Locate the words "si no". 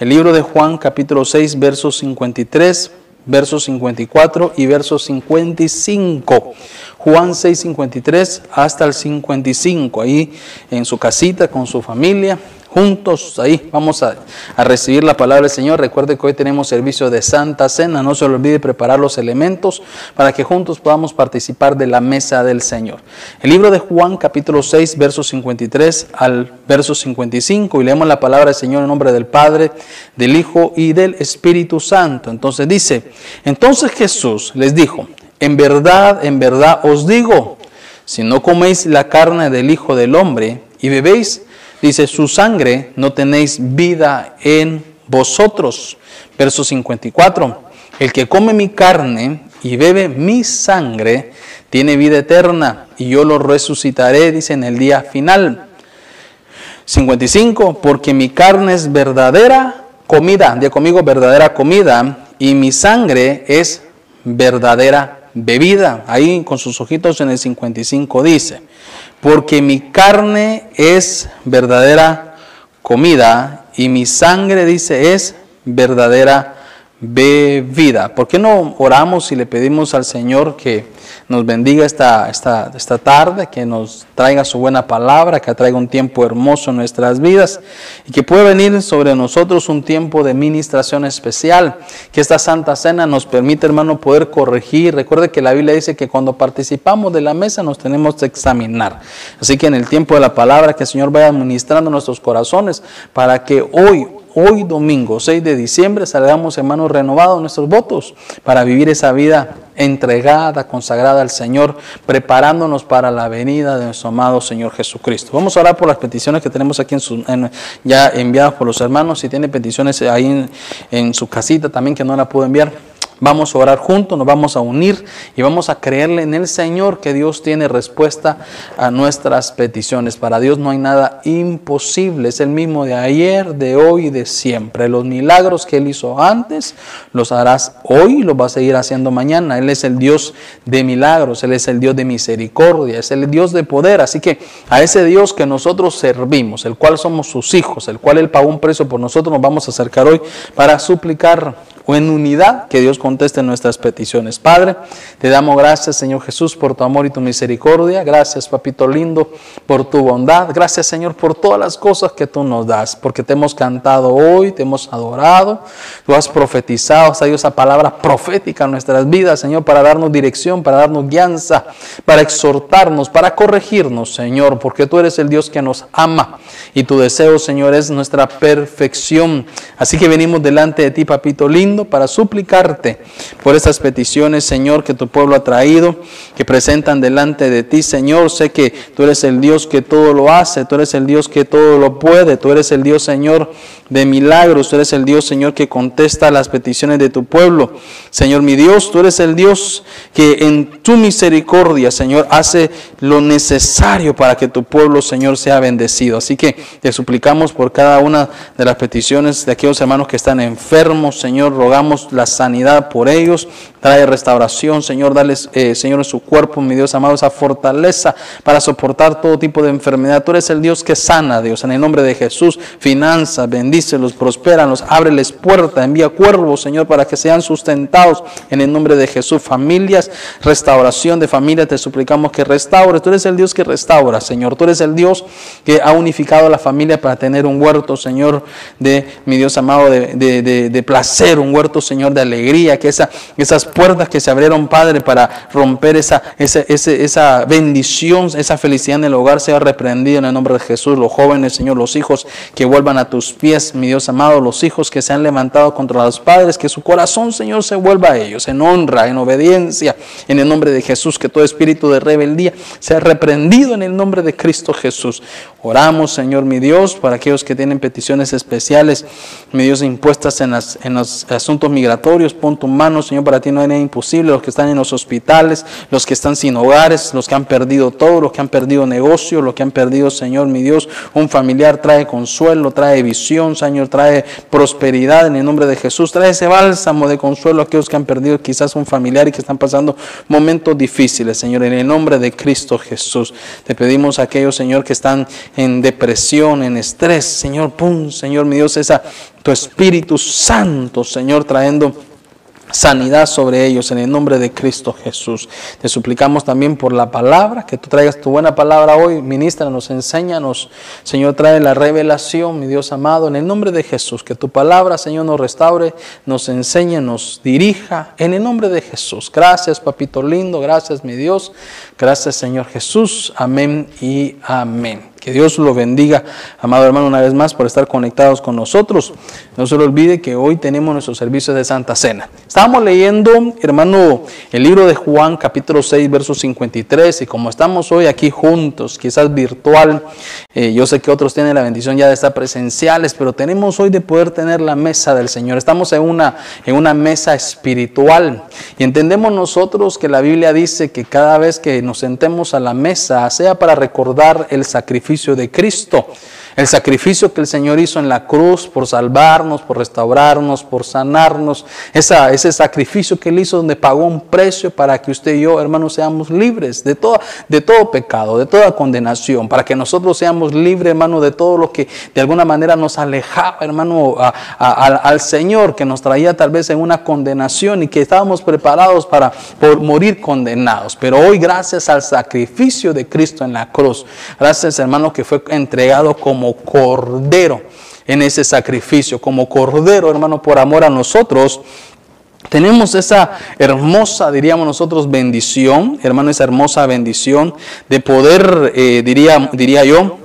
38.04-38.40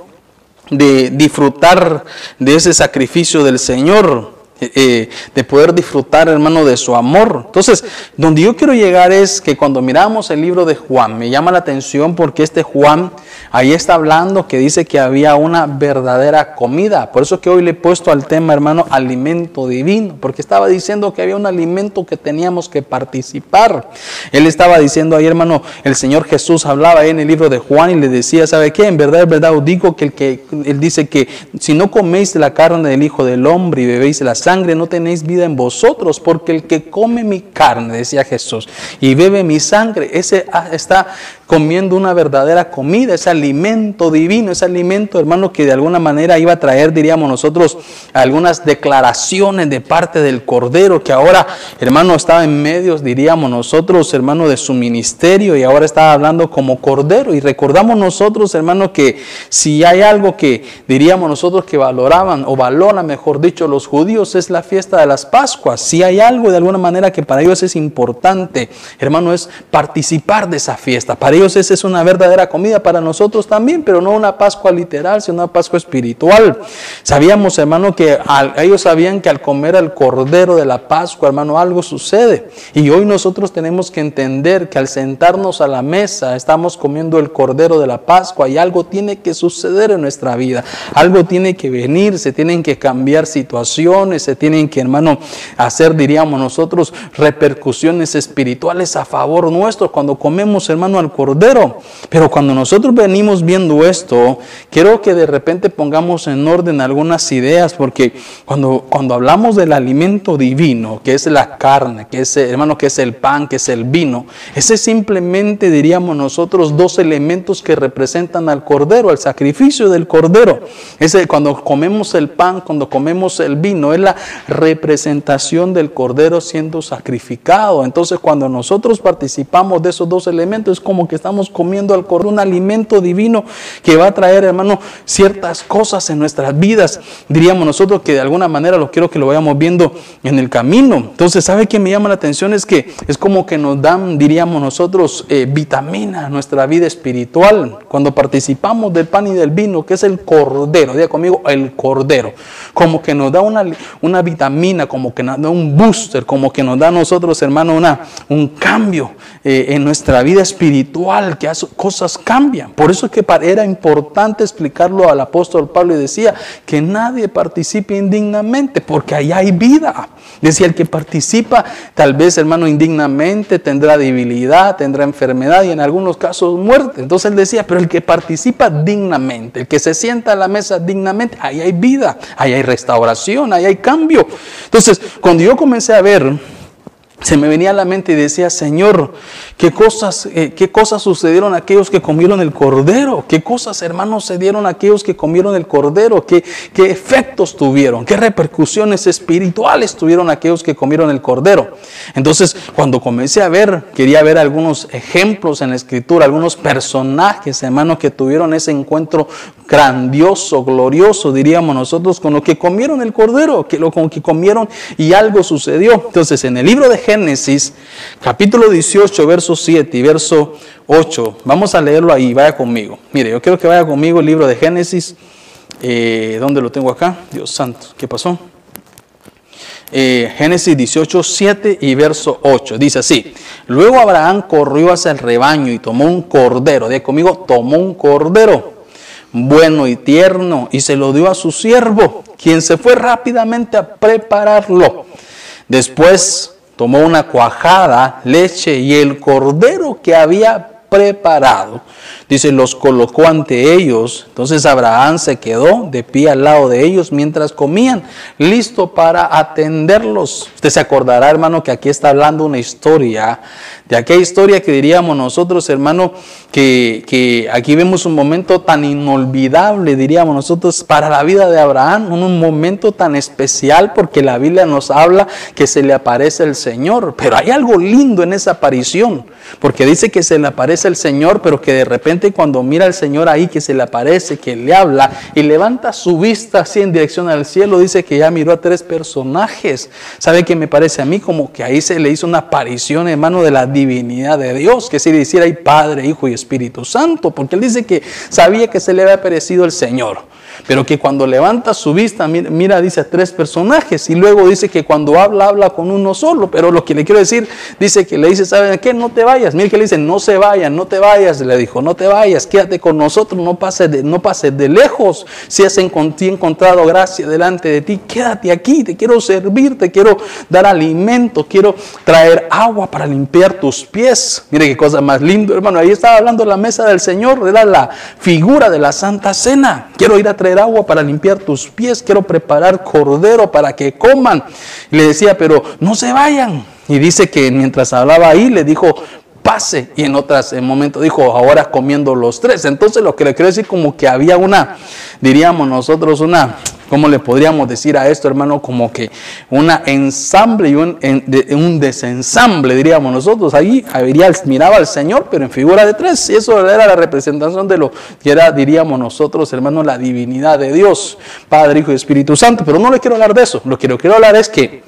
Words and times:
de 0.69 1.09
disfrutar 1.09 2.05
de 2.39 2.55
ese 2.55 2.73
sacrificio 2.73 3.43
del 3.43 3.59
Señor, 3.59 4.32
eh, 4.75 5.09
de 5.33 5.43
poder 5.43 5.73
disfrutar, 5.73 6.29
hermano, 6.29 6.65
de 6.65 6.77
su 6.77 6.95
amor. 6.95 7.43
Entonces, 7.45 7.83
donde 8.17 8.41
yo 8.41 8.55
quiero 8.55 8.73
llegar 8.73 9.11
es 9.11 9.41
que 9.41 9.57
cuando 9.57 9.81
miramos 9.81 10.29
el 10.31 10.41
libro 10.41 10.65
de 10.65 10.75
Juan, 10.75 11.17
me 11.17 11.29
llama 11.29 11.51
la 11.51 11.59
atención 11.59 12.15
porque 12.15 12.43
este 12.43 12.63
Juan 12.63 13.11
Ahí 13.55 13.71
está 13.71 13.93
hablando 13.93 14.47
que 14.47 14.57
dice 14.57 14.83
que 14.83 14.99
había 14.99 15.35
una 15.35 15.67
verdadera 15.67 16.55
comida. 16.55 17.11
Por 17.11 17.21
eso 17.21 17.39
que 17.39 17.51
hoy 17.51 17.61
le 17.61 17.69
he 17.69 17.75
puesto 17.75 18.11
al 18.11 18.25
tema, 18.25 18.51
hermano, 18.51 18.87
alimento 18.89 19.67
divino, 19.67 20.15
porque 20.19 20.41
estaba 20.41 20.67
diciendo 20.67 21.13
que 21.13 21.21
había 21.21 21.35
un 21.35 21.45
alimento 21.45 22.03
que 22.03 22.17
teníamos 22.17 22.67
que 22.67 22.81
participar. 22.81 23.91
Él 24.31 24.47
estaba 24.47 24.79
diciendo 24.79 25.15
ahí, 25.15 25.27
hermano, 25.27 25.61
el 25.83 25.95
Señor 25.95 26.25
Jesús 26.25 26.65
hablaba 26.65 27.01
ahí 27.01 27.11
en 27.11 27.19
el 27.19 27.27
libro 27.27 27.47
de 27.47 27.59
Juan 27.59 27.91
y 27.91 27.95
le 27.95 28.09
decía, 28.09 28.47
¿sabe 28.47 28.73
qué? 28.73 28.87
En 28.87 28.97
verdad, 28.97 29.21
en 29.21 29.29
verdad 29.29 29.55
os 29.55 29.63
digo 29.63 29.95
que, 29.95 30.05
el 30.05 30.13
que 30.13 30.43
él 30.65 30.79
dice 30.79 31.07
que 31.07 31.27
si 31.59 31.75
no 31.75 31.91
coméis 31.91 32.35
la 32.35 32.55
carne 32.55 32.89
del 32.89 33.03
Hijo 33.03 33.23
del 33.23 33.45
Hombre 33.45 33.83
y 33.83 33.85
bebéis 33.85 34.19
la 34.21 34.33
sangre, 34.33 34.52
no 34.53 34.87
tenéis 34.87 35.23
vida 35.23 35.45
en 35.45 35.55
vosotros, 35.55 36.19
porque 36.19 36.51
el 36.51 36.63
que 36.63 36.89
come 36.89 37.23
mi 37.23 37.41
carne, 37.41 37.97
decía 37.97 38.23
Jesús, 38.23 38.69
y 38.99 39.15
bebe 39.15 39.43
mi 39.43 39.59
sangre, 39.59 40.09
ese 40.13 40.45
ah, 40.51 40.69
está 40.71 41.15
comiendo 41.53 41.95
una 41.95 42.15
verdadera 42.15 42.71
comida, 42.71 43.13
ese 43.13 43.29
alimento 43.29 44.09
divino, 44.09 44.51
ese 44.51 44.65
alimento, 44.65 45.19
hermano, 45.19 45.53
que 45.53 45.67
de 45.67 45.71
alguna 45.71 45.99
manera 45.99 46.39
iba 46.39 46.51
a 46.51 46.59
traer, 46.59 46.91
diríamos 46.91 47.29
nosotros, 47.29 47.77
algunas 48.11 48.65
declaraciones 48.65 49.69
de 49.69 49.79
parte 49.79 50.23
del 50.23 50.45
Cordero, 50.45 51.03
que 51.03 51.13
ahora, 51.13 51.45
hermano, 51.79 52.15
estaba 52.15 52.43
en 52.43 52.59
medios, 52.59 53.03
diríamos 53.03 53.51
nosotros, 53.51 54.11
hermano, 54.15 54.47
de 54.47 54.57
su 54.57 54.73
ministerio 54.73 55.55
y 55.55 55.61
ahora 55.61 55.85
estaba 55.85 56.13
hablando 56.13 56.49
como 56.49 56.81
Cordero. 56.81 57.35
Y 57.35 57.39
recordamos 57.39 57.97
nosotros, 57.97 58.55
hermano, 58.55 58.91
que 58.91 59.21
si 59.49 59.83
hay 59.83 60.01
algo 60.01 60.35
que 60.35 60.65
diríamos 60.87 61.29
nosotros 61.29 61.65
que 61.65 61.77
valoraban 61.77 62.45
o 62.47 62.55
valoran, 62.55 63.05
mejor 63.05 63.39
dicho, 63.39 63.67
los 63.67 63.85
judíos, 63.85 64.33
es 64.33 64.49
la 64.49 64.63
fiesta 64.63 65.01
de 65.01 65.05
las 65.05 65.27
Pascuas. 65.27 65.81
Si 65.81 66.01
hay 66.01 66.19
algo 66.19 66.49
de 66.49 66.57
alguna 66.57 66.79
manera 66.79 67.11
que 67.11 67.21
para 67.21 67.43
ellos 67.43 67.61
es 67.61 67.75
importante, 67.75 68.69
hermano, 68.97 69.33
es 69.33 69.51
participar 69.69 70.49
de 70.49 70.57
esa 70.57 70.77
fiesta. 70.77 71.13
Para 71.13 71.35
ellos 71.35 71.42
esa 71.45 71.73
es 71.73 71.83
una 71.83 72.03
verdadera 72.03 72.49
comida, 72.49 72.81
para 72.81 73.01
nosotros 73.01 73.47
también, 73.47 73.83
pero 73.83 74.01
no 74.01 74.11
una 74.11 74.37
Pascua 74.37 74.71
literal, 74.71 75.21
sino 75.21 75.35
una 75.35 75.51
Pascua 75.51 75.77
espiritual. 75.77 76.59
Sabíamos, 77.03 77.57
hermano, 77.57 77.95
que 77.95 78.17
ellos 78.57 78.81
sabían 78.81 79.21
que 79.21 79.29
al 79.29 79.41
comer 79.41 79.75
el 79.75 79.93
cordero 79.93 80.55
de 80.55 80.65
la 80.65 80.87
Pascua, 80.87 81.27
hermano, 81.27 81.59
algo 81.59 81.83
sucede. 81.83 82.49
Y 82.73 82.89
hoy 82.89 83.05
nosotros 83.05 83.51
tenemos 83.51 83.91
que 83.91 84.01
entender 84.01 84.69
que 84.69 84.79
al 84.79 84.87
sentarnos 84.87 85.61
a 85.61 85.67
la 85.67 85.81
mesa 85.81 86.35
estamos 86.35 86.77
comiendo 86.77 87.19
el 87.19 87.31
cordero 87.31 87.79
de 87.79 87.87
la 87.87 88.05
Pascua 88.05 88.47
y 88.47 88.57
algo 88.57 88.85
tiene 88.85 89.19
que 89.19 89.33
suceder 89.33 89.91
en 89.91 90.01
nuestra 90.01 90.35
vida. 90.35 90.63
Algo 90.93 91.23
tiene 91.25 91.55
que 91.55 91.69
venir, 91.69 92.19
se 92.19 92.31
tienen 92.31 92.63
que 92.63 92.77
cambiar 92.77 93.25
situaciones, 93.25 94.23
se 94.23 94.35
tienen 94.35 94.69
que, 94.69 94.81
hermano, 94.81 95.17
hacer, 95.57 95.95
diríamos 95.95 96.39
nosotros, 96.39 96.93
repercusiones 97.15 98.15
espirituales 98.15 98.95
a 98.95 99.05
favor 99.05 99.51
nuestro. 99.51 99.91
Cuando 99.91 100.15
comemos, 100.15 100.69
hermano, 100.69 100.99
al 100.99 101.11
cordero, 101.11 101.22
Cordero. 101.23 101.77
Pero 102.09 102.29
cuando 102.29 102.53
nosotros 102.53 102.93
venimos 102.93 103.43
viendo 103.43 103.85
esto, 103.85 104.39
quiero 104.69 105.01
que 105.01 105.13
de 105.13 105.25
repente 105.25 105.69
pongamos 105.69 106.27
en 106.27 106.45
orden 106.45 106.81
algunas 106.81 107.31
ideas, 107.31 107.73
porque 107.73 108.11
cuando, 108.43 108.85
cuando 108.89 109.13
hablamos 109.13 109.55
del 109.55 109.71
alimento 109.71 110.37
divino, 110.37 110.99
que 111.01 111.13
es 111.13 111.25
la 111.27 111.57
carne, 111.57 112.07
que 112.11 112.19
es, 112.19 112.35
hermano, 112.35 112.77
que 112.77 112.87
es 112.87 112.99
el 112.99 113.13
pan, 113.15 113.47
que 113.47 113.55
es 113.55 113.69
el 113.69 113.85
vino, 113.85 114.25
ese 114.53 114.75
simplemente 114.75 115.71
diríamos 115.71 116.13
nosotros 116.17 116.75
dos 116.75 116.99
elementos 116.99 117.61
que 117.61 117.77
representan 117.77 118.49
al 118.49 118.65
Cordero, 118.65 119.09
al 119.09 119.17
sacrificio 119.17 119.89
del 119.89 120.07
Cordero. 120.07 120.59
Ese, 120.99 121.25
cuando 121.25 121.63
comemos 121.63 122.15
el 122.15 122.29
pan, 122.29 122.59
cuando 122.59 122.89
comemos 122.89 123.39
el 123.39 123.55
vino, 123.55 123.93
es 123.93 124.01
la 124.01 124.17
representación 124.49 125.73
del 125.73 125.93
Cordero 125.93 126.41
siendo 126.41 126.81
sacrificado. 126.81 127.85
Entonces, 127.85 128.19
cuando 128.19 128.49
nosotros 128.49 128.99
participamos 128.99 129.81
de 129.81 129.89
esos 129.89 130.09
dos 130.09 130.27
elementos, 130.27 130.73
es 130.79 130.83
como 130.83 131.07
que 131.07 131.12
estamos 131.15 131.49
comiendo 131.49 131.93
al 131.93 132.05
cordero, 132.05 132.29
un 132.29 132.39
alimento 132.39 133.01
divino 133.01 133.43
que 133.81 133.95
va 133.97 134.07
a 134.07 134.13
traer, 134.13 134.43
hermano, 134.43 134.79
ciertas 135.05 135.63
cosas 135.63 136.09
en 136.09 136.19
nuestras 136.19 136.57
vidas. 136.57 136.99
Diríamos 137.27 137.65
nosotros 137.65 138.01
que 138.01 138.13
de 138.13 138.21
alguna 138.21 138.47
manera 138.47 138.77
lo 138.77 138.91
quiero 138.91 139.09
que 139.09 139.19
lo 139.19 139.27
vayamos 139.27 139.57
viendo 139.57 139.93
en 140.23 140.39
el 140.39 140.49
camino. 140.49 140.95
Entonces, 140.97 141.43
¿sabe 141.43 141.67
qué 141.67 141.79
me 141.79 141.89
llama 141.89 142.09
la 142.09 142.15
atención? 142.15 142.53
Es 142.53 142.65
que 142.65 142.93
es 143.07 143.17
como 143.17 143.45
que 143.45 143.57
nos 143.57 143.81
dan, 143.81 144.17
diríamos 144.17 144.61
nosotros, 144.61 145.25
eh, 145.29 145.47
vitamina 145.49 146.25
a 146.25 146.29
nuestra 146.29 146.65
vida 146.65 146.87
espiritual. 146.87 147.79
Cuando 147.87 148.13
participamos 148.13 148.93
del 148.93 149.07
pan 149.07 149.27
y 149.27 149.33
del 149.33 149.51
vino, 149.51 149.85
que 149.85 149.95
es 149.95 150.03
el 150.03 150.19
cordero, 150.19 150.93
diga 150.93 151.07
conmigo, 151.07 151.41
el 151.47 151.73
cordero. 151.73 152.33
Como 152.73 153.01
que 153.01 153.13
nos 153.13 153.31
da 153.31 153.41
una, 153.41 153.65
una 154.01 154.21
vitamina, 154.21 154.87
como 154.87 155.13
que 155.13 155.23
nos 155.23 155.41
da 155.41 155.49
un 155.49 155.75
booster, 155.75 156.25
como 156.25 156.51
que 156.51 156.63
nos 156.63 156.77
da 156.79 156.87
a 156.87 156.91
nosotros, 156.91 157.41
hermano, 157.41 157.75
una, 157.75 158.01
un 158.29 158.47
cambio 158.47 159.11
eh, 159.45 159.75
en 159.75 159.83
nuestra 159.83 160.23
vida 160.23 160.41
espiritual 160.41 161.37
que 161.37 161.51
cosas 161.75 162.17
cambian. 162.17 162.71
Por 162.71 162.91
eso 162.91 163.07
es 163.07 163.11
que 163.11 163.25
era 163.41 163.65
importante 163.65 164.41
explicarlo 164.41 165.09
al 165.09 165.19
apóstol 165.19 165.69
Pablo 165.69 165.95
y 165.95 165.97
decía 165.97 166.33
que 166.65 166.81
nadie 166.81 167.27
participe 167.27 167.97
indignamente, 167.97 168.79
porque 168.79 169.15
ahí 169.15 169.33
hay 169.33 169.51
vida. 169.51 170.07
Decía, 170.41 170.65
el 170.67 170.73
que 170.73 170.85
participa 170.85 171.65
tal 171.93 172.13
vez, 172.13 172.37
hermano, 172.37 172.69
indignamente 172.69 173.59
tendrá 173.59 173.97
debilidad, 173.97 174.77
tendrá 174.77 175.03
enfermedad 175.03 175.63
y 175.63 175.71
en 175.71 175.81
algunos 175.81 176.15
casos 176.15 176.57
muerte. 176.57 177.01
Entonces 177.01 177.29
él 177.29 177.35
decía, 177.35 177.67
pero 177.67 177.81
el 177.81 177.89
que 177.89 177.99
participa 177.99 178.69
dignamente, 178.69 179.61
el 179.61 179.67
que 179.67 179.79
se 179.79 179.93
sienta 179.93 180.31
a 180.31 180.35
la 180.37 180.47
mesa 180.47 180.79
dignamente, 180.79 181.37
ahí 181.41 181.59
hay 181.59 181.73
vida, 181.73 182.17
ahí 182.37 182.53
hay 182.53 182.61
restauración, 182.61 183.51
ahí 183.51 183.65
hay 183.65 183.75
cambio. 183.75 184.25
Entonces, 184.63 185.01
cuando 185.19 185.43
yo 185.43 185.57
comencé 185.57 185.93
a 185.93 186.01
ver 186.01 186.33
se 187.21 187.37
me 187.37 187.47
venía 187.47 187.69
a 187.69 187.73
la 187.73 187.85
mente 187.85 188.11
y 188.11 188.15
decía, 188.15 188.49
Señor, 188.49 189.13
¿qué 189.57 189.71
cosas, 189.71 190.27
eh, 190.33 190.53
qué 190.55 190.71
cosas 190.71 191.01
sucedieron 191.01 191.53
a 191.53 191.57
aquellos 191.57 191.89
que 191.89 192.01
comieron 192.01 192.41
el 192.41 192.51
cordero? 192.51 193.23
¿Qué 193.27 193.41
cosas, 193.41 193.81
hermanos, 193.81 194.25
se 194.25 194.37
dieron 194.37 194.65
a 194.65 194.69
aquellos 194.69 195.03
que 195.03 195.15
comieron 195.15 195.55
el 195.55 195.65
cordero? 195.65 196.25
¿Qué, 196.25 196.43
¿Qué 196.73 196.91
efectos 196.91 197.55
tuvieron? 197.55 198.03
¿Qué 198.03 198.17
repercusiones 198.17 199.07
espirituales 199.07 199.95
tuvieron 199.95 200.29
aquellos 200.29 200.63
que 200.63 200.75
comieron 200.75 201.09
el 201.09 201.21
cordero? 201.21 201.77
Entonces, 202.13 202.55
cuando 202.75 202.99
comencé 202.99 203.41
a 203.41 203.47
ver, 203.47 203.85
quería 203.95 204.21
ver 204.21 204.37
algunos 204.37 204.89
ejemplos 204.91 205.61
en 205.61 205.69
la 205.69 205.75
escritura, 205.77 206.25
algunos 206.25 206.57
personajes, 206.57 207.63
hermanos, 207.63 207.99
que 207.99 208.11
tuvieron 208.11 208.53
ese 208.53 208.71
encuentro 208.71 209.29
grandioso, 209.67 210.63
glorioso, 210.63 211.31
diríamos 211.31 211.73
nosotros, 211.73 212.19
con 212.19 212.33
lo 212.33 212.43
que 212.43 212.57
comieron 212.57 213.01
el 213.01 213.13
cordero, 213.13 213.67
que 213.67 213.79
lo 213.79 213.91
con 213.91 214.09
que 214.09 214.21
comieron 214.21 214.67
y 214.97 215.13
algo 215.13 215.41
sucedió. 215.41 215.93
Entonces, 215.93 216.43
en 216.43 216.57
el 216.57 216.65
libro 216.65 216.89
de 216.89 216.97
Génesis, 217.05 217.73
capítulo 218.21 218.69
18, 218.69 219.27
verso 219.27 219.55
7 219.55 219.97
y 219.97 220.01
verso 220.01 220.57
8, 220.87 221.37
vamos 221.43 221.75
a 221.75 221.81
leerlo 221.81 222.13
ahí, 222.13 222.33
vaya 222.33 222.55
conmigo. 222.55 222.97
Mire, 223.11 223.31
yo 223.31 223.41
quiero 223.41 223.59
que 223.59 223.67
vaya 223.67 223.85
conmigo 223.85 224.19
el 224.19 224.25
libro 224.25 224.47
de 224.47 224.55
Génesis. 224.55 225.15
Eh, 225.81 226.37
¿Dónde 226.39 226.61
lo 226.61 226.71
tengo 226.71 226.89
acá? 226.89 227.17
Dios 227.31 227.51
santo, 227.51 227.87
¿qué 227.97 228.07
pasó? 228.07 228.39
Eh, 229.91 230.33
Génesis 230.37 230.77
18, 230.77 231.23
7 231.23 231.77
y 231.81 231.93
verso 231.95 232.39
8. 232.41 232.77
Dice 232.77 232.99
así, 232.99 233.33
luego 233.67 233.99
Abraham 233.99 234.43
corrió 234.47 234.91
hacia 234.93 235.11
el 235.11 235.19
rebaño 235.19 235.71
y 235.71 235.79
tomó 235.79 236.05
un 236.05 236.23
cordero, 236.23 236.87
de 236.87 237.03
conmigo, 237.03 237.45
tomó 237.45 237.77
un 237.77 237.93
cordero 237.95 238.73
bueno 239.33 239.87
y 239.87 239.95
tierno, 239.95 240.69
y 240.71 240.79
se 240.81 240.95
lo 240.95 241.11
dio 241.11 241.29
a 241.29 241.35
su 241.35 241.51
siervo, 241.51 242.23
quien 242.37 242.61
se 242.61 242.77
fue 242.77 242.95
rápidamente 242.95 243.77
a 243.77 243.95
prepararlo. 243.95 245.05
Después 245.67 246.52
tomó 246.75 246.99
una 246.99 247.23
cuajada, 247.23 248.21
leche 248.23 248.75
y 248.75 248.93
el 248.93 249.19
cordero 249.19 249.99
que 250.01 250.15
había 250.15 250.73
preparado. 250.89 251.81
Dice, 252.33 252.51
los 252.51 252.73
colocó 252.73 253.27
ante 253.27 253.75
ellos. 253.75 254.25
Entonces 254.27 254.65
Abraham 254.65 255.19
se 255.19 255.35
quedó 255.35 255.87
de 255.91 256.01
pie 256.01 256.31
al 256.31 256.43
lado 256.43 256.67
de 256.67 256.83
ellos 256.83 257.11
mientras 257.11 257.51
comían, 257.51 258.01
listo 258.39 258.95
para 258.95 259.37
atenderlos. 259.37 260.49
Usted 260.55 260.71
se 260.71 260.79
acordará, 260.79 261.29
hermano, 261.29 261.61
que 261.61 261.69
aquí 261.69 261.89
está 261.89 262.09
hablando 262.09 262.43
una 262.45 262.57
historia 262.57 263.39
de 263.87 263.97
aquella 263.97 264.21
historia 264.21 264.61
que 264.61 264.71
diríamos 264.71 265.15
nosotros, 265.15 265.69
hermano, 265.69 266.13
que, 266.51 267.03
que, 267.05 267.49
aquí 267.51 267.75
vemos 267.75 268.05
un 268.05 268.15
momento 268.15 268.61
tan 268.61 268.85
inolvidable, 268.85 269.97
diríamos 269.97 270.33
nosotros, 270.33 270.83
para 270.85 271.09
la 271.09 271.21
vida 271.23 271.49
de 271.49 271.59
Abraham, 271.59 272.11
un 272.13 272.39
momento 272.39 272.93
tan 272.93 273.15
especial 273.15 273.91
porque 273.93 274.23
la 274.23 274.37
Biblia 274.37 274.65
nos 274.65 274.89
habla 274.89 275.27
que 275.53 275.67
se 275.67 275.83
le 275.83 275.93
aparece 275.93 276.43
el 276.43 276.55
Señor, 276.55 277.15
pero 277.17 277.35
hay 277.35 277.51
algo 277.51 277.77
lindo 277.77 278.23
en 278.23 278.31
esa 278.31 278.51
aparición, 278.51 279.25
porque 279.59 279.85
dice 279.85 280.09
que 280.09 280.23
se 280.23 280.39
le 280.39 280.47
aparece 280.47 280.87
el 280.87 280.95
Señor, 280.95 281.41
pero 281.41 281.61
que 281.61 281.73
de 281.73 281.85
repente 281.85 282.22
cuando 282.31 282.63
mira 282.63 282.85
al 282.85 282.93
Señor 282.93 283.27
ahí, 283.29 283.47
que 283.47 283.61
se 283.61 283.73
le 283.73 283.83
aparece, 283.83 284.37
que 284.37 284.55
le 284.55 284.73
habla 284.73 285.11
y 285.35 285.43
levanta 285.43 285.91
su 285.93 286.19
vista 286.19 286.59
así 286.59 286.81
en 286.81 286.91
dirección 286.91 287.29
al 287.29 287.45
cielo, 287.45 287.79
dice 287.79 288.03
que 288.03 288.17
ya 288.17 288.31
miró 288.31 288.53
a 288.53 288.61
tres 288.61 288.83
personajes. 288.83 289.89
¿Sabe 290.17 290.43
qué 290.43 290.55
me 290.55 290.67
parece 290.67 291.01
a 291.01 291.05
mí? 291.05 291.19
Como 291.19 291.51
que 291.51 291.63
ahí 291.63 291.81
se 291.81 291.99
le 291.99 292.09
hizo 292.09 292.25
una 292.27 292.39
aparición, 292.39 293.07
hermano, 293.07 293.43
de 293.43 293.51
la 293.51 293.65
divinidad 293.65 294.39
de 294.39 294.53
Dios, 294.53 294.89
que 294.89 294.99
si 294.99 295.11
le 295.11 295.21
hiciera 295.21 295.45
ahí 295.45 295.53
Padre, 295.53 296.05
Hijo 296.05 296.27
y 296.27 296.33
Espíritu 296.33 296.85
Santo, 296.85 297.31
porque 297.31 297.55
él 297.55 297.61
dice 297.61 297.85
que 297.85 298.01
sabía 298.29 298.67
que 298.67 298.79
se 298.79 298.93
le 298.93 299.01
había 299.01 299.15
aparecido 299.15 299.65
el 299.65 299.71
Señor. 299.71 300.19
Pero 300.67 300.85
que 300.85 300.99
cuando 300.99 301.27
levanta 301.27 301.73
su 301.73 301.93
vista, 301.93 302.27
mira, 302.27 302.81
dice 302.81 303.01
a 303.01 303.09
tres 303.09 303.31
personajes 303.31 304.09
y 304.09 304.15
luego 304.15 304.47
dice 304.47 304.69
que 304.69 304.83
cuando 304.85 305.19
habla, 305.19 305.47
habla 305.47 305.69
con 305.71 305.91
uno 305.91 306.13
solo. 306.13 306.49
Pero 306.49 306.71
lo 306.71 306.85
que 306.85 306.93
le 306.93 307.03
quiero 307.03 307.19
decir, 307.19 307.47
dice 307.79 308.05
que 308.05 308.17
le 308.17 308.29
dice, 308.29 308.45
¿saben 308.45 308.77
qué? 308.79 308.93
No 308.93 309.09
te 309.09 309.23
vayas. 309.23 309.55
Mire 309.55 309.69
que 309.69 309.77
le 309.77 309.83
dice, 309.83 309.97
no 309.97 310.19
se 310.19 310.37
vayan, 310.37 310.75
no 310.75 310.85
te 310.85 310.99
vayas. 310.99 311.41
Le 311.41 311.57
dijo, 311.57 311.81
no 311.81 311.95
te 311.95 312.07
vayas, 312.07 312.47
quédate 312.47 312.79
con 312.79 312.97
nosotros, 312.97 313.41
no 313.41 313.55
pases 313.55 313.91
de, 313.91 314.03
no 314.03 314.21
pases 314.21 314.55
de 314.57 314.69
lejos. 314.69 315.25
Si 315.47 315.63
has 315.63 315.77
encontrado 315.77 316.85
gracia 316.85 317.27
delante 317.27 317.69
de 317.69 317.81
ti, 317.81 317.99
quédate 318.07 318.51
aquí, 318.51 318.83
te 318.83 318.95
quiero 318.95 319.19
servir, 319.19 319.77
te 319.77 319.91
quiero 319.91 320.17
dar 320.49 320.65
alimento, 320.65 321.45
quiero 321.47 321.75
traer 322.03 322.47
agua 322.49 322.89
para 322.89 323.05
limpiar 323.05 323.53
tus 323.59 323.83
pies. 323.83 324.45
Mire 324.51 324.67
qué 324.67 324.77
cosa 324.77 325.01
más 325.01 325.21
lindo, 325.21 325.53
hermano. 325.53 325.79
Ahí 325.79 325.91
estaba 325.91 326.17
hablando 326.17 326.45
la 326.45 326.57
mesa 326.57 326.85
del 326.85 326.99
Señor, 326.99 327.47
era 327.47 327.65
la 327.65 327.89
figura 328.19 328.69
de 328.69 328.79
la 328.79 328.91
Santa 328.91 329.33
Cena. 329.33 329.89
Quiero 329.97 330.17
ir 330.17 330.27
a 330.27 330.37
traer 330.43 330.59
agua 330.59 330.85
para 330.85 331.01
limpiar 331.01 331.39
tus 331.39 331.69
pies, 331.69 332.03
quiero 332.03 332.21
preparar 332.21 332.83
cordero 332.83 333.49
para 333.49 333.73
que 333.73 333.93
coman. 333.93 334.43
le 334.91 335.03
decía, 335.07 335.37
pero 335.37 335.63
no 335.79 335.95
se 335.95 336.11
vayan. 336.11 336.65
Y 336.89 336.99
dice 336.99 337.29
que 337.29 337.49
mientras 337.49 337.93
hablaba 337.93 338.27
ahí, 338.27 338.49
le 338.49 338.65
dijo, 338.65 338.93
pase. 339.43 339.89
Y 339.95 340.03
en 340.03 340.15
otras 340.15 340.53
en 340.53 340.63
momento 340.63 340.99
dijo, 340.99 341.23
ahora 341.23 341.69
comiendo 341.69 342.15
los 342.15 342.39
tres. 342.39 342.65
Entonces 342.65 343.03
lo 343.03 343.15
que 343.15 343.25
le 343.25 343.35
quiero 343.35 343.47
decir 343.47 343.67
como 343.67 343.95
que 343.95 344.07
había 344.07 344.37
una, 344.37 344.77
diríamos 345.21 345.67
nosotros, 345.67 346.21
una 346.21 346.57
¿Cómo 346.93 347.07
le 347.07 347.17
podríamos 347.17 347.67
decir 347.67 347.97
a 347.97 348.07
esto, 348.07 348.27
hermano? 348.27 348.61
Como 348.61 348.91
que 348.91 349.09
una 349.49 349.81
ensamble 349.87 350.69
y 350.69 350.75
un, 350.75 350.99
un 351.49 351.79
desensamble, 351.79 352.75
diríamos 352.75 353.11
nosotros. 353.11 353.55
Ahí 353.55 353.83
habría, 353.91 354.31
miraba 354.45 354.75
al 354.75 354.85
Señor, 354.85 355.27
pero 355.31 355.43
en 355.43 355.49
figura 355.49 355.87
de 355.87 355.95
tres. 355.95 356.29
Y 356.29 356.35
eso 356.35 356.59
era 356.59 356.85
la 356.85 356.95
representación 356.95 357.67
de 357.67 357.79
lo 357.79 357.91
que 358.21 358.29
era, 358.29 358.51
diríamos 358.51 358.99
nosotros, 358.99 359.51
hermano, 359.53 359.81
la 359.81 359.97
divinidad 359.97 360.59
de 360.59 360.71
Dios, 360.71 361.17
Padre, 361.49 361.79
Hijo 361.79 361.91
y 361.91 361.95
Espíritu 361.95 362.35
Santo. 362.35 362.63
Pero 362.63 362.77
no 362.77 362.91
le 362.91 362.99
quiero 362.99 363.15
hablar 363.15 363.33
de 363.33 363.41
eso. 363.41 363.59
Lo 363.65 363.75
que 363.75 363.87
le 363.87 363.97
quiero 363.97 364.17
hablar 364.17 364.35
es 364.35 364.47
que, 364.47 364.83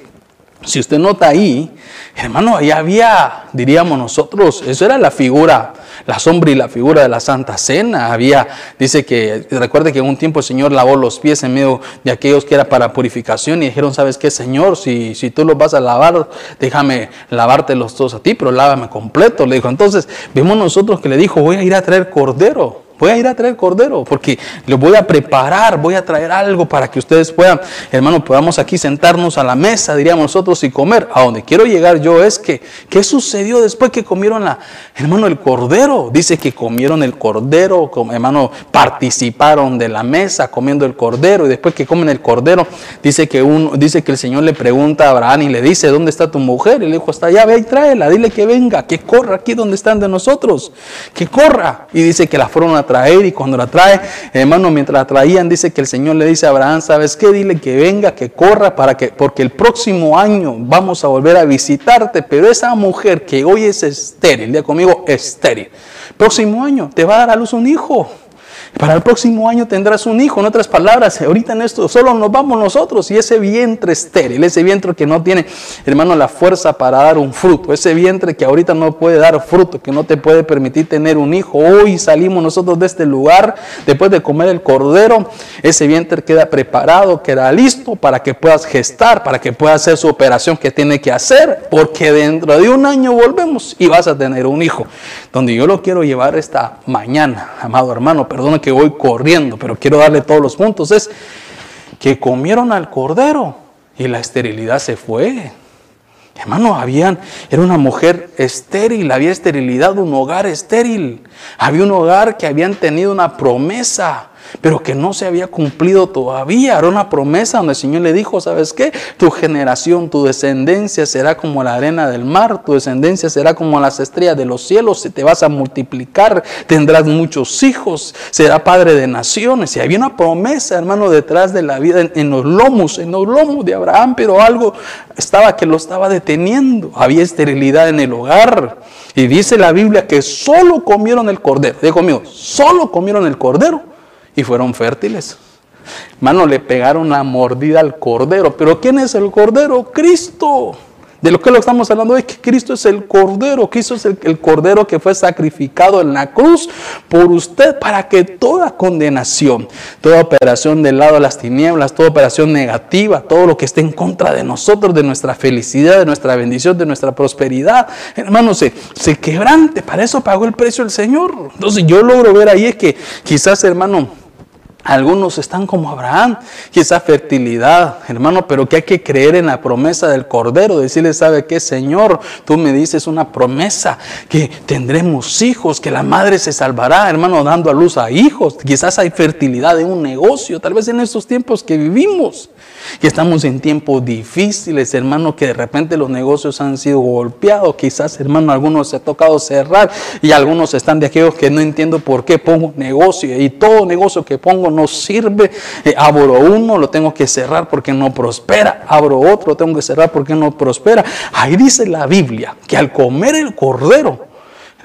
si 0.66 0.80
usted 0.80 0.98
nota 0.98 1.28
ahí, 1.28 1.70
hermano, 2.14 2.56
ahí 2.56 2.70
había, 2.70 3.44
diríamos 3.52 3.98
nosotros, 3.98 4.62
eso 4.66 4.84
era 4.84 4.98
la 4.98 5.10
figura 5.10 5.72
la 6.06 6.18
sombra 6.18 6.50
y 6.50 6.54
la 6.54 6.68
figura 6.68 7.02
de 7.02 7.08
la 7.08 7.20
Santa 7.20 7.56
Cena. 7.56 8.12
Había, 8.12 8.46
dice 8.78 9.04
que, 9.04 9.46
recuerde 9.50 9.92
que 9.92 10.00
en 10.00 10.06
un 10.06 10.16
tiempo 10.16 10.40
el 10.40 10.44
Señor 10.44 10.72
lavó 10.72 10.96
los 10.96 11.18
pies 11.18 11.42
en 11.42 11.54
medio 11.54 11.80
de 12.04 12.10
aquellos 12.10 12.44
que 12.44 12.54
era 12.54 12.68
para 12.68 12.92
purificación 12.92 13.62
y 13.62 13.66
dijeron, 13.66 13.94
¿sabes 13.94 14.18
qué, 14.18 14.30
Señor? 14.30 14.76
Si, 14.76 15.14
si 15.14 15.30
tú 15.30 15.44
los 15.44 15.56
vas 15.56 15.74
a 15.74 15.80
lavar, 15.80 16.28
déjame 16.60 17.10
lavarte 17.30 17.74
los 17.74 17.94
todos 17.94 18.14
a 18.14 18.20
ti, 18.20 18.34
pero 18.34 18.52
lávame 18.52 18.88
completo. 18.88 19.46
Le 19.46 19.56
dijo, 19.56 19.68
entonces, 19.68 20.08
vemos 20.34 20.56
nosotros 20.56 21.00
que 21.00 21.08
le 21.08 21.16
dijo, 21.16 21.40
voy 21.40 21.56
a 21.56 21.62
ir 21.62 21.74
a 21.74 21.82
traer 21.82 22.10
cordero. 22.10 22.85
Voy 22.98 23.10
a 23.10 23.16
ir 23.16 23.26
a 23.26 23.34
traer 23.34 23.56
cordero 23.56 24.04
porque 24.04 24.38
le 24.66 24.74
voy 24.74 24.96
a 24.96 25.06
preparar, 25.06 25.80
voy 25.80 25.94
a 25.94 26.04
traer 26.04 26.32
algo 26.32 26.66
para 26.66 26.90
que 26.90 26.98
ustedes 26.98 27.30
puedan, 27.30 27.60
hermano, 27.92 28.24
podamos 28.24 28.58
aquí 28.58 28.78
sentarnos 28.78 29.36
a 29.36 29.44
la 29.44 29.54
mesa, 29.54 29.94
diríamos 29.94 30.22
nosotros, 30.22 30.62
y 30.64 30.70
comer. 30.70 31.08
A 31.12 31.22
donde 31.22 31.42
quiero 31.42 31.64
llegar 31.64 32.00
yo 32.00 32.22
es 32.24 32.38
que, 32.38 32.62
¿qué 32.88 33.02
sucedió 33.02 33.60
después 33.60 33.90
que 33.90 34.04
comieron 34.04 34.44
la, 34.44 34.58
hermano, 34.94 35.26
el 35.26 35.38
cordero? 35.38 36.10
Dice 36.12 36.38
que 36.38 36.52
comieron 36.52 37.02
el 37.02 37.18
cordero, 37.18 37.90
hermano, 38.10 38.50
participaron 38.70 39.78
de 39.78 39.88
la 39.88 40.02
mesa 40.02 40.50
comiendo 40.50 40.86
el 40.86 40.96
cordero 40.96 41.46
y 41.46 41.48
después 41.48 41.74
que 41.74 41.86
comen 41.86 42.08
el 42.08 42.20
cordero, 42.20 42.66
dice 43.02 43.28
que, 43.28 43.42
uno, 43.42 43.72
dice 43.76 44.02
que 44.02 44.12
el 44.12 44.18
Señor 44.18 44.42
le 44.42 44.54
pregunta 44.54 45.06
a 45.06 45.10
Abraham 45.10 45.42
y 45.42 45.48
le 45.50 45.60
dice, 45.60 45.88
¿dónde 45.88 46.10
está 46.10 46.30
tu 46.30 46.38
mujer? 46.38 46.82
Y 46.82 46.86
le 46.86 46.92
dijo, 46.92 47.10
está 47.10 47.26
allá, 47.26 47.44
ve 47.44 47.58
y 47.58 47.62
tráela, 47.62 48.08
dile 48.08 48.30
que 48.30 48.46
venga, 48.46 48.86
que 48.86 49.00
corra 49.00 49.36
aquí 49.36 49.54
donde 49.54 49.74
están 49.74 50.00
de 50.00 50.08
nosotros, 50.08 50.72
que 51.12 51.26
corra. 51.26 51.88
Y 51.92 52.02
dice 52.02 52.26
que 52.26 52.38
la 52.38 52.48
fueron 52.48 52.74
a 52.76 52.85
traer 52.86 53.24
y 53.24 53.32
cuando 53.32 53.56
la 53.56 53.66
trae, 53.66 54.00
hermano, 54.32 54.70
mientras 54.70 54.94
la 54.94 55.06
traían, 55.06 55.48
dice 55.48 55.72
que 55.72 55.80
el 55.80 55.86
Señor 55.86 56.16
le 56.16 56.26
dice 56.26 56.46
a 56.46 56.50
Abraham, 56.50 56.80
¿sabes 56.80 57.16
qué? 57.16 57.32
Dile 57.32 57.60
que 57.60 57.76
venga, 57.76 58.14
que 58.14 58.30
corra, 58.30 58.74
para 58.74 58.96
que, 58.96 59.08
porque 59.08 59.42
el 59.42 59.50
próximo 59.50 60.18
año 60.18 60.56
vamos 60.58 61.04
a 61.04 61.08
volver 61.08 61.36
a 61.36 61.44
visitarte, 61.44 62.22
pero 62.22 62.50
esa 62.50 62.74
mujer 62.74 63.24
que 63.24 63.44
hoy 63.44 63.64
es 63.64 63.82
estéril, 63.82 64.52
ya 64.52 64.62
conmigo, 64.62 65.04
estéril, 65.06 65.68
próximo 66.16 66.64
año 66.64 66.90
te 66.94 67.04
va 67.04 67.16
a 67.16 67.18
dar 67.18 67.30
a 67.30 67.36
luz 67.36 67.52
un 67.52 67.66
hijo. 67.66 68.08
Para 68.78 68.92
el 68.92 69.00
próximo 69.00 69.48
año 69.48 69.66
tendrás 69.66 70.04
un 70.04 70.20
hijo. 70.20 70.40
En 70.40 70.46
otras 70.46 70.68
palabras, 70.68 71.22
ahorita 71.22 71.54
en 71.54 71.62
esto 71.62 71.88
solo 71.88 72.12
nos 72.12 72.30
vamos 72.30 72.58
nosotros 72.58 73.10
y 73.10 73.16
ese 73.16 73.38
vientre 73.38 73.94
estéril, 73.94 74.44
ese 74.44 74.62
vientre 74.62 74.94
que 74.94 75.06
no 75.06 75.22
tiene, 75.22 75.46
hermano, 75.86 76.14
la 76.14 76.28
fuerza 76.28 76.74
para 76.74 76.98
dar 76.98 77.16
un 77.16 77.32
fruto, 77.32 77.72
ese 77.72 77.94
vientre 77.94 78.36
que 78.36 78.44
ahorita 78.44 78.74
no 78.74 78.98
puede 78.98 79.16
dar 79.16 79.42
fruto, 79.42 79.80
que 79.80 79.90
no 79.92 80.04
te 80.04 80.18
puede 80.18 80.44
permitir 80.44 80.90
tener 80.90 81.16
un 81.16 81.32
hijo. 81.32 81.56
Hoy 81.56 81.96
salimos 81.96 82.42
nosotros 82.42 82.78
de 82.78 82.84
este 82.84 83.06
lugar 83.06 83.54
después 83.86 84.10
de 84.10 84.20
comer 84.20 84.50
el 84.50 84.62
cordero. 84.62 85.30
Ese 85.62 85.86
vientre 85.86 86.22
queda 86.22 86.50
preparado, 86.50 87.22
queda 87.22 87.50
listo 87.52 87.96
para 87.96 88.22
que 88.22 88.34
puedas 88.34 88.66
gestar, 88.66 89.24
para 89.24 89.40
que 89.40 89.54
puedas 89.54 89.80
hacer 89.80 89.96
su 89.96 90.06
operación 90.06 90.54
que 90.54 90.70
tiene 90.70 91.00
que 91.00 91.10
hacer, 91.10 91.66
porque 91.70 92.12
dentro 92.12 92.60
de 92.60 92.68
un 92.68 92.84
año 92.84 93.12
volvemos 93.12 93.74
y 93.78 93.86
vas 93.86 94.06
a 94.06 94.18
tener 94.18 94.46
un 94.46 94.60
hijo. 94.60 94.86
donde 95.32 95.54
yo 95.54 95.66
lo 95.66 95.82
quiero 95.82 96.04
llevar 96.04 96.36
esta 96.36 96.78
mañana, 96.86 97.52
amado 97.62 97.90
hermano, 97.90 98.28
perdona 98.28 98.58
que 98.58 98.65
voy 98.70 98.92
corriendo, 98.98 99.56
pero 99.56 99.78
quiero 99.78 99.98
darle 99.98 100.20
todos 100.20 100.40
los 100.40 100.56
puntos, 100.56 100.90
es 100.90 101.10
que 101.98 102.18
comieron 102.18 102.72
al 102.72 102.90
cordero 102.90 103.56
y 103.98 104.08
la 104.08 104.20
esterilidad 104.20 104.78
se 104.78 104.96
fue. 104.96 105.52
Hermano, 106.34 106.76
habían, 106.76 107.18
era 107.50 107.62
una 107.62 107.78
mujer 107.78 108.30
estéril, 108.36 109.10
había 109.10 109.32
esterilidad, 109.32 109.96
un 109.98 110.12
hogar 110.12 110.46
estéril. 110.46 111.22
Había 111.56 111.82
un 111.82 111.90
hogar 111.92 112.36
que 112.36 112.46
habían 112.46 112.74
tenido 112.74 113.10
una 113.10 113.38
promesa, 113.38 114.28
pero 114.60 114.82
que 114.82 114.94
no 114.94 115.12
se 115.12 115.26
había 115.26 115.46
cumplido 115.46 116.08
todavía. 116.08 116.78
Era 116.78 116.88
una 116.88 117.08
promesa 117.08 117.58
donde 117.58 117.72
el 117.72 117.76
Señor 117.76 118.02
le 118.02 118.12
dijo, 118.12 118.40
¿sabes 118.40 118.72
qué? 118.72 118.92
Tu 119.16 119.30
generación, 119.30 120.10
tu 120.10 120.24
descendencia 120.24 121.06
será 121.06 121.36
como 121.36 121.62
la 121.62 121.74
arena 121.74 122.08
del 122.08 122.24
mar, 122.24 122.64
tu 122.64 122.74
descendencia 122.74 123.30
será 123.30 123.54
como 123.54 123.80
las 123.80 124.00
estrellas 124.00 124.36
de 124.36 124.44
los 124.44 124.62
cielos, 124.62 125.06
te 125.12 125.24
vas 125.24 125.42
a 125.42 125.48
multiplicar, 125.48 126.42
tendrás 126.66 127.06
muchos 127.06 127.62
hijos, 127.62 128.14
será 128.30 128.64
padre 128.64 128.94
de 128.94 129.06
naciones. 129.06 129.76
Y 129.76 129.80
había 129.80 129.98
una 129.98 130.16
promesa, 130.16 130.76
hermano, 130.76 131.10
detrás 131.10 131.52
de 131.52 131.62
la 131.62 131.78
vida, 131.78 132.10
en, 132.14 132.30
los 132.30 132.44
lomos, 132.44 132.98
en 132.98 133.12
los 133.12 133.26
lomos 133.26 133.64
de 133.64 133.74
Abraham, 133.74 134.14
pero 134.16 134.40
algo 134.40 134.72
estaba 135.16 135.56
que 135.56 135.66
lo 135.66 135.76
estaba 135.76 136.08
deteniendo. 136.08 136.90
Había 136.94 137.22
esterilidad 137.22 137.88
en 137.88 138.00
el 138.00 138.12
hogar. 138.12 138.78
Y 139.14 139.26
dice 139.26 139.56
la 139.56 139.72
Biblia 139.72 140.06
que 140.06 140.22
solo 140.22 140.84
comieron 140.84 141.28
el 141.28 141.40
cordero. 141.40 141.76
Digo 141.80 141.94
conmigo, 141.94 142.22
solo 142.26 142.90
comieron 142.90 143.26
el 143.26 143.38
cordero 143.38 143.95
y 144.36 144.44
fueron 144.44 144.74
fértiles. 144.74 145.36
Hermano, 146.16 146.46
le 146.46 146.60
pegaron 146.60 147.06
una 147.06 147.22
mordida 147.22 147.80
al 147.80 147.98
cordero. 147.98 148.56
¿Pero 148.56 148.80
quién 148.80 148.98
es 148.98 149.14
el 149.14 149.30
cordero? 149.30 149.90
Cristo. 149.92 150.76
De 151.20 151.30
lo 151.30 151.40
que 151.40 151.50
lo 151.50 151.58
estamos 151.58 151.90
hablando 151.90 152.16
es 152.16 152.24
que 152.24 152.36
Cristo 152.36 152.74
es 152.74 152.84
el 152.84 153.06
Cordero, 153.06 153.68
Cristo 153.70 153.94
es 153.94 154.04
el, 154.04 154.38
Cordero 154.38 154.86
que 154.86 155.00
fue 155.00 155.14
sacrificado 155.14 156.00
en 156.00 156.12
la 156.12 156.32
cruz 156.32 156.68
por 157.08 157.32
usted 157.32 157.78
para 157.78 158.06
que 158.06 158.22
toda 158.22 158.76
condenación, 158.76 159.66
toda 160.00 160.20
operación 160.20 160.82
del 160.82 160.98
lado 160.98 161.14
de 161.14 161.20
las 161.20 161.38
tinieblas, 161.38 161.94
toda 161.94 162.10
operación 162.10 162.52
negativa, 162.52 163.22
todo 163.22 163.46
lo 163.46 163.56
que 163.56 163.64
esté 163.64 163.80
en 163.80 163.92
contra 163.92 164.34
de 164.34 164.44
nosotros, 164.44 164.94
de 164.94 165.02
nuestra 165.02 165.34
felicidad, 165.34 165.98
de 165.98 166.06
nuestra 166.06 166.36
bendición, 166.36 166.76
de 166.76 166.86
nuestra 166.86 167.12
prosperidad, 167.12 167.88
hermano, 168.14 168.54
se, 168.54 168.72
se 168.94 169.16
quebrante. 169.16 169.82
Para 169.82 170.04
eso 170.04 170.20
pagó 170.20 170.44
el 170.44 170.52
precio 170.52 170.84
el 170.84 170.90
Señor. 170.90 171.32
Entonces 171.54 171.84
yo 171.86 172.02
logro 172.02 172.32
ver 172.34 172.50
ahí 172.50 172.66
es 172.66 172.76
que 172.76 172.94
quizás, 173.24 173.64
hermano, 173.64 174.25
algunos 174.86 175.38
están 175.38 175.66
como 175.66 175.90
Abraham, 175.90 176.38
y 176.72 176.80
esa 176.80 177.00
fertilidad, 177.00 177.98
hermano, 178.08 178.46
pero 178.46 178.68
que 178.68 178.76
hay 178.76 178.82
que 178.82 179.02
creer 179.02 179.34
en 179.34 179.46
la 179.46 179.60
promesa 179.60 180.08
del 180.08 180.28
Cordero, 180.28 180.78
decirle, 180.78 181.12
¿sabe 181.12 181.44
qué, 181.46 181.60
Señor? 181.60 182.20
Tú 182.44 182.56
me 182.56 182.72
dices 182.72 183.06
una 183.06 183.32
promesa, 183.32 183.98
que 184.28 184.50
tendremos 184.66 185.42
hijos, 185.42 185.80
que 185.80 185.90
la 185.90 186.02
madre 186.02 186.38
se 186.38 186.52
salvará, 186.52 187.10
hermano, 187.10 187.42
dando 187.42 187.70
a 187.70 187.74
luz 187.74 187.98
a 187.98 188.10
hijos. 188.10 188.56
Quizás 188.64 188.98
hay 188.98 189.10
fertilidad 189.10 189.78
en 189.80 189.88
un 189.88 190.02
negocio, 190.02 190.60
tal 190.60 190.74
vez 190.74 190.88
en 190.88 191.00
estos 191.00 191.26
tiempos 191.26 191.62
que 191.62 191.76
vivimos. 191.76 192.50
Y 193.02 193.06
estamos 193.06 193.44
en 193.44 193.60
tiempos 193.60 194.04
difíciles, 194.04 194.94
hermano, 194.94 195.34
que 195.34 195.48
de 195.48 195.52
repente 195.54 195.96
los 195.96 196.08
negocios 196.08 196.60
han 196.60 196.78
sido 196.78 197.00
golpeados. 197.00 197.74
Quizás, 197.74 198.20
hermano, 198.20 198.52
algunos 198.52 198.88
se 198.88 198.96
ha 198.96 199.00
tocado 199.00 199.38
cerrar 199.38 199.90
y 200.22 200.32
algunos 200.32 200.74
están 200.74 201.00
de 201.00 201.06
aquellos 201.06 201.34
que 201.34 201.50
no 201.50 201.60
entiendo 201.60 201.98
por 201.98 202.24
qué 202.24 202.38
pongo 202.38 202.72
negocio 202.76 203.40
y 203.40 203.50
todo 203.50 203.84
negocio 203.86 204.24
que 204.24 204.38
pongo 204.38 204.70
no 204.76 204.86
sirve. 204.86 205.50
Eh, 205.84 205.94
abro 205.96 206.38
uno, 206.40 206.78
lo 206.78 206.88
tengo 206.90 207.12
que 207.12 207.26
cerrar 207.26 207.68
porque 207.68 207.92
no 207.92 208.12
prospera. 208.12 208.84
Abro 208.86 209.18
otro, 209.18 209.48
lo 209.48 209.56
tengo 209.56 209.74
que 209.74 209.82
cerrar 209.82 210.12
porque 210.12 210.34
no 210.34 210.56
prospera. 210.56 211.04
Ahí 211.32 211.56
dice 211.56 211.86
la 211.86 212.06
Biblia 212.06 212.56
que 212.66 212.76
al 212.76 212.92
comer 212.92 213.34
el 213.34 213.54
cordero, 213.54 214.26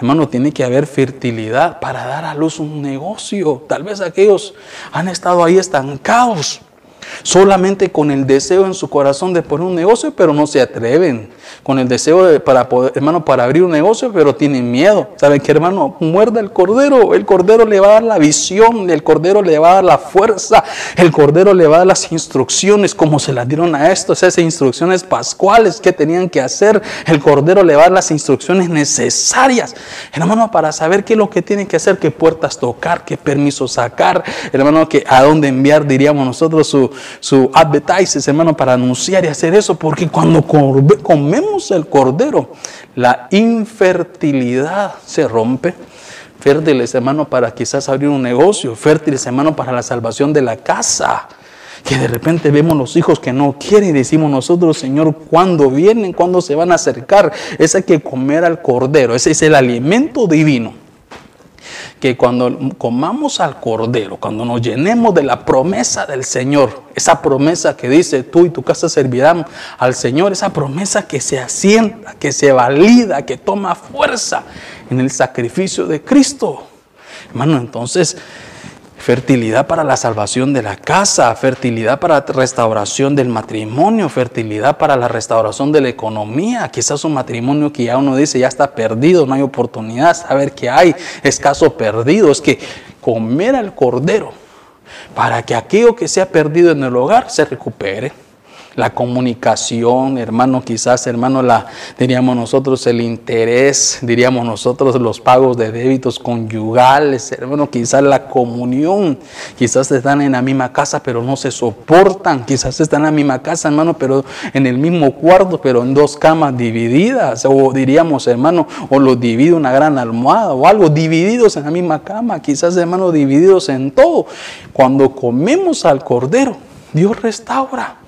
Hermano, 0.01 0.27
tiene 0.27 0.51
que 0.51 0.63
haber 0.63 0.87
fertilidad 0.87 1.79
para 1.79 2.07
dar 2.07 2.25
a 2.25 2.33
luz 2.33 2.59
un 2.59 2.81
negocio. 2.81 3.63
Tal 3.67 3.83
vez 3.83 4.01
aquellos 4.01 4.55
han 4.91 5.07
estado 5.07 5.43
ahí 5.43 5.59
estancados 5.59 6.61
solamente 7.23 7.91
con 7.91 8.11
el 8.11 8.25
deseo 8.25 8.65
en 8.65 8.73
su 8.73 8.89
corazón 8.89 9.33
de 9.33 9.41
poner 9.41 9.67
un 9.67 9.75
negocio, 9.75 10.13
pero 10.15 10.33
no 10.33 10.47
se 10.47 10.61
atreven 10.61 11.29
con 11.63 11.79
el 11.79 11.87
deseo 11.87 12.25
de, 12.25 12.39
para 12.39 12.69
poder, 12.69 12.93
hermano, 12.95 13.23
para 13.23 13.43
abrir 13.43 13.63
un 13.63 13.71
negocio, 13.71 14.11
pero 14.11 14.35
tienen 14.35 14.71
miedo. 14.71 15.09
¿Saben 15.17 15.39
qué, 15.39 15.51
hermano? 15.51 15.95
Muerda 15.99 16.39
el 16.39 16.51
cordero. 16.51 17.13
El 17.13 17.25
cordero 17.25 17.65
le 17.65 17.79
va 17.79 17.87
a 17.87 17.93
dar 17.93 18.03
la 18.03 18.17
visión, 18.17 18.89
el 18.89 19.03
cordero 19.03 19.41
le 19.41 19.59
va 19.59 19.71
a 19.71 19.73
dar 19.75 19.83
la 19.83 19.97
fuerza, 19.97 20.63
el 20.95 21.11
cordero 21.11 21.53
le 21.53 21.67
va 21.67 21.75
a 21.75 21.79
dar 21.79 21.87
las 21.87 22.11
instrucciones, 22.11 22.95
como 22.95 23.19
se 23.19 23.33
las 23.33 23.47
dieron 23.47 23.75
a 23.75 23.91
estos, 23.91 24.23
esas 24.23 24.43
instrucciones 24.43 25.03
pascuales 25.03 25.79
que 25.79 25.91
tenían 25.91 26.29
que 26.29 26.41
hacer. 26.41 26.81
El 27.05 27.19
cordero 27.19 27.63
le 27.63 27.75
va 27.75 27.81
a 27.81 27.85
dar 27.85 27.93
las 27.93 28.11
instrucciones 28.11 28.69
necesarias, 28.69 29.75
hermano, 30.13 30.51
para 30.51 30.71
saber 30.71 31.03
qué 31.03 31.13
es 31.13 31.17
lo 31.17 31.29
que 31.29 31.41
tiene 31.41 31.67
que 31.67 31.75
hacer, 31.75 31.99
qué 31.99 32.11
puertas 32.11 32.57
tocar, 32.57 33.05
qué 33.05 33.17
permiso 33.17 33.67
sacar, 33.67 34.23
hermano, 34.51 34.87
que 34.89 35.03
a 35.07 35.23
dónde 35.23 35.47
enviar, 35.47 35.85
diríamos 35.85 36.25
nosotros, 36.25 36.67
su, 36.67 36.91
su 37.19 37.49
advertises, 37.53 38.27
hermano, 38.27 38.55
para 38.55 38.73
anunciar 38.73 39.25
y 39.25 39.27
hacer 39.27 39.53
eso, 39.55 39.75
porque 39.75 40.07
cuando 40.07 40.43
comemos 40.43 41.71
el 41.71 41.87
cordero, 41.87 42.51
la 42.95 43.27
infertilidad 43.31 44.95
se 45.05 45.27
rompe. 45.27 45.73
Fértiles, 46.39 46.95
hermano, 46.95 47.29
para 47.29 47.53
quizás 47.53 47.87
abrir 47.87 48.09
un 48.09 48.23
negocio. 48.23 48.75
Fértiles, 48.75 49.25
hermano, 49.27 49.55
para 49.55 49.71
la 49.71 49.83
salvación 49.83 50.33
de 50.33 50.41
la 50.41 50.57
casa. 50.57 51.27
Que 51.83 51.97
de 51.97 52.07
repente 52.07 52.51
vemos 52.51 52.77
los 52.77 52.95
hijos 52.95 53.19
que 53.19 53.33
no 53.33 53.55
quieren 53.59 53.89
y 53.89 53.93
decimos 53.93 54.29
nosotros, 54.29 54.77
Señor, 54.77 55.15
¿cuándo 55.29 55.69
vienen? 55.69 56.13
¿Cuándo 56.13 56.41
se 56.41 56.55
van 56.55 56.71
a 56.71 56.75
acercar? 56.75 57.31
Es 57.57 57.75
hay 57.75 57.83
que 57.83 58.01
comer 58.01 58.43
al 58.43 58.61
cordero. 58.61 59.15
Ese 59.15 59.31
es 59.31 59.41
el 59.41 59.55
alimento 59.55 60.27
divino 60.27 60.73
que 62.01 62.17
cuando 62.17 62.57
comamos 62.79 63.39
al 63.39 63.59
Cordero, 63.59 64.17
cuando 64.17 64.43
nos 64.43 64.59
llenemos 64.59 65.13
de 65.13 65.21
la 65.21 65.45
promesa 65.45 66.07
del 66.07 66.23
Señor, 66.23 66.81
esa 66.95 67.21
promesa 67.21 67.77
que 67.77 67.87
dice 67.87 68.23
tú 68.23 68.47
y 68.47 68.49
tu 68.49 68.63
casa 68.63 68.89
servirán 68.89 69.45
al 69.77 69.93
Señor, 69.93 70.31
esa 70.31 70.51
promesa 70.51 71.07
que 71.07 71.21
se 71.21 71.39
asienta, 71.39 72.15
que 72.15 72.31
se 72.31 72.51
valida, 72.51 73.23
que 73.23 73.37
toma 73.37 73.75
fuerza 73.75 74.43
en 74.89 74.99
el 74.99 75.11
sacrificio 75.11 75.85
de 75.85 76.01
Cristo. 76.01 76.63
Hermano, 77.29 77.57
entonces 77.57 78.17
fertilidad 79.01 79.65
para 79.65 79.83
la 79.83 79.97
salvación 79.97 80.53
de 80.53 80.61
la 80.61 80.75
casa, 80.75 81.35
fertilidad 81.35 81.99
para 81.99 82.19
la 82.19 82.25
restauración 82.25 83.15
del 83.15 83.29
matrimonio, 83.29 84.07
fertilidad 84.09 84.77
para 84.77 84.95
la 84.95 85.07
restauración 85.07 85.71
de 85.71 85.81
la 85.81 85.89
economía. 85.89 86.69
Quizás 86.69 87.03
un 87.03 87.15
matrimonio 87.15 87.73
que 87.73 87.85
ya 87.85 87.97
uno 87.97 88.15
dice 88.15 88.39
ya 88.39 88.47
está 88.47 88.75
perdido, 88.75 89.25
no 89.25 89.33
hay 89.33 89.41
oportunidad, 89.41 90.15
saber 90.15 90.53
que 90.53 90.69
hay, 90.69 90.95
es 91.23 91.39
caso 91.39 91.75
perdido, 91.75 92.31
es 92.31 92.41
que 92.41 92.59
comer 93.01 93.55
al 93.55 93.73
cordero 93.73 94.31
para 95.15 95.41
que 95.43 95.55
aquello 95.55 95.95
que 95.95 96.07
se 96.07 96.21
ha 96.21 96.29
perdido 96.29 96.71
en 96.71 96.83
el 96.83 96.95
hogar 96.95 97.29
se 97.29 97.43
recupere 97.45 98.13
la 98.75 98.91
comunicación, 98.91 100.17
hermano, 100.17 100.63
quizás, 100.63 101.05
hermano, 101.05 101.41
la, 101.41 101.65
diríamos 101.99 102.37
nosotros, 102.37 102.87
el 102.87 103.01
interés, 103.01 103.99
diríamos 104.01 104.45
nosotros, 104.45 104.95
los 104.95 105.19
pagos 105.19 105.57
de 105.57 105.71
débitos 105.71 106.17
conyugales, 106.19 107.33
hermano, 107.33 107.69
quizás 107.69 108.01
la 108.01 108.27
comunión, 108.27 109.17
quizás 109.57 109.91
están 109.91 110.21
en 110.21 110.31
la 110.31 110.41
misma 110.41 110.71
casa, 110.71 111.03
pero 111.03 111.21
no 111.21 111.35
se 111.35 111.51
soportan, 111.51 112.45
quizás 112.45 112.79
están 112.79 113.01
en 113.01 113.05
la 113.05 113.11
misma 113.11 113.41
casa, 113.41 113.67
hermano, 113.67 113.93
pero 113.97 114.23
en 114.53 114.65
el 114.65 114.77
mismo 114.77 115.11
cuarto, 115.15 115.59
pero 115.59 115.81
en 115.81 115.93
dos 115.93 116.15
camas 116.15 116.55
divididas, 116.57 117.45
o 117.45 117.73
diríamos, 117.73 118.25
hermano, 118.27 118.67
o 118.89 118.99
los 118.99 119.19
divide 119.19 119.53
una 119.53 119.73
gran 119.73 119.97
almohada, 119.97 120.53
o 120.53 120.65
algo, 120.65 120.87
divididos 120.89 121.57
en 121.57 121.65
la 121.65 121.71
misma 121.71 122.03
cama, 122.03 122.41
quizás, 122.41 122.77
hermano, 122.77 123.11
divididos 123.11 123.67
en 123.67 123.91
todo. 123.91 124.27
Cuando 124.71 125.13
comemos 125.13 125.85
al 125.85 126.05
Cordero, 126.05 126.55
Dios 126.93 127.21
restaura. 127.21 128.00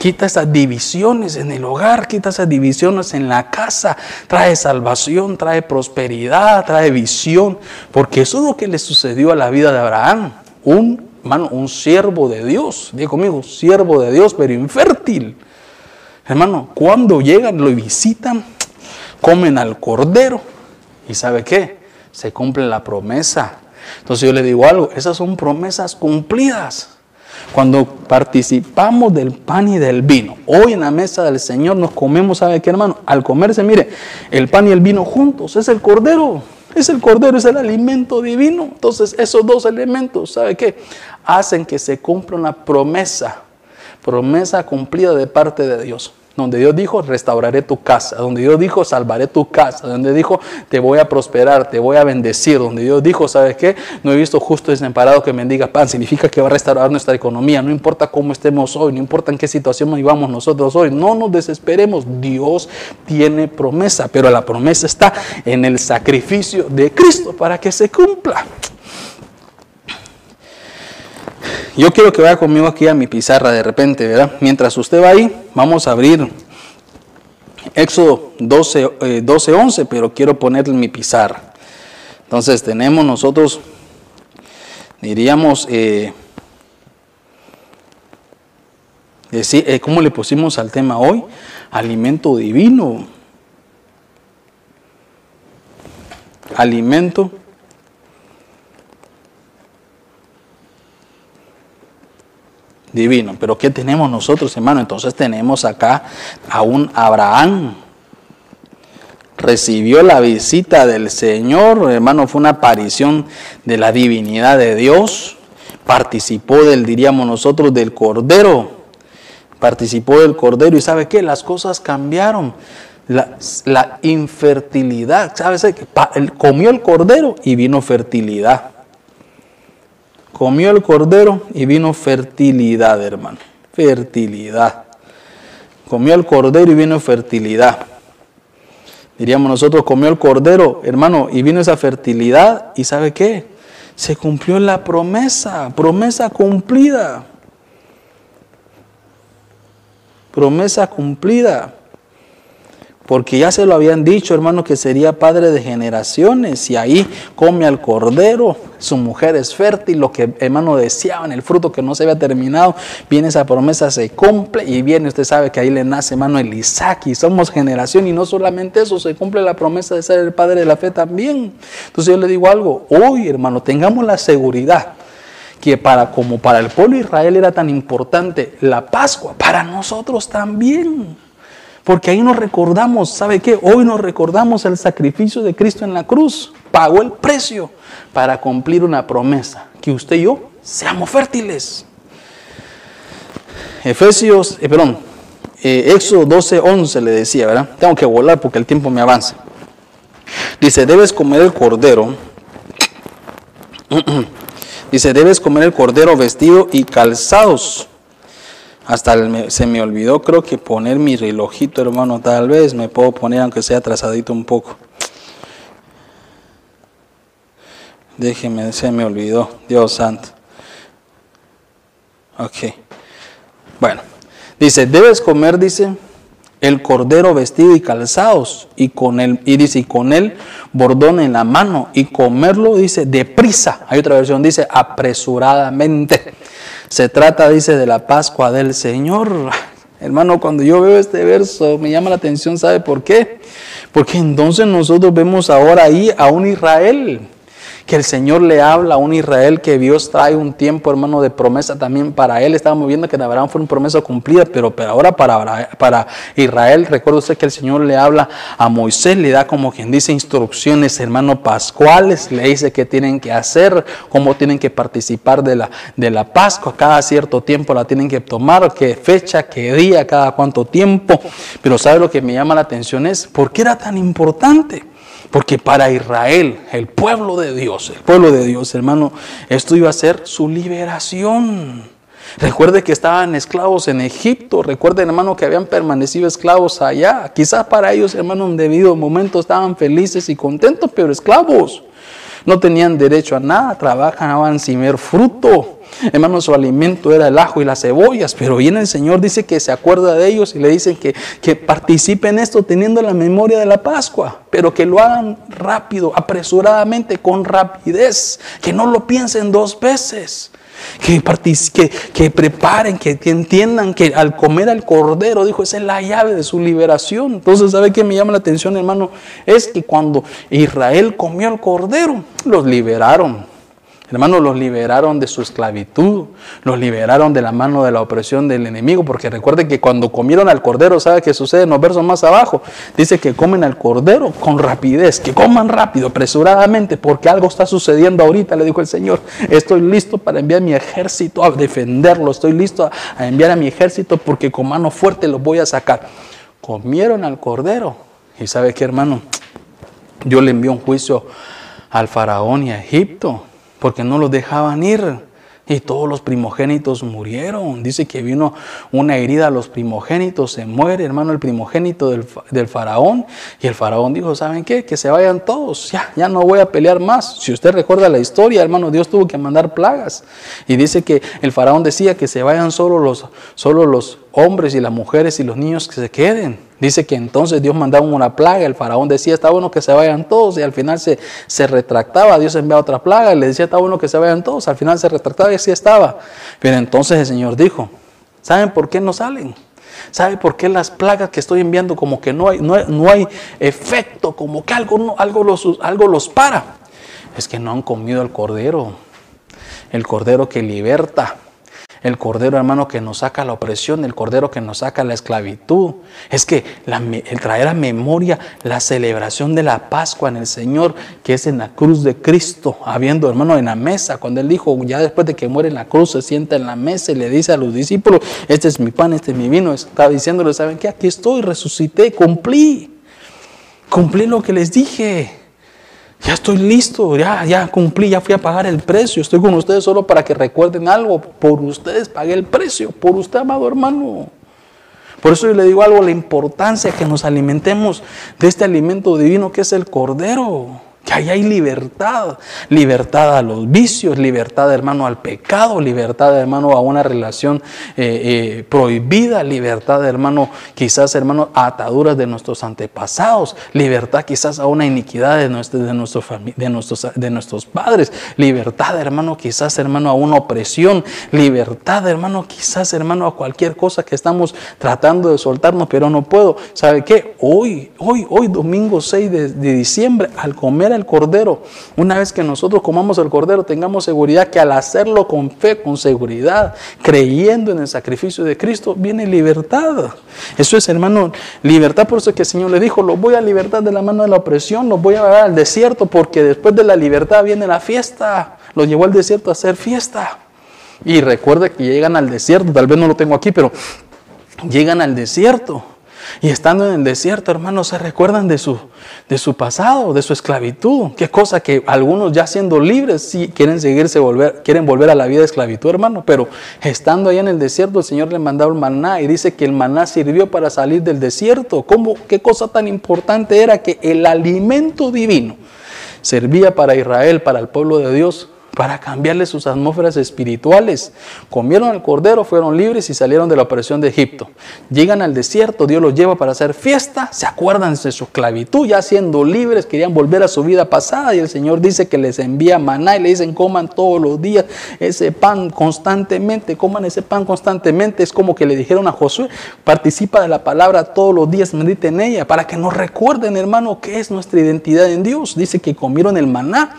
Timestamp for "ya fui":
428.10-428.34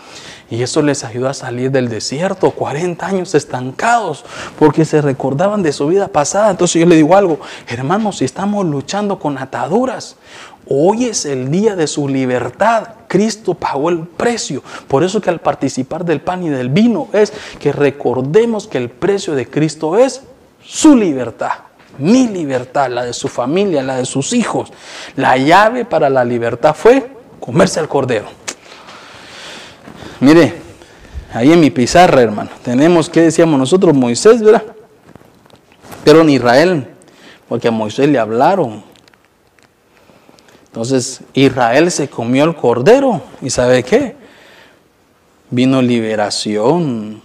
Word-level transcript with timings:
y 0.52 0.62
eso 0.62 0.82
les 0.82 1.02
ayudó 1.02 1.30
a 1.30 1.34
salir 1.34 1.70
del 1.70 1.88
desierto, 1.88 2.50
40 2.50 3.06
años 3.06 3.34
estancados, 3.34 4.22
porque 4.58 4.84
se 4.84 5.00
recordaban 5.00 5.62
de 5.62 5.72
su 5.72 5.86
vida 5.86 6.08
pasada. 6.08 6.50
Entonces 6.50 6.78
yo 6.78 6.86
le 6.86 6.96
digo 6.96 7.16
algo, 7.16 7.40
hermanos, 7.68 8.18
si 8.18 8.26
estamos 8.26 8.66
luchando 8.66 9.18
con 9.18 9.38
ataduras, 9.38 10.16
hoy 10.68 11.06
es 11.06 11.24
el 11.24 11.50
día 11.50 11.74
de 11.74 11.86
su 11.86 12.06
libertad. 12.06 12.88
Cristo 13.08 13.54
pagó 13.54 13.88
el 13.88 14.00
precio. 14.00 14.62
Por 14.88 15.04
eso 15.04 15.22
que 15.22 15.30
al 15.30 15.40
participar 15.40 16.04
del 16.04 16.20
pan 16.20 16.42
y 16.42 16.50
del 16.50 16.68
vino 16.68 17.08
es 17.14 17.32
que 17.58 17.72
recordemos 17.72 18.66
que 18.66 18.76
el 18.76 18.90
precio 18.90 19.34
de 19.34 19.48
Cristo 19.48 19.96
es 19.96 20.20
su 20.62 20.94
libertad 20.94 21.52
mi 21.98 22.26
libertad, 22.26 22.88
la 22.88 23.04
de 23.04 23.12
su 23.12 23.28
familia, 23.28 23.82
la 23.82 23.96
de 23.96 24.06
sus 24.06 24.32
hijos. 24.32 24.72
La 25.14 25.36
llave 25.36 25.84
para 25.84 26.08
la 26.08 26.24
libertad 26.24 26.74
fue 26.74 27.06
comerse 27.38 27.80
al 27.80 27.88
cordero. 27.88 28.41
Mire, 30.22 30.54
ahí 31.34 31.52
en 31.52 31.58
mi 31.58 31.70
pizarra, 31.70 32.22
hermano, 32.22 32.50
tenemos 32.62 33.10
que 33.10 33.22
decíamos 33.22 33.58
nosotros, 33.58 33.92
Moisés, 33.92 34.40
¿verdad? 34.40 34.62
Pero 36.04 36.20
en 36.20 36.30
Israel, 36.30 36.86
porque 37.48 37.66
a 37.66 37.72
Moisés 37.72 38.08
le 38.08 38.20
hablaron. 38.20 38.84
Entonces 40.66 41.22
Israel 41.34 41.90
se 41.90 42.08
comió 42.08 42.44
el 42.44 42.54
cordero 42.54 43.20
y 43.40 43.50
¿sabe 43.50 43.82
qué? 43.82 44.14
Vino 45.50 45.82
liberación. 45.82 47.20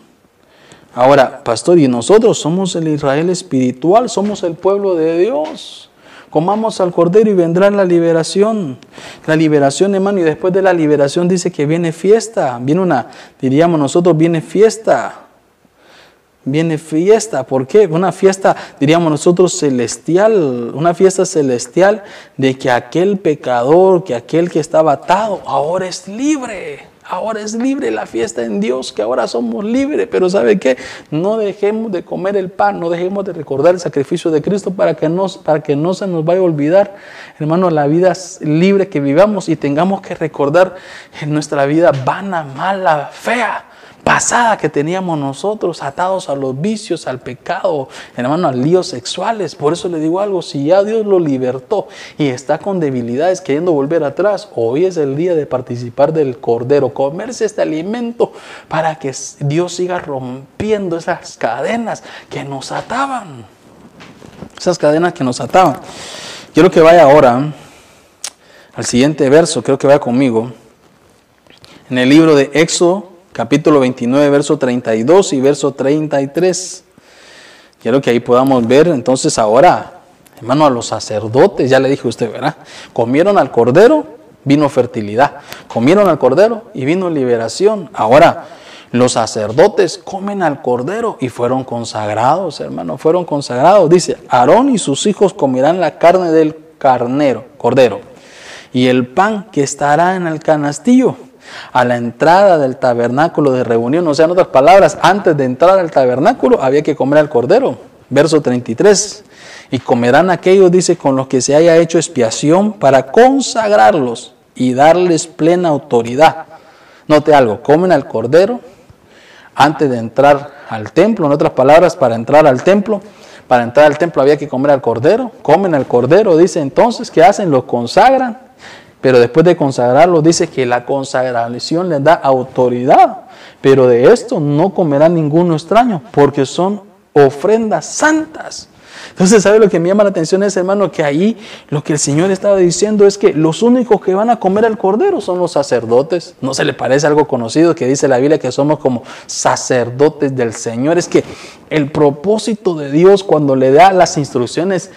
Ahora, 0.95 1.43
pastor, 1.43 1.77
y 1.77 1.87
nosotros 1.87 2.39
somos 2.39 2.75
el 2.75 2.87
Israel 2.87 3.29
espiritual, 3.29 4.09
somos 4.09 4.41
el 4.41 4.55
pueblo 4.55 4.95
de 4.95 5.19
Dios 5.19 5.91
comamos 6.29 6.79
al 6.81 6.91
Cordero 6.91 7.29
y 7.29 7.33
vendrá 7.33 7.69
la 7.71 7.85
liberación. 7.85 8.77
La 9.25 9.35
liberación, 9.35 9.95
hermano, 9.95 10.19
y 10.19 10.23
después 10.23 10.53
de 10.53 10.61
la 10.61 10.73
liberación 10.73 11.27
dice 11.27 11.51
que 11.51 11.65
viene 11.65 11.91
fiesta, 11.91 12.59
viene 12.61 12.81
una, 12.81 13.07
diríamos 13.39 13.79
nosotros, 13.79 14.17
viene 14.17 14.41
fiesta. 14.41 15.23
Viene 16.49 16.77
fiesta, 16.77 17.45
¿por 17.45 17.67
qué? 17.67 17.87
Una 17.87 18.13
fiesta, 18.13 18.55
diríamos 18.79 19.11
nosotros, 19.11 19.59
celestial, 19.59 20.71
una 20.73 20.93
fiesta 20.93 21.25
celestial 21.25 22.03
de 22.37 22.57
que 22.57 22.71
aquel 22.71 23.17
pecador, 23.17 24.05
que 24.05 24.15
aquel 24.15 24.49
que 24.49 24.61
estaba 24.61 24.93
atado, 24.93 25.41
ahora 25.45 25.89
es 25.89 26.07
libre. 26.07 26.96
Ahora 27.09 27.39
es 27.39 27.53
libre 27.53 27.89
la 27.91 28.05
fiesta 28.05 28.43
en 28.43 28.59
Dios, 28.59 28.91
que 28.91 29.01
ahora 29.01 29.27
somos 29.27 29.63
libres. 29.63 30.07
Pero 30.11 30.29
¿sabe 30.29 30.59
qué? 30.59 30.77
No 31.09 31.37
dejemos 31.37 31.91
de 31.91 32.03
comer 32.03 32.35
el 32.35 32.49
pan, 32.49 32.79
no 32.79 32.89
dejemos 32.89 33.23
de 33.23 33.33
recordar 33.33 33.73
el 33.73 33.79
sacrificio 33.79 34.29
de 34.29 34.41
Cristo 34.41 34.71
para 34.71 34.95
que, 34.95 35.09
para 35.43 35.61
que 35.61 35.75
no 35.75 35.93
se 35.93 36.07
nos 36.07 36.25
vaya 36.25 36.41
a 36.41 36.43
olvidar, 36.43 36.95
hermano, 37.39 37.69
la 37.69 37.87
vida 37.87 38.13
libre 38.41 38.89
que 38.89 38.99
vivamos 38.99 39.47
y 39.47 39.55
tengamos 39.55 40.01
que 40.01 40.15
recordar 40.15 40.75
en 41.21 41.33
nuestra 41.33 41.65
vida 41.65 41.91
vana, 42.05 42.43
mala, 42.43 43.09
fea 43.11 43.66
pasada 44.07 44.57
que 44.57 44.69
teníamos 44.69 45.19
nosotros, 45.19 45.83
atados 45.83 46.29
a 46.29 46.35
los 46.35 46.61
vicios, 46.61 47.07
al 47.07 47.19
pecado, 47.19 47.89
hermano, 48.15 48.47
a 48.47 48.53
líos 48.53 48.87
sexuales. 48.87 49.53
Por 49.53 49.73
eso 49.73 49.89
le 49.89 49.99
digo 49.99 50.21
algo, 50.21 50.41
si 50.41 50.67
ya 50.67 50.81
Dios 50.85 51.05
lo 51.05 51.19
libertó 51.19 51.89
y 52.17 52.27
está 52.27 52.57
con 52.57 52.79
debilidades 52.79 53.41
queriendo 53.41 53.73
volver 53.73 54.05
atrás, 54.05 54.47
hoy 54.55 54.85
es 54.85 54.95
el 54.95 55.17
día 55.17 55.35
de 55.35 55.45
participar 55.45 56.13
del 56.13 56.37
Cordero, 56.37 56.93
comerse 56.93 57.43
este 57.43 57.61
alimento 57.61 58.31
para 58.69 58.97
que 58.97 59.13
Dios 59.41 59.73
siga 59.73 59.99
rompiendo 59.99 60.95
esas 60.95 61.35
cadenas 61.35 62.01
que 62.29 62.45
nos 62.45 62.71
ataban. 62.71 63.45
Esas 64.57 64.77
cadenas 64.77 65.11
que 65.11 65.25
nos 65.25 65.41
ataban. 65.41 65.81
Quiero 66.53 66.71
que 66.71 66.79
vaya 66.79 67.03
ahora 67.03 67.53
al 68.73 68.85
siguiente 68.85 69.29
verso, 69.29 69.61
creo 69.61 69.77
que 69.77 69.85
vaya 69.85 69.99
conmigo, 69.99 70.53
en 71.89 71.97
el 71.97 72.07
libro 72.07 72.35
de 72.35 72.51
Éxodo 72.53 73.16
capítulo 73.37 73.81
29, 73.81 74.31
verso 74.31 74.57
32 74.57 75.33
y 75.33 75.41
verso 75.41 75.71
33. 75.71 76.83
Quiero 77.79 78.01
que 78.01 78.09
ahí 78.09 78.19
podamos 78.19 78.67
ver 78.67 78.87
entonces 78.87 79.37
ahora, 79.37 79.99
hermano, 80.39 80.65
a 80.65 80.71
los 80.71 80.87
sacerdotes, 80.87 81.69
ya 81.69 81.79
le 81.79 81.87
dije 81.87 82.07
usted, 82.07 82.31
¿verdad? 82.31 82.55
Comieron 82.93 83.37
al 83.37 83.51
cordero, 83.51 84.07
vino 84.43 84.67
fertilidad. 84.69 85.35
Comieron 85.67 86.09
al 86.09 86.17
cordero 86.17 86.63
y 86.73 86.85
vino 86.85 87.11
liberación. 87.11 87.91
Ahora, 87.93 88.45
los 88.91 89.11
sacerdotes 89.11 89.99
comen 89.99 90.41
al 90.41 90.63
cordero 90.63 91.17
y 91.19 91.29
fueron 91.29 91.63
consagrados, 91.63 92.59
hermano, 92.59 92.97
fueron 92.97 93.23
consagrados. 93.23 93.87
Dice, 93.87 94.17
Aarón 94.29 94.71
y 94.73 94.79
sus 94.79 95.05
hijos 95.05 95.35
comerán 95.35 95.79
la 95.79 95.99
carne 95.99 96.31
del 96.31 96.55
carnero, 96.79 97.45
cordero, 97.59 98.01
y 98.73 98.87
el 98.87 99.05
pan 99.05 99.45
que 99.51 99.61
estará 99.61 100.15
en 100.15 100.25
el 100.25 100.39
canastillo 100.39 101.17
a 101.71 101.85
la 101.85 101.97
entrada 101.97 102.57
del 102.57 102.77
tabernáculo 102.77 103.51
de 103.51 103.63
reunión. 103.63 104.07
O 104.07 104.13
sea, 104.13 104.25
en 104.25 104.31
otras 104.31 104.47
palabras, 104.47 104.97
antes 105.01 105.35
de 105.35 105.45
entrar 105.45 105.79
al 105.79 105.91
tabernáculo 105.91 106.61
había 106.61 106.81
que 106.81 106.95
comer 106.95 107.19
al 107.19 107.29
cordero. 107.29 107.77
Verso 108.09 108.41
33. 108.41 109.23
Y 109.71 109.79
comerán 109.79 110.29
aquellos, 110.29 110.71
dice, 110.71 110.97
con 110.97 111.15
los 111.15 111.27
que 111.27 111.41
se 111.41 111.55
haya 111.55 111.75
hecho 111.77 111.97
expiación 111.97 112.73
para 112.73 113.07
consagrarlos 113.07 114.33
y 114.55 114.73
darles 114.73 115.27
plena 115.27 115.69
autoridad. 115.69 116.45
Note 117.07 117.33
algo, 117.33 117.61
comen 117.61 117.91
al 117.91 118.07
cordero 118.07 118.59
antes 119.55 119.89
de 119.89 119.97
entrar 119.97 120.51
al 120.69 120.91
templo. 120.91 121.25
En 121.25 121.33
otras 121.33 121.51
palabras, 121.51 121.95
para 121.95 122.15
entrar 122.15 122.47
al 122.47 122.63
templo, 122.63 123.01
para 123.47 123.63
entrar 123.63 123.85
al 123.85 123.97
templo 123.97 124.21
había 124.21 124.37
que 124.37 124.47
comer 124.47 124.71
al 124.71 124.81
cordero. 124.81 125.31
Comen 125.41 125.75
al 125.75 125.85
cordero, 125.85 126.37
dice 126.37 126.61
entonces, 126.61 127.11
¿qué 127.11 127.23
hacen? 127.23 127.51
Lo 127.51 127.67
consagran 127.67 128.46
pero 129.07 129.19
después 129.19 129.45
de 129.45 129.55
consagrarlo, 129.55 130.21
dice 130.21 130.49
que 130.49 130.65
la 130.65 130.83
consagración 130.83 131.87
les 131.87 132.03
da 132.03 132.15
autoridad. 132.15 133.19
Pero 133.61 133.87
de 133.87 134.11
esto 134.11 134.41
no 134.41 134.73
comerá 134.73 135.07
ninguno 135.07 135.53
extraño, 135.53 136.01
porque 136.11 136.45
son 136.45 136.81
ofrendas 137.13 137.85
santas. 137.85 138.67
Entonces, 139.17 139.41
¿sabe 139.41 139.57
lo 139.57 139.67
que 139.67 139.79
me 139.79 139.89
llama 139.89 140.03
la 140.03 140.11
atención 140.11 140.43
es, 140.43 140.55
hermano? 140.57 140.91
Que 140.91 141.03
ahí 141.03 141.35
lo 141.69 141.83
que 141.83 141.93
el 141.93 141.97
Señor 141.97 142.29
estaba 142.29 142.55
diciendo 142.55 143.07
es 143.07 143.17
que 143.17 143.33
los 143.33 143.63
únicos 143.63 143.99
que 143.99 144.13
van 144.13 144.29
a 144.29 144.39
comer 144.39 144.63
al 144.63 144.77
cordero 144.77 145.21
son 145.21 145.39
los 145.39 145.53
sacerdotes. 145.53 146.35
¿No 146.39 146.53
se 146.53 146.63
le 146.63 146.73
parece 146.73 147.07
algo 147.07 147.27
conocido 147.27 147.73
que 147.73 147.87
dice 147.87 148.07
la 148.07 148.19
Biblia 148.19 148.37
que 148.37 148.51
somos 148.51 148.77
como 148.77 149.01
sacerdotes 149.25 150.35
del 150.35 150.53
Señor? 150.53 150.99
Es 150.99 151.07
que 151.07 151.23
el 151.71 151.91
propósito 151.91 152.75
de 152.75 152.91
Dios 152.91 153.23
cuando 153.23 153.55
le 153.55 153.71
da 153.71 153.91
las 153.91 154.19
instrucciones, 154.19 154.91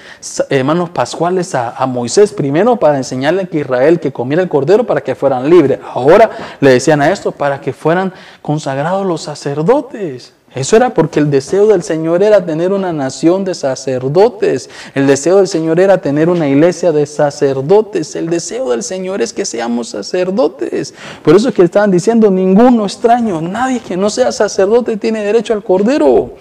hermanos 0.51 0.91
pascuales, 0.91 1.55
a, 1.55 1.71
a 1.71 1.87
Moisés, 1.87 2.35
primero 2.35 2.77
para 2.77 2.99
enseñarle 2.99 3.49
que 3.49 3.61
Israel 3.61 4.01
que 4.01 4.13
comiera 4.13 4.43
el 4.43 4.51
cordero 4.51 4.85
para 4.85 5.01
que 5.01 5.15
fueran 5.15 5.49
libres. 5.49 5.79
Ahora 5.95 6.29
le 6.61 6.73
decían 6.73 7.01
a 7.01 7.11
esto 7.11 7.33
para 7.33 7.63
que 7.63 7.73
fueran 7.73 8.13
consagrados 8.43 9.07
los 9.07 9.23
sacerdotes. 9.23 10.35
Eso 10.55 10.75
era 10.75 10.93
porque 10.93 11.21
el 11.21 11.31
deseo 11.31 11.69
del 11.69 11.85
Señor 11.85 12.25
era 12.25 12.45
tener 12.45 12.73
una 12.73 12.93
nación 12.93 13.45
de 13.45 13.55
sacerdotes. 13.55 14.69
El 14.97 15.07
deseo 15.07 15.37
del 15.37 15.47
Señor 15.47 15.79
era 15.79 15.99
tener 15.99 16.29
una 16.29 16.49
iglesia 16.49 16.91
de 16.91 17.07
sacerdotes. 17.07 18.17
El 18.17 18.29
deseo 18.29 18.71
del 18.71 18.83
Señor 18.83 19.23
es 19.23 19.33
que 19.33 19.45
seamos 19.45 19.91
sacerdotes. 19.91 20.93
Por 21.23 21.37
eso 21.37 21.51
es 21.51 21.55
que 21.55 21.63
estaban 21.63 21.93
diciendo, 21.93 22.33
ninguno 22.33 22.85
extraño, 22.85 23.41
nadie 23.41 23.79
que 23.79 23.97
no 23.97 24.11
sea 24.11 24.33
sacerdote 24.33 24.97
tiene 24.97 25.23
derecho 25.25 25.53
al 25.53 25.63
cordero. 25.63 26.33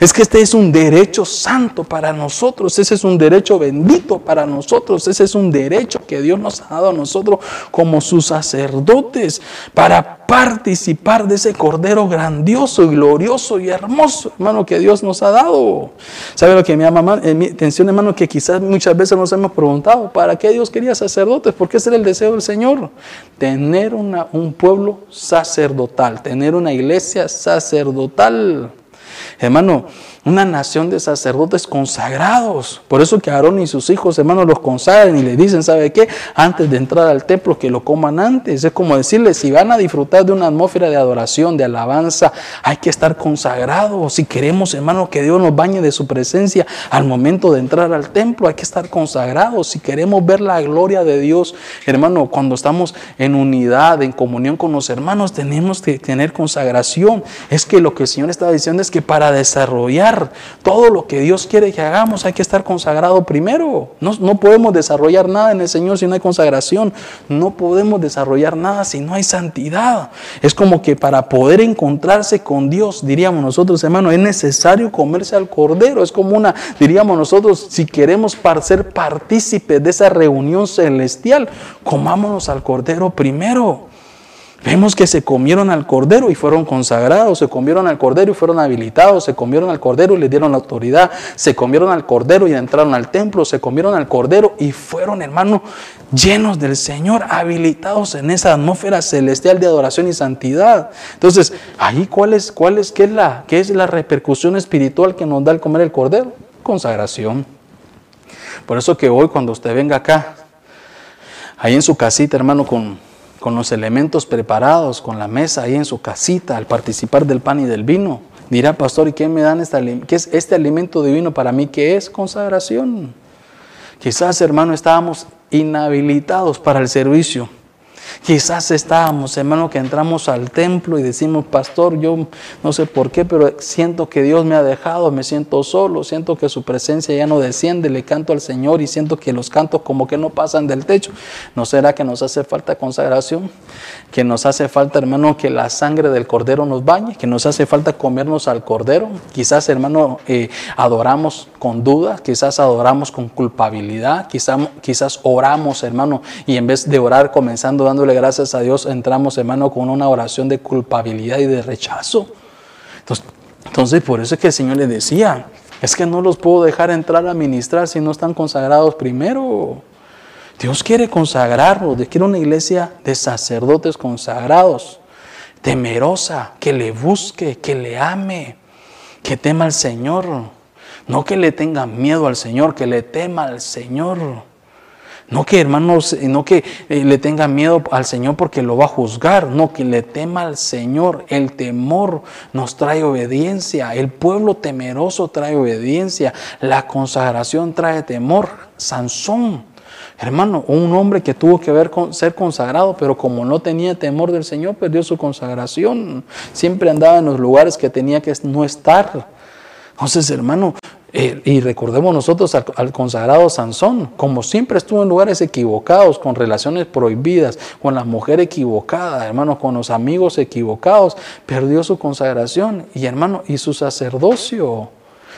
Es 0.00 0.14
que 0.14 0.22
este 0.22 0.40
es 0.40 0.54
un 0.54 0.72
derecho 0.72 1.26
santo 1.26 1.84
para 1.84 2.10
nosotros, 2.10 2.78
ese 2.78 2.94
es 2.94 3.04
un 3.04 3.18
derecho 3.18 3.58
bendito 3.58 4.18
para 4.18 4.46
nosotros, 4.46 5.06
ese 5.06 5.24
es 5.24 5.34
un 5.34 5.50
derecho 5.50 6.00
que 6.06 6.22
Dios 6.22 6.40
nos 6.40 6.62
ha 6.62 6.68
dado 6.70 6.88
a 6.88 6.92
nosotros 6.94 7.40
como 7.70 8.00
sus 8.00 8.24
sacerdotes 8.24 9.42
para 9.74 10.26
participar 10.26 11.28
de 11.28 11.34
ese 11.34 11.52
cordero 11.52 12.08
grandioso 12.08 12.84
y 12.84 12.94
glorioso 12.94 13.60
y 13.60 13.68
hermoso, 13.68 14.32
hermano, 14.38 14.64
que 14.64 14.78
Dios 14.78 15.02
nos 15.02 15.22
ha 15.22 15.32
dado. 15.32 15.90
¿Sabe 16.34 16.54
lo 16.54 16.64
que 16.64 16.78
me 16.78 16.84
llama 16.84 17.20
eh, 17.22 17.34
mi 17.34 17.48
atención, 17.48 17.86
hermano? 17.88 18.16
Que 18.16 18.26
quizás 18.26 18.58
muchas 18.62 18.96
veces 18.96 19.18
nos 19.18 19.30
hemos 19.32 19.52
preguntado, 19.52 20.10
¿para 20.10 20.34
qué 20.36 20.48
Dios 20.48 20.70
quería 20.70 20.94
sacerdotes? 20.94 21.52
Porque 21.52 21.76
ese 21.76 21.90
era 21.90 21.98
el 21.98 22.04
deseo 22.04 22.32
del 22.32 22.40
Señor, 22.40 22.88
tener 23.36 23.92
un 23.92 24.54
pueblo 24.56 25.00
sacerdotal, 25.10 26.22
tener 26.22 26.54
una 26.54 26.72
iglesia 26.72 27.28
sacerdotal. 27.28 28.79
Hermano, 29.40 29.86
una 30.24 30.44
nación 30.44 30.90
de 30.90 31.00
sacerdotes 31.00 31.66
consagrados. 31.66 32.82
Por 32.88 33.00
eso 33.00 33.18
que 33.18 33.30
Aarón 33.30 33.58
y 33.60 33.66
sus 33.66 33.88
hijos, 33.88 34.18
hermanos, 34.18 34.46
los 34.46 34.58
consagran 34.58 35.16
y 35.16 35.22
le 35.22 35.36
dicen, 35.36 35.62
¿sabe 35.62 35.92
qué? 35.92 36.08
Antes 36.34 36.70
de 36.70 36.76
entrar 36.76 37.06
al 37.06 37.24
templo, 37.24 37.58
que 37.58 37.70
lo 37.70 37.82
coman 37.82 38.20
antes. 38.20 38.62
Es 38.62 38.72
como 38.72 38.96
decirles, 38.96 39.38
si 39.38 39.50
van 39.50 39.72
a 39.72 39.78
disfrutar 39.78 40.26
de 40.26 40.32
una 40.32 40.48
atmósfera 40.48 40.90
de 40.90 40.96
adoración, 40.96 41.56
de 41.56 41.64
alabanza, 41.64 42.32
hay 42.62 42.76
que 42.76 42.90
estar 42.90 43.16
consagrados. 43.16 44.12
Si 44.14 44.24
queremos, 44.24 44.74
hermano, 44.74 45.08
que 45.08 45.22
Dios 45.22 45.40
nos 45.40 45.56
bañe 45.56 45.80
de 45.80 45.92
su 45.92 46.06
presencia 46.06 46.66
al 46.90 47.04
momento 47.04 47.52
de 47.52 47.60
entrar 47.60 47.92
al 47.92 48.10
templo, 48.10 48.48
hay 48.48 48.54
que 48.54 48.62
estar 48.62 48.90
consagrados. 48.90 49.68
Si 49.68 49.78
queremos 49.78 50.24
ver 50.26 50.42
la 50.42 50.60
gloria 50.60 51.02
de 51.02 51.18
Dios, 51.18 51.54
hermano, 51.86 52.26
cuando 52.26 52.54
estamos 52.54 52.94
en 53.18 53.34
unidad, 53.34 54.02
en 54.02 54.12
comunión 54.12 54.58
con 54.58 54.72
los 54.72 54.90
hermanos, 54.90 55.32
tenemos 55.32 55.80
que 55.80 55.98
tener 55.98 56.34
consagración. 56.34 57.24
Es 57.48 57.64
que 57.64 57.80
lo 57.80 57.94
que 57.94 58.02
el 58.02 58.08
Señor 58.08 58.28
está 58.28 58.50
diciendo 58.50 58.82
es 58.82 58.90
que 58.90 59.00
para 59.00 59.32
desarrollar 59.32 60.09
todo 60.62 60.90
lo 60.90 61.06
que 61.06 61.20
Dios 61.20 61.46
quiere 61.46 61.72
que 61.72 61.80
hagamos, 61.80 62.24
hay 62.24 62.32
que 62.32 62.42
estar 62.42 62.64
consagrado 62.64 63.24
primero. 63.24 63.94
No, 64.00 64.12
no 64.20 64.38
podemos 64.38 64.72
desarrollar 64.72 65.28
nada 65.28 65.52
en 65.52 65.60
el 65.60 65.68
Señor 65.68 65.98
si 65.98 66.06
no 66.06 66.14
hay 66.14 66.20
consagración. 66.20 66.92
No 67.28 67.50
podemos 67.50 68.00
desarrollar 68.00 68.56
nada 68.56 68.84
si 68.84 69.00
no 69.00 69.14
hay 69.14 69.22
santidad. 69.22 70.10
Es 70.42 70.54
como 70.54 70.82
que 70.82 70.96
para 70.96 71.28
poder 71.28 71.60
encontrarse 71.60 72.40
con 72.40 72.70
Dios, 72.70 73.06
diríamos 73.06 73.42
nosotros, 73.42 73.82
hermano, 73.84 74.10
es 74.10 74.18
necesario 74.18 74.90
comerse 74.90 75.36
al 75.36 75.48
cordero. 75.48 76.02
Es 76.02 76.12
como 76.12 76.36
una, 76.36 76.54
diríamos 76.78 77.16
nosotros, 77.16 77.66
si 77.70 77.86
queremos 77.86 78.36
ser 78.62 78.90
partícipes 78.90 79.82
de 79.82 79.90
esa 79.90 80.08
reunión 80.08 80.66
celestial, 80.66 81.48
comámonos 81.84 82.48
al 82.48 82.62
cordero 82.62 83.10
primero. 83.10 83.89
Vemos 84.62 84.94
que 84.94 85.06
se 85.06 85.22
comieron 85.22 85.70
al 85.70 85.86
cordero 85.86 86.30
y 86.30 86.34
fueron 86.34 86.66
consagrados, 86.66 87.38
se 87.38 87.48
comieron 87.48 87.86
al 87.86 87.96
cordero 87.96 88.32
y 88.32 88.34
fueron 88.34 88.58
habilitados, 88.58 89.24
se 89.24 89.34
comieron 89.34 89.70
al 89.70 89.80
cordero 89.80 90.14
y 90.14 90.18
le 90.18 90.28
dieron 90.28 90.52
la 90.52 90.58
autoridad, 90.58 91.10
se 91.34 91.54
comieron 91.54 91.90
al 91.90 92.04
cordero 92.04 92.46
y 92.46 92.52
entraron 92.52 92.92
al 92.94 93.10
templo, 93.10 93.46
se 93.46 93.58
comieron 93.58 93.94
al 93.94 94.06
cordero 94.06 94.54
y 94.58 94.72
fueron, 94.72 95.22
hermano, 95.22 95.62
llenos 96.12 96.58
del 96.58 96.76
Señor, 96.76 97.24
habilitados 97.30 98.14
en 98.14 98.30
esa 98.30 98.52
atmósfera 98.52 99.00
celestial 99.00 99.60
de 99.60 99.66
adoración 99.66 100.08
y 100.08 100.12
santidad. 100.12 100.90
Entonces, 101.14 101.54
ahí 101.78 102.06
cuál 102.06 102.34
es, 102.34 102.52
cuál 102.52 102.76
es, 102.76 102.92
qué 102.92 103.04
es 103.04 103.10
la, 103.10 103.44
qué 103.46 103.60
es 103.60 103.70
la 103.70 103.86
repercusión 103.86 104.56
espiritual 104.56 105.16
que 105.16 105.24
nos 105.24 105.42
da 105.42 105.52
el 105.52 105.60
comer 105.60 105.80
el 105.80 105.92
cordero? 105.92 106.34
Consagración. 106.62 107.46
Por 108.66 108.76
eso 108.76 108.94
que 108.94 109.08
hoy 109.08 109.28
cuando 109.28 109.52
usted 109.52 109.74
venga 109.74 109.96
acá, 109.96 110.34
ahí 111.56 111.74
en 111.74 111.82
su 111.82 111.96
casita, 111.96 112.36
hermano, 112.36 112.66
con 112.66 113.09
con 113.40 113.54
los 113.54 113.72
elementos 113.72 114.26
preparados, 114.26 115.00
con 115.00 115.18
la 115.18 115.26
mesa 115.26 115.62
ahí 115.62 115.74
en 115.74 115.84
su 115.84 116.00
casita, 116.00 116.56
al 116.56 116.66
participar 116.66 117.26
del 117.26 117.40
pan 117.40 117.60
y 117.60 117.64
del 117.64 117.82
vino. 117.82 118.20
Dirá, 118.50 118.74
pastor, 118.74 119.08
¿y 119.08 119.12
qué 119.12 119.28
me 119.28 119.40
dan 119.40 119.60
este, 119.60 120.00
qué 120.06 120.16
es 120.16 120.28
este 120.32 120.54
alimento 120.54 121.02
divino 121.02 121.32
para 121.32 121.50
mí? 121.50 121.66
¿Qué 121.66 121.96
es 121.96 122.10
consagración? 122.10 123.14
Quizás, 123.98 124.40
hermano, 124.40 124.74
estábamos 124.74 125.26
inhabilitados 125.50 126.58
para 126.58 126.80
el 126.80 126.88
servicio. 126.88 127.48
Quizás 128.24 128.70
estábamos, 128.70 129.36
hermano, 129.36 129.70
que 129.70 129.78
entramos 129.78 130.28
al 130.28 130.50
templo 130.50 130.98
y 130.98 131.02
decimos, 131.02 131.44
pastor, 131.44 131.98
yo 131.98 132.26
no 132.62 132.72
sé 132.72 132.86
por 132.86 133.10
qué, 133.10 133.24
pero 133.24 133.54
siento 133.58 134.08
que 134.08 134.22
Dios 134.22 134.44
me 134.44 134.54
ha 134.54 134.62
dejado, 134.62 135.10
me 135.10 135.22
siento 135.22 135.62
solo, 135.62 136.04
siento 136.04 136.36
que 136.36 136.48
su 136.48 136.62
presencia 136.62 137.14
ya 137.14 137.26
no 137.26 137.40
desciende, 137.40 137.90
le 137.90 138.04
canto 138.04 138.32
al 138.32 138.40
Señor 138.40 138.82
y 138.82 138.86
siento 138.86 139.16
que 139.16 139.32
los 139.32 139.50
cantos 139.50 139.82
como 139.82 140.06
que 140.06 140.16
no 140.16 140.30
pasan 140.30 140.66
del 140.66 140.86
techo. 140.86 141.12
¿No 141.54 141.64
será 141.64 141.94
que 141.94 142.04
nos 142.04 142.22
hace 142.22 142.44
falta 142.44 142.76
consagración? 142.76 143.50
Que 144.10 144.24
nos 144.24 144.46
hace 144.46 144.68
falta, 144.68 144.98
hermano, 144.98 145.36
que 145.36 145.50
la 145.50 145.70
sangre 145.70 146.10
del 146.10 146.26
cordero 146.26 146.66
nos 146.66 146.84
bañe, 146.84 147.16
que 147.16 147.26
nos 147.26 147.46
hace 147.46 147.66
falta 147.66 147.92
comernos 147.92 148.48
al 148.48 148.64
cordero. 148.64 149.08
Quizás, 149.32 149.68
hermano, 149.68 150.18
eh, 150.26 150.50
adoramos 150.76 151.48
con 151.58 151.84
duda, 151.84 152.18
quizás 152.22 152.60
adoramos 152.60 153.10
con 153.10 153.28
culpabilidad, 153.28 154.28
quizás, 154.28 154.58
quizás 154.80 155.20
oramos, 155.22 155.82
hermano, 155.82 156.22
y 156.46 156.56
en 156.56 156.66
vez 156.66 156.88
de 156.88 156.98
orar 156.98 157.30
comenzando 157.30 157.84
dándole 158.00 158.14
gracias 158.14 158.54
a 158.54 158.60
Dios, 158.60 158.86
entramos, 158.86 159.36
hermano, 159.36 159.70
con 159.70 159.90
una 159.90 160.08
oración 160.08 160.48
de 160.48 160.58
culpabilidad 160.58 161.38
y 161.38 161.44
de 161.44 161.60
rechazo. 161.60 162.28
Entonces, 163.00 163.26
entonces, 163.66 164.02
por 164.02 164.20
eso 164.20 164.34
es 164.34 164.40
que 164.40 164.46
el 164.46 164.52
Señor 164.54 164.78
le 164.78 164.86
decía, 164.86 165.48
es 165.82 165.94
que 165.94 166.06
no 166.06 166.22
los 166.22 166.38
puedo 166.38 166.64
dejar 166.64 166.90
entrar 166.90 167.26
a 167.26 167.34
ministrar 167.34 167.88
si 167.88 168.00
no 168.00 168.10
están 168.10 168.32
consagrados 168.32 168.94
primero. 168.94 169.82
Dios 170.58 170.82
quiere 170.82 171.10
consagrarlos, 171.10 171.98
Dios 171.98 172.08
quiere 172.08 172.24
una 172.24 172.38
iglesia 172.38 172.90
de 173.04 173.14
sacerdotes 173.14 173.98
consagrados, 173.98 174.98
temerosa, 175.60 176.52
que 176.58 176.72
le 176.72 176.92
busque, 176.92 177.58
que 177.58 177.74
le 177.74 177.98
ame, 177.98 178.56
que 179.22 179.36
tema 179.36 179.66
al 179.66 179.72
Señor. 179.72 180.26
No 181.06 181.24
que 181.24 181.36
le 181.36 181.52
tenga 181.52 181.84
miedo 181.84 182.26
al 182.26 182.36
Señor, 182.36 182.74
que 182.74 182.86
le 182.86 183.02
tema 183.02 183.44
al 183.44 183.60
Señor. 183.60 184.49
No 185.30 185.44
que 185.44 185.60
hermanos, 185.60 186.16
no 186.20 186.44
que 186.44 186.64
eh, 186.88 187.04
le 187.04 187.16
tenga 187.18 187.46
miedo 187.46 187.84
al 187.92 188.04
Señor 188.04 188.34
porque 188.34 188.62
lo 188.62 188.76
va 188.76 188.86
a 188.86 188.88
juzgar, 188.88 189.46
no 189.46 189.72
que 189.72 189.84
le 189.84 190.02
tema 190.02 190.42
al 190.42 190.56
Señor. 190.56 191.24
El 191.28 191.52
temor 191.52 192.22
nos 192.52 192.76
trae 192.76 193.04
obediencia, 193.04 193.94
el 193.94 194.08
pueblo 194.08 194.56
temeroso 194.56 195.28
trae 195.28 195.54
obediencia, 195.54 196.34
la 196.60 196.88
consagración 196.88 197.74
trae 197.74 198.02
temor. 198.02 198.48
Sansón, 198.76 199.62
hermano, 200.18 200.64
un 200.66 200.92
hombre 200.96 201.22
que 201.22 201.34
tuvo 201.34 201.60
que 201.60 201.70
ver 201.70 201.92
ser 202.10 202.34
consagrado, 202.34 202.96
pero 202.98 203.16
como 203.16 203.44
no 203.44 203.60
tenía 203.60 203.94
temor 203.94 204.32
del 204.32 204.42
Señor, 204.42 204.74
perdió 204.74 205.04
su 205.04 205.16
consagración. 205.16 206.24
Siempre 206.52 206.90
andaba 206.90 207.18
en 207.18 207.26
los 207.26 207.38
lugares 207.38 207.78
que 207.78 207.88
tenía 207.88 208.20
que 208.20 208.32
no 208.42 208.64
estar. 208.64 209.28
Entonces, 209.92 210.28
hermano, 210.30 210.74
eh, 211.12 211.40
y 211.44 211.60
recordemos 211.60 212.14
nosotros 212.14 212.54
al, 212.54 212.92
consagrado 212.92 213.48
Sansón, 213.50 214.10
como 214.16 214.42
siempre 214.42 214.78
estuvo 214.78 215.02
en 215.02 215.08
lugares 215.08 215.40
equivocados, 215.40 216.18
con 216.18 216.34
relaciones 216.34 216.86
prohibidas, 216.86 217.58
con 217.82 217.94
la 217.94 218.04
mujer 218.04 218.38
equivocada, 218.40 219.26
hermano, 219.26 219.58
con 219.58 219.74
los 219.74 219.90
amigos 219.90 220.38
equivocados, 220.38 221.16
perdió 221.46 221.82
su 221.82 221.98
consagración 221.98 222.86
y 222.94 223.06
hermano, 223.06 223.42
y 223.48 223.58
su 223.58 223.74
sacerdocio. 223.74 224.90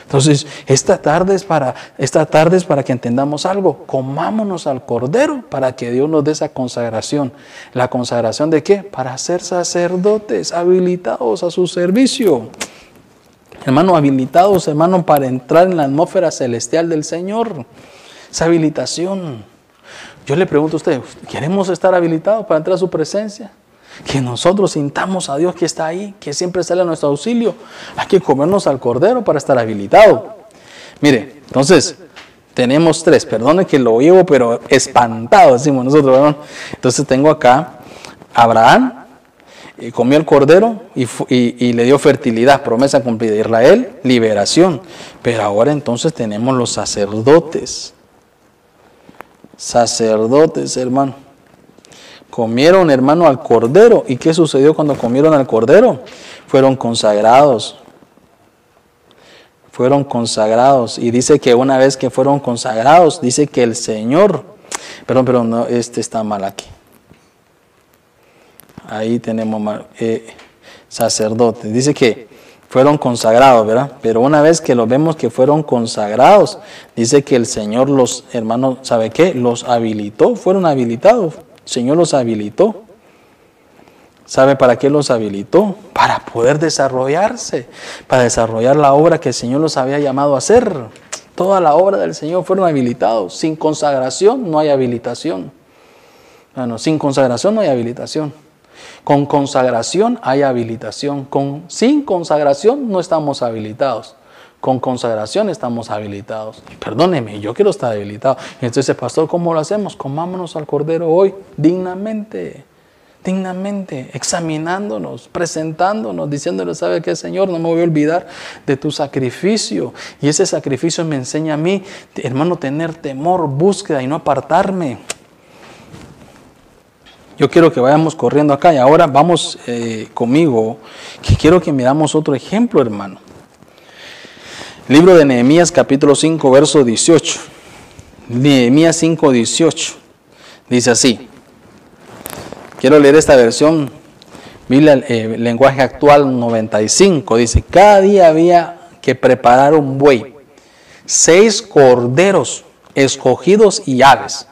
Entonces, 0.03 0.45
esta 0.67 1.01
tarde 1.01 1.33
es 1.33 1.43
para, 1.43 1.73
esta 1.97 2.25
tarde 2.25 2.57
es 2.57 2.65
para 2.65 2.83
que 2.83 2.91
entendamos 2.91 3.45
algo. 3.45 3.85
Comámonos 3.87 4.67
al 4.67 4.85
Cordero 4.85 5.43
para 5.49 5.75
que 5.75 5.91
Dios 5.91 6.09
nos 6.09 6.23
dé 6.23 6.33
esa 6.33 6.49
consagración. 6.49 7.31
¿La 7.71 7.89
consagración 7.89 8.49
de 8.49 8.61
qué? 8.61 8.83
Para 8.83 9.17
ser 9.17 9.41
sacerdotes 9.41 10.51
habilitados 10.51 11.43
a 11.43 11.49
su 11.49 11.67
servicio 11.67 12.49
hermano, 13.65 13.95
habilitados, 13.95 14.67
hermano, 14.67 15.05
para 15.05 15.27
entrar 15.27 15.67
en 15.67 15.77
la 15.77 15.83
atmósfera 15.83 16.31
celestial 16.31 16.89
del 16.89 17.03
Señor. 17.03 17.65
Esa 18.31 18.45
habilitación. 18.45 19.45
Yo 20.25 20.35
le 20.35 20.45
pregunto 20.45 20.75
a 20.75 20.77
usted, 20.77 21.01
¿queremos 21.29 21.69
estar 21.69 21.93
habilitados 21.93 22.45
para 22.45 22.57
entrar 22.57 22.75
a 22.75 22.77
su 22.77 22.89
presencia? 22.89 23.51
Que 24.05 24.21
nosotros 24.21 24.71
sintamos 24.71 25.29
a 25.29 25.37
Dios 25.37 25.53
que 25.53 25.65
está 25.65 25.85
ahí, 25.85 26.15
que 26.19 26.33
siempre 26.33 26.63
sale 26.63 26.81
a 26.81 26.85
nuestro 26.85 27.09
auxilio. 27.09 27.53
Hay 27.95 28.07
que 28.07 28.19
comernos 28.19 28.65
al 28.65 28.79
cordero 28.79 29.23
para 29.23 29.37
estar 29.37 29.57
habilitado. 29.59 30.35
Mire, 31.01 31.41
entonces, 31.45 31.97
tenemos 32.53 33.03
tres. 33.03 33.25
Perdone 33.25 33.65
que 33.65 33.77
lo 33.79 33.99
llevo, 33.99 34.25
pero 34.25 34.61
espantado, 34.69 35.53
decimos 35.53 35.85
nosotros. 35.85 36.15
¿verdad? 36.15 36.35
Entonces 36.73 37.05
tengo 37.05 37.29
acá 37.29 37.79
Abraham, 38.33 39.02
y 39.77 39.91
comió 39.91 40.17
el 40.17 40.25
cordero 40.25 40.83
y, 40.95 41.73
le 41.73 41.83
dio 41.83 41.97
fertilidad, 41.97 42.61
promesa 42.63 43.01
cumplida. 43.01 43.35
Israel, 43.35 43.99
liberación. 44.03 44.81
Pero 45.21 45.43
ahora 45.43 45.71
entonces 45.71 46.13
tenemos 46.13 46.55
los 46.55 46.71
sacerdotes. 46.71 47.93
Sacerdotes, 49.57 50.77
hermano. 50.77 51.15
Comieron, 52.29 52.89
hermano, 52.89 53.27
al 53.27 53.41
cordero. 53.41 54.03
¿Y 54.07 54.17
qué 54.17 54.33
sucedió 54.33 54.73
cuando 54.73 54.95
comieron 54.95 55.33
al 55.33 55.47
cordero? 55.47 56.01
Fueron 56.47 56.75
consagrados. 56.75 57.77
Fueron 59.71 60.03
consagrados. 60.03 60.99
Y 60.99 61.09
dice 61.09 61.39
que 61.39 61.55
una 61.55 61.77
vez 61.79 61.97
que 61.97 62.11
fueron 62.11 62.39
consagrados, 62.39 63.21
dice 63.21 63.47
que 63.47 63.63
el 63.63 63.75
Señor, 63.75 64.43
perdón, 65.07 65.25
pero 65.25 65.43
no, 65.43 65.65
este 65.67 65.99
está 65.99 66.23
mal 66.23 66.43
aquí. 66.43 66.65
Ahí 68.87 69.19
tenemos 69.19 69.81
eh, 69.99 70.27
sacerdotes. 70.87 71.71
Dice 71.71 71.93
que 71.93 72.27
fueron 72.73 72.97
consagrados, 72.97 73.67
¿verdad? 73.67 73.91
Pero 74.01 74.21
una 74.21 74.41
vez 74.41 74.59
que 74.59 74.73
lo 74.73 74.87
vemos 74.87 75.15
que 75.15 75.29
fueron 75.29 75.61
consagrados, 75.61 76.57
dice 76.95 77.23
que 77.23 77.35
el 77.35 77.45
Señor 77.45 77.87
los, 77.87 78.23
hermanos, 78.33 78.79
¿sabe 78.81 79.11
qué? 79.11 79.35
Los 79.35 79.63
habilitó, 79.63 80.35
fueron 80.35 80.65
habilitados. 80.65 81.35
El 81.35 81.69
Señor 81.69 81.97
los 81.97 82.15
habilitó. 82.15 82.83
¿Sabe 84.25 84.55
para 84.55 84.77
qué 84.77 84.89
los 84.89 85.11
habilitó? 85.11 85.75
Para 85.93 86.25
poder 86.25 86.57
desarrollarse, 86.57 87.67
para 88.07 88.23
desarrollar 88.23 88.75
la 88.75 88.93
obra 88.93 89.19
que 89.19 89.29
el 89.29 89.35
Señor 89.35 89.61
los 89.61 89.77
había 89.77 89.99
llamado 89.99 90.33
a 90.33 90.39
hacer. 90.39 90.73
Toda 91.35 91.59
la 91.59 91.75
obra 91.75 91.97
del 91.97 92.15
Señor 92.15 92.43
fueron 92.43 92.67
habilitados. 92.67 93.35
Sin 93.35 93.55
consagración 93.55 94.49
no 94.49 94.57
hay 94.57 94.69
habilitación. 94.69 95.51
Bueno, 96.55 96.79
sin 96.79 96.97
consagración 96.97 97.53
no 97.53 97.61
hay 97.61 97.69
habilitación. 97.69 98.33
Con 99.03 99.25
consagración 99.25 100.19
hay 100.21 100.41
habilitación. 100.41 101.25
Con, 101.25 101.63
sin 101.67 102.03
consagración 102.03 102.89
no 102.89 102.99
estamos 102.99 103.41
habilitados. 103.41 104.15
Con 104.59 104.79
consagración 104.79 105.49
estamos 105.49 105.89
habilitados. 105.89 106.63
Perdóneme, 106.79 107.39
yo 107.39 107.53
quiero 107.53 107.71
estar 107.71 107.91
habilitado. 107.91 108.37
Entonces, 108.61 108.95
pastor, 108.95 109.27
¿cómo 109.27 109.53
lo 109.53 109.59
hacemos? 109.59 109.95
Comámonos 109.95 110.55
al 110.55 110.65
Cordero 110.65 111.09
hoy 111.09 111.33
dignamente 111.57 112.63
dignamente, 113.23 114.09
examinándonos, 114.13 115.29
presentándonos, 115.29 116.29
diciéndole, 116.29 116.75
¿sabe 116.75 117.01
qué, 117.01 117.15
Señor? 117.15 117.49
No 117.49 117.57
me 117.57 117.65
voy 117.69 117.81
a 117.81 117.83
olvidar 117.83 118.27
de 118.67 118.77
tu 118.77 118.91
sacrificio. 118.91 119.93
Y 120.21 120.27
ese 120.27 120.45
sacrificio 120.45 121.05
me 121.05 121.15
enseña 121.15 121.53
a 121.53 121.57
mí, 121.57 121.83
hermano, 122.15 122.57
tener 122.57 122.93
temor, 122.93 123.47
búsqueda 123.47 124.03
y 124.03 124.07
no 124.07 124.15
apartarme. 124.15 124.99
Yo 127.37 127.49
quiero 127.49 127.73
que 127.73 127.79
vayamos 127.79 128.13
corriendo 128.13 128.53
acá 128.53 128.73
y 128.73 128.77
ahora 128.77 129.07
vamos 129.07 129.57
eh, 129.65 130.07
conmigo, 130.13 130.77
que 131.19 131.35
quiero 131.35 131.59
que 131.59 131.71
miramos 131.71 132.13
otro 132.13 132.35
ejemplo, 132.35 132.79
hermano. 132.79 133.19
Libro 134.87 135.15
de 135.15 135.25
Nehemías 135.25 135.71
capítulo 135.71 136.13
5, 136.13 136.51
verso 136.51 136.83
18. 136.83 137.39
Nehemías 138.27 138.97
5, 138.97 139.31
18. 139.31 139.93
Dice 140.69 140.91
así. 140.91 141.27
Quiero 142.79 142.99
leer 142.99 143.15
esta 143.15 143.35
versión, 143.35 143.89
Biblia, 144.69 145.03
eh, 145.07 145.35
lenguaje 145.39 145.81
actual 145.81 146.39
95. 146.39 147.37
Dice, 147.37 147.63
cada 147.63 148.01
día 148.01 148.27
había 148.27 148.89
que 149.01 149.15
preparar 149.15 149.73
un 149.73 149.97
buey, 149.97 150.35
seis 151.07 151.63
corderos 151.63 152.63
escogidos 152.93 153.81
y 153.87 154.03
aves. 154.03 154.47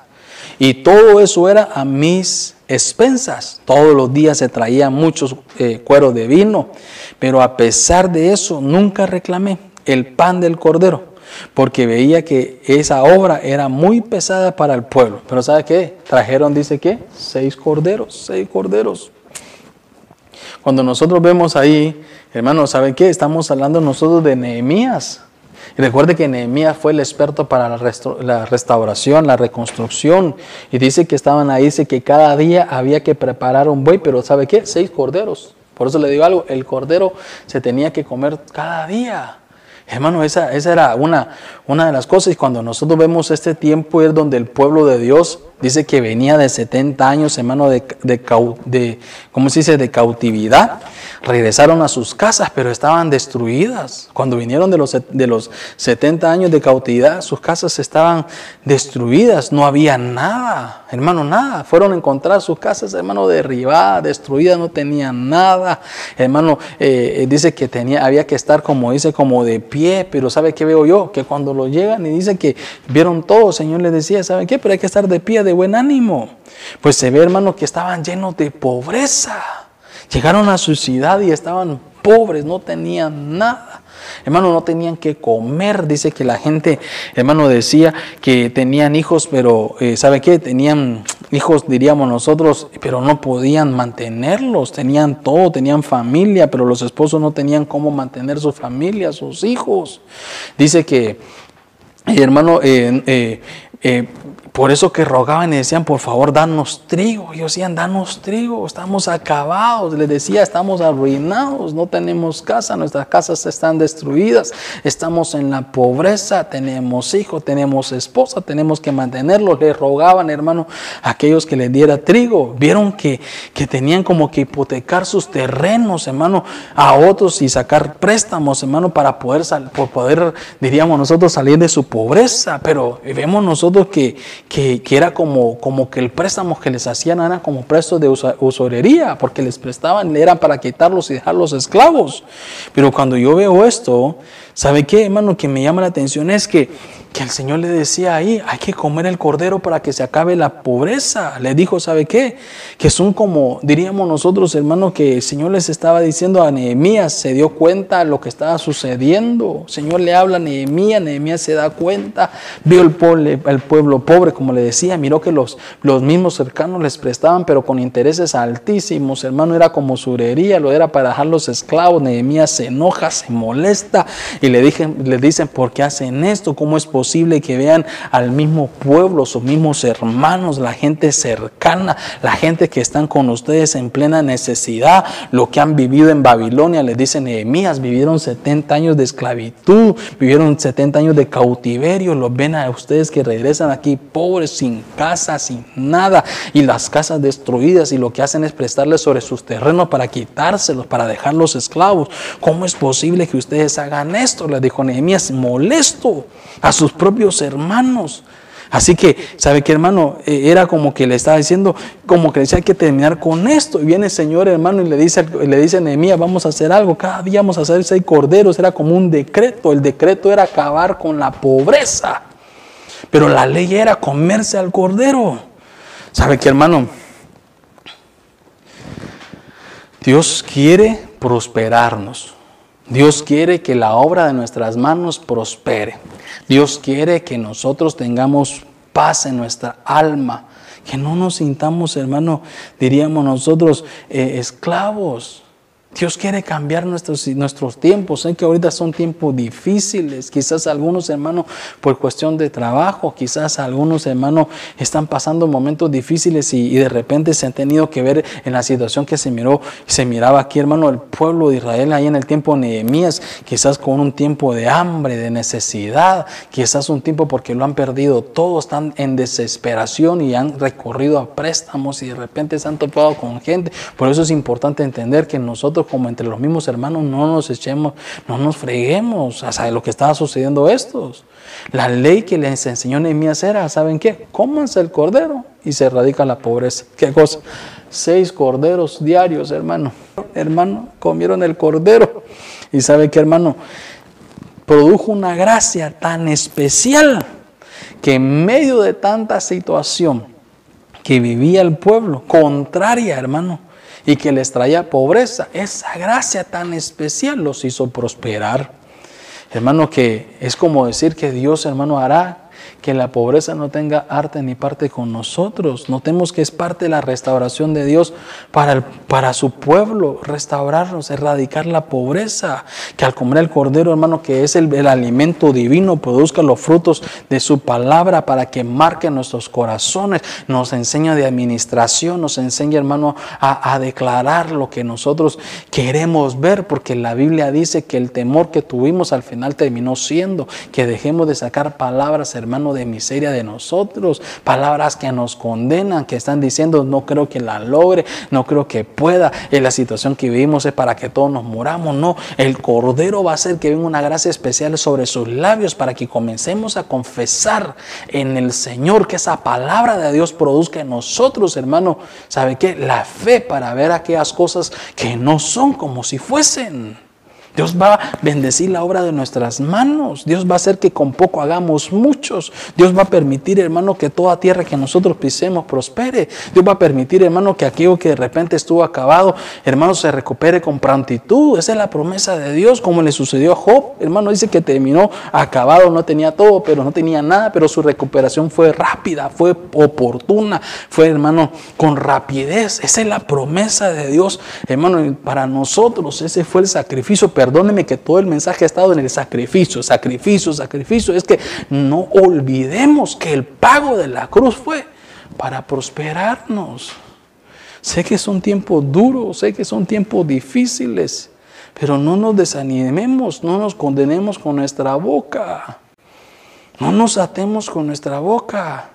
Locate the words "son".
152.89-153.12, 248.72-248.94, 365.39-365.74, 408.20-408.42, 409.66-409.88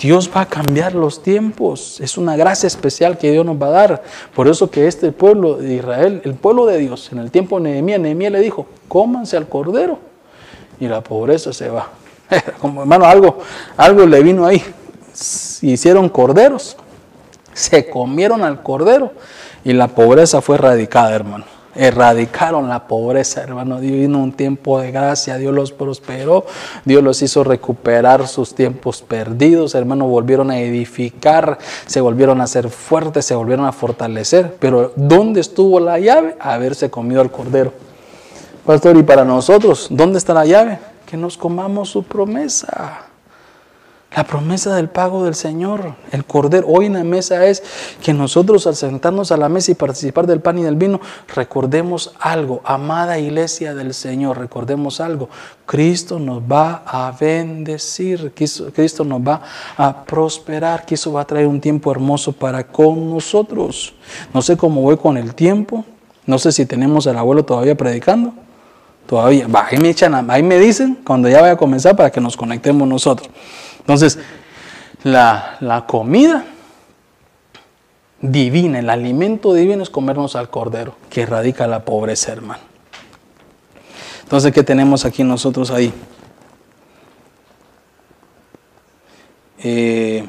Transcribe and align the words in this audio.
Dios 0.00 0.30
va 0.34 0.42
a 0.42 0.46
cambiar 0.46 0.94
los 0.94 1.22
tiempos. 1.22 2.00
Es 2.00 2.18
una 2.18 2.36
gracia 2.36 2.66
especial 2.66 3.18
que 3.18 3.30
Dios 3.30 3.44
nos 3.44 3.60
va 3.60 3.66
a 3.68 3.70
dar. 3.70 4.02
Por 4.34 4.48
eso 4.48 4.70
que 4.70 4.86
este 4.86 5.12
pueblo 5.12 5.56
de 5.56 5.74
Israel, 5.74 6.22
el 6.24 6.34
pueblo 6.34 6.66
de 6.66 6.78
Dios, 6.78 7.10
en 7.12 7.18
el 7.18 7.30
tiempo 7.30 7.56
de 7.56 7.70
Nehemías, 7.70 8.00
Nehemías 8.00 8.32
le 8.32 8.40
dijo, 8.40 8.66
cómanse 8.88 9.36
al 9.36 9.48
cordero 9.48 9.98
y 10.80 10.88
la 10.88 11.00
pobreza 11.00 11.52
se 11.52 11.68
va. 11.68 11.88
Como 12.60 12.82
hermano, 12.82 13.04
algo, 13.04 13.38
algo 13.76 14.06
le 14.06 14.22
vino 14.22 14.46
ahí. 14.46 14.62
Hicieron 15.62 16.08
corderos, 16.08 16.76
se 17.52 17.88
comieron 17.88 18.42
al 18.42 18.62
cordero 18.62 19.12
y 19.62 19.72
la 19.72 19.88
pobreza 19.88 20.40
fue 20.40 20.56
erradicada, 20.56 21.14
hermano 21.14 21.53
erradicaron 21.74 22.68
la 22.68 22.86
pobreza, 22.86 23.42
hermano. 23.42 23.80
Dios 23.80 23.98
vino 23.98 24.18
un 24.18 24.32
tiempo 24.32 24.80
de 24.80 24.90
gracia, 24.90 25.36
Dios 25.36 25.54
los 25.54 25.72
prosperó, 25.72 26.46
Dios 26.84 27.02
los 27.02 27.22
hizo 27.22 27.44
recuperar 27.44 28.26
sus 28.28 28.54
tiempos 28.54 29.02
perdidos, 29.02 29.74
hermano. 29.74 30.06
Volvieron 30.06 30.50
a 30.50 30.58
edificar, 30.58 31.58
se 31.86 32.00
volvieron 32.00 32.40
a 32.40 32.46
ser 32.46 32.68
fuertes, 32.68 33.24
se 33.24 33.34
volvieron 33.34 33.66
a 33.66 33.72
fortalecer. 33.72 34.56
Pero 34.58 34.92
¿dónde 34.96 35.40
estuvo 35.40 35.80
la 35.80 35.98
llave? 35.98 36.36
Haberse 36.40 36.90
comido 36.90 37.20
al 37.20 37.30
cordero. 37.30 37.72
Pastor, 38.64 38.96
y 38.96 39.02
para 39.02 39.24
nosotros, 39.24 39.88
¿dónde 39.90 40.18
está 40.18 40.32
la 40.32 40.46
llave? 40.46 40.78
Que 41.06 41.16
nos 41.16 41.36
comamos 41.36 41.90
su 41.90 42.02
promesa. 42.02 43.08
La 44.14 44.22
promesa 44.22 44.76
del 44.76 44.88
pago 44.88 45.24
del 45.24 45.34
Señor, 45.34 45.96
el 46.12 46.24
cordero. 46.24 46.68
Hoy 46.68 46.86
en 46.86 46.92
la 46.92 47.02
mesa 47.02 47.44
es 47.46 47.64
que 48.00 48.14
nosotros 48.14 48.64
al 48.68 48.76
sentarnos 48.76 49.32
a 49.32 49.36
la 49.36 49.48
mesa 49.48 49.72
y 49.72 49.74
participar 49.74 50.28
del 50.28 50.40
pan 50.40 50.56
y 50.58 50.62
del 50.62 50.76
vino, 50.76 51.00
recordemos 51.34 52.14
algo, 52.20 52.60
amada 52.64 53.18
iglesia 53.18 53.74
del 53.74 53.92
Señor, 53.92 54.38
recordemos 54.38 55.00
algo. 55.00 55.28
Cristo 55.66 56.20
nos 56.20 56.40
va 56.40 56.84
a 56.86 57.12
bendecir, 57.18 58.32
Cristo 58.32 59.04
nos 59.04 59.20
va 59.20 59.42
a 59.76 60.04
prosperar, 60.04 60.86
Cristo 60.86 61.12
va 61.12 61.22
a 61.22 61.26
traer 61.26 61.48
un 61.48 61.60
tiempo 61.60 61.90
hermoso 61.90 62.30
para 62.30 62.68
con 62.68 63.10
nosotros. 63.10 63.94
No 64.32 64.42
sé 64.42 64.56
cómo 64.56 64.80
voy 64.82 64.96
con 64.96 65.16
el 65.16 65.34
tiempo, 65.34 65.84
no 66.24 66.38
sé 66.38 66.52
si 66.52 66.66
tenemos 66.66 67.08
al 67.08 67.18
abuelo 67.18 67.44
todavía 67.44 67.76
predicando. 67.76 68.32
Todavía, 69.06 69.46
ahí 69.52 69.76
me 69.78 69.90
echan, 69.90 70.30
ahí 70.30 70.42
me 70.42 70.58
dicen 70.58 70.98
cuando 71.04 71.28
ya 71.28 71.40
vaya 71.40 71.54
a 71.54 71.56
comenzar 71.56 71.94
para 71.94 72.10
que 72.10 72.20
nos 72.20 72.36
conectemos 72.36 72.88
nosotros. 72.88 73.28
Entonces, 73.84 74.18
la, 75.02 75.84
comida 75.86 76.46
divina, 78.22 78.78
el 78.78 78.88
alimento 78.88 79.52
divino 79.52 79.82
es 79.82 79.90
comernos 79.90 80.36
al 80.36 80.48
cordero, 80.48 80.96
que 81.10 81.22
erradica 81.22 81.66
la 81.66 81.84
pobreza, 81.84 82.32
hermano. 82.32 82.62
Entonces, 84.22 84.52
¿qué 84.52 84.62
tenemos 84.62 85.04
aquí 85.04 85.22
nosotros 85.22 85.70
ahí? 85.70 85.92
Eh, 89.58 90.26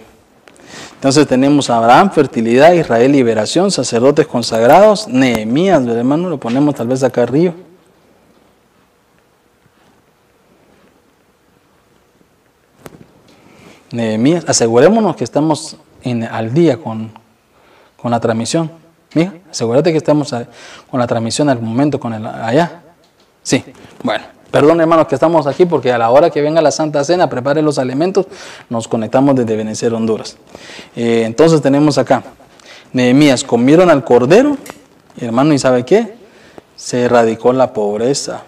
entonces 0.95 1.25
tenemos 1.25 1.69
Abraham, 1.69 2.11
fertilidad, 2.11 2.73
Israel, 2.73 3.13
liberación, 3.13 3.71
sacerdotes 3.71 4.27
consagrados, 4.27 5.07
Nehemías, 5.07 5.85
hermano, 5.87 6.29
lo 6.29 6.41
ponemos 6.41 6.75
tal 6.75 6.87
vez 6.87 7.03
acá 7.03 7.23
arriba. 7.23 7.53
Nehemías, 13.91 14.45
asegurémonos 14.47 15.15
que 15.15 15.23
estamos 15.23 15.77
al 16.31 16.53
día 16.53 16.77
con, 16.77 17.11
la 18.03 18.19
transmisión. 18.19 18.69
Mira, 19.15 19.33
asegúrate 19.49 19.91
que 19.91 19.97
estamos 19.97 20.33
con 20.91 20.99
la 20.99 21.07
transmisión 21.07 21.49
al 21.49 21.59
momento, 21.59 21.99
con 21.99 22.13
el 22.13 22.25
allá. 22.25 22.83
Sí, 23.41 23.63
bueno, 24.03 24.25
perdón 24.51 24.81
hermanos 24.81 25.07
que 25.07 25.15
estamos 25.15 25.47
aquí 25.47 25.65
porque 25.65 25.91
a 25.91 25.97
la 25.97 26.09
hora 26.11 26.29
que 26.29 26.41
venga 26.41 26.61
la 26.61 26.71
Santa 26.71 27.03
Cena, 27.03 27.29
prepare 27.29 27.61
los 27.61 27.79
alimentos, 27.79 28.27
nos 28.69 28.87
conectamos 28.87 29.35
desde 29.35 29.55
Venezuela, 29.55 29.97
Honduras. 29.97 30.37
Eh, 30.95 31.23
entonces 31.25 31.61
tenemos 31.61 31.97
acá, 31.97 32.23
Nehemías, 32.93 33.43
comieron 33.43 33.89
al 33.89 34.03
cordero, 34.03 34.57
hermano, 35.19 35.53
¿y 35.53 35.59
sabe 35.59 35.83
qué? 35.83 36.15
Se 36.75 37.03
erradicó 37.03 37.53
la 37.53 37.73
pobreza. 37.73 38.43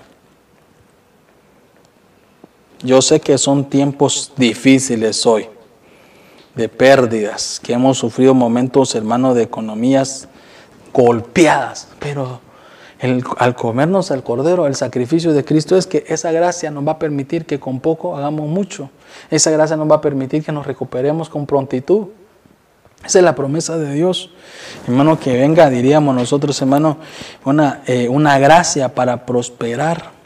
Yo 2.84 3.02
sé 3.02 3.20
que 3.20 3.38
son 3.40 3.66
tiempos 3.66 4.32
difíciles 4.38 5.26
hoy, 5.26 5.48
de 6.54 6.70
pérdidas, 6.70 7.60
que 7.64 7.74
hemos 7.74 7.98
sufrido 7.98 8.36
momentos, 8.36 8.94
hermanos, 8.94 9.36
de 9.36 9.44
economías 9.44 10.28
golpeadas, 10.94 11.88
pero 12.00 12.40
al 13.38 13.56
comernos 13.56 14.12
al 14.12 14.24
cordero, 14.24 14.68
el 14.68 14.76
sacrificio 14.76 15.34
de 15.34 15.44
Cristo 15.44 15.76
es 15.76 15.88
que 15.88 16.04
esa 16.08 16.32
gracia 16.32 16.70
nos 16.70 16.88
va 16.88 16.94
a 16.94 17.00
permitir 17.00 17.46
que 17.46 17.60
con 17.60 17.80
poco 17.80 18.16
hagamos 18.16 18.48
mucho. 18.48 18.90
Esa 19.32 19.50
gracia 19.52 19.76
nos 19.76 19.90
va 19.90 19.96
a 19.96 20.02
permitir 20.02 20.44
que 20.44 20.52
nos 20.52 20.66
recuperemos 20.66 21.30
con 21.30 21.46
prontitud. 21.46 22.08
Esa 23.06 23.20
es 23.20 23.26
la 23.26 23.36
promesa 23.36 23.78
de 23.78 23.94
Dios. 23.94 24.32
Hermano, 24.88 25.20
que 25.20 25.34
venga, 25.38 25.70
diríamos 25.70 26.16
nosotros, 26.16 26.60
hermano, 26.62 26.98
una, 27.46 27.82
eh, 27.88 28.08
una 28.08 28.38
gracia 28.40 28.94
para 28.94 29.26
prosperar 29.26 30.17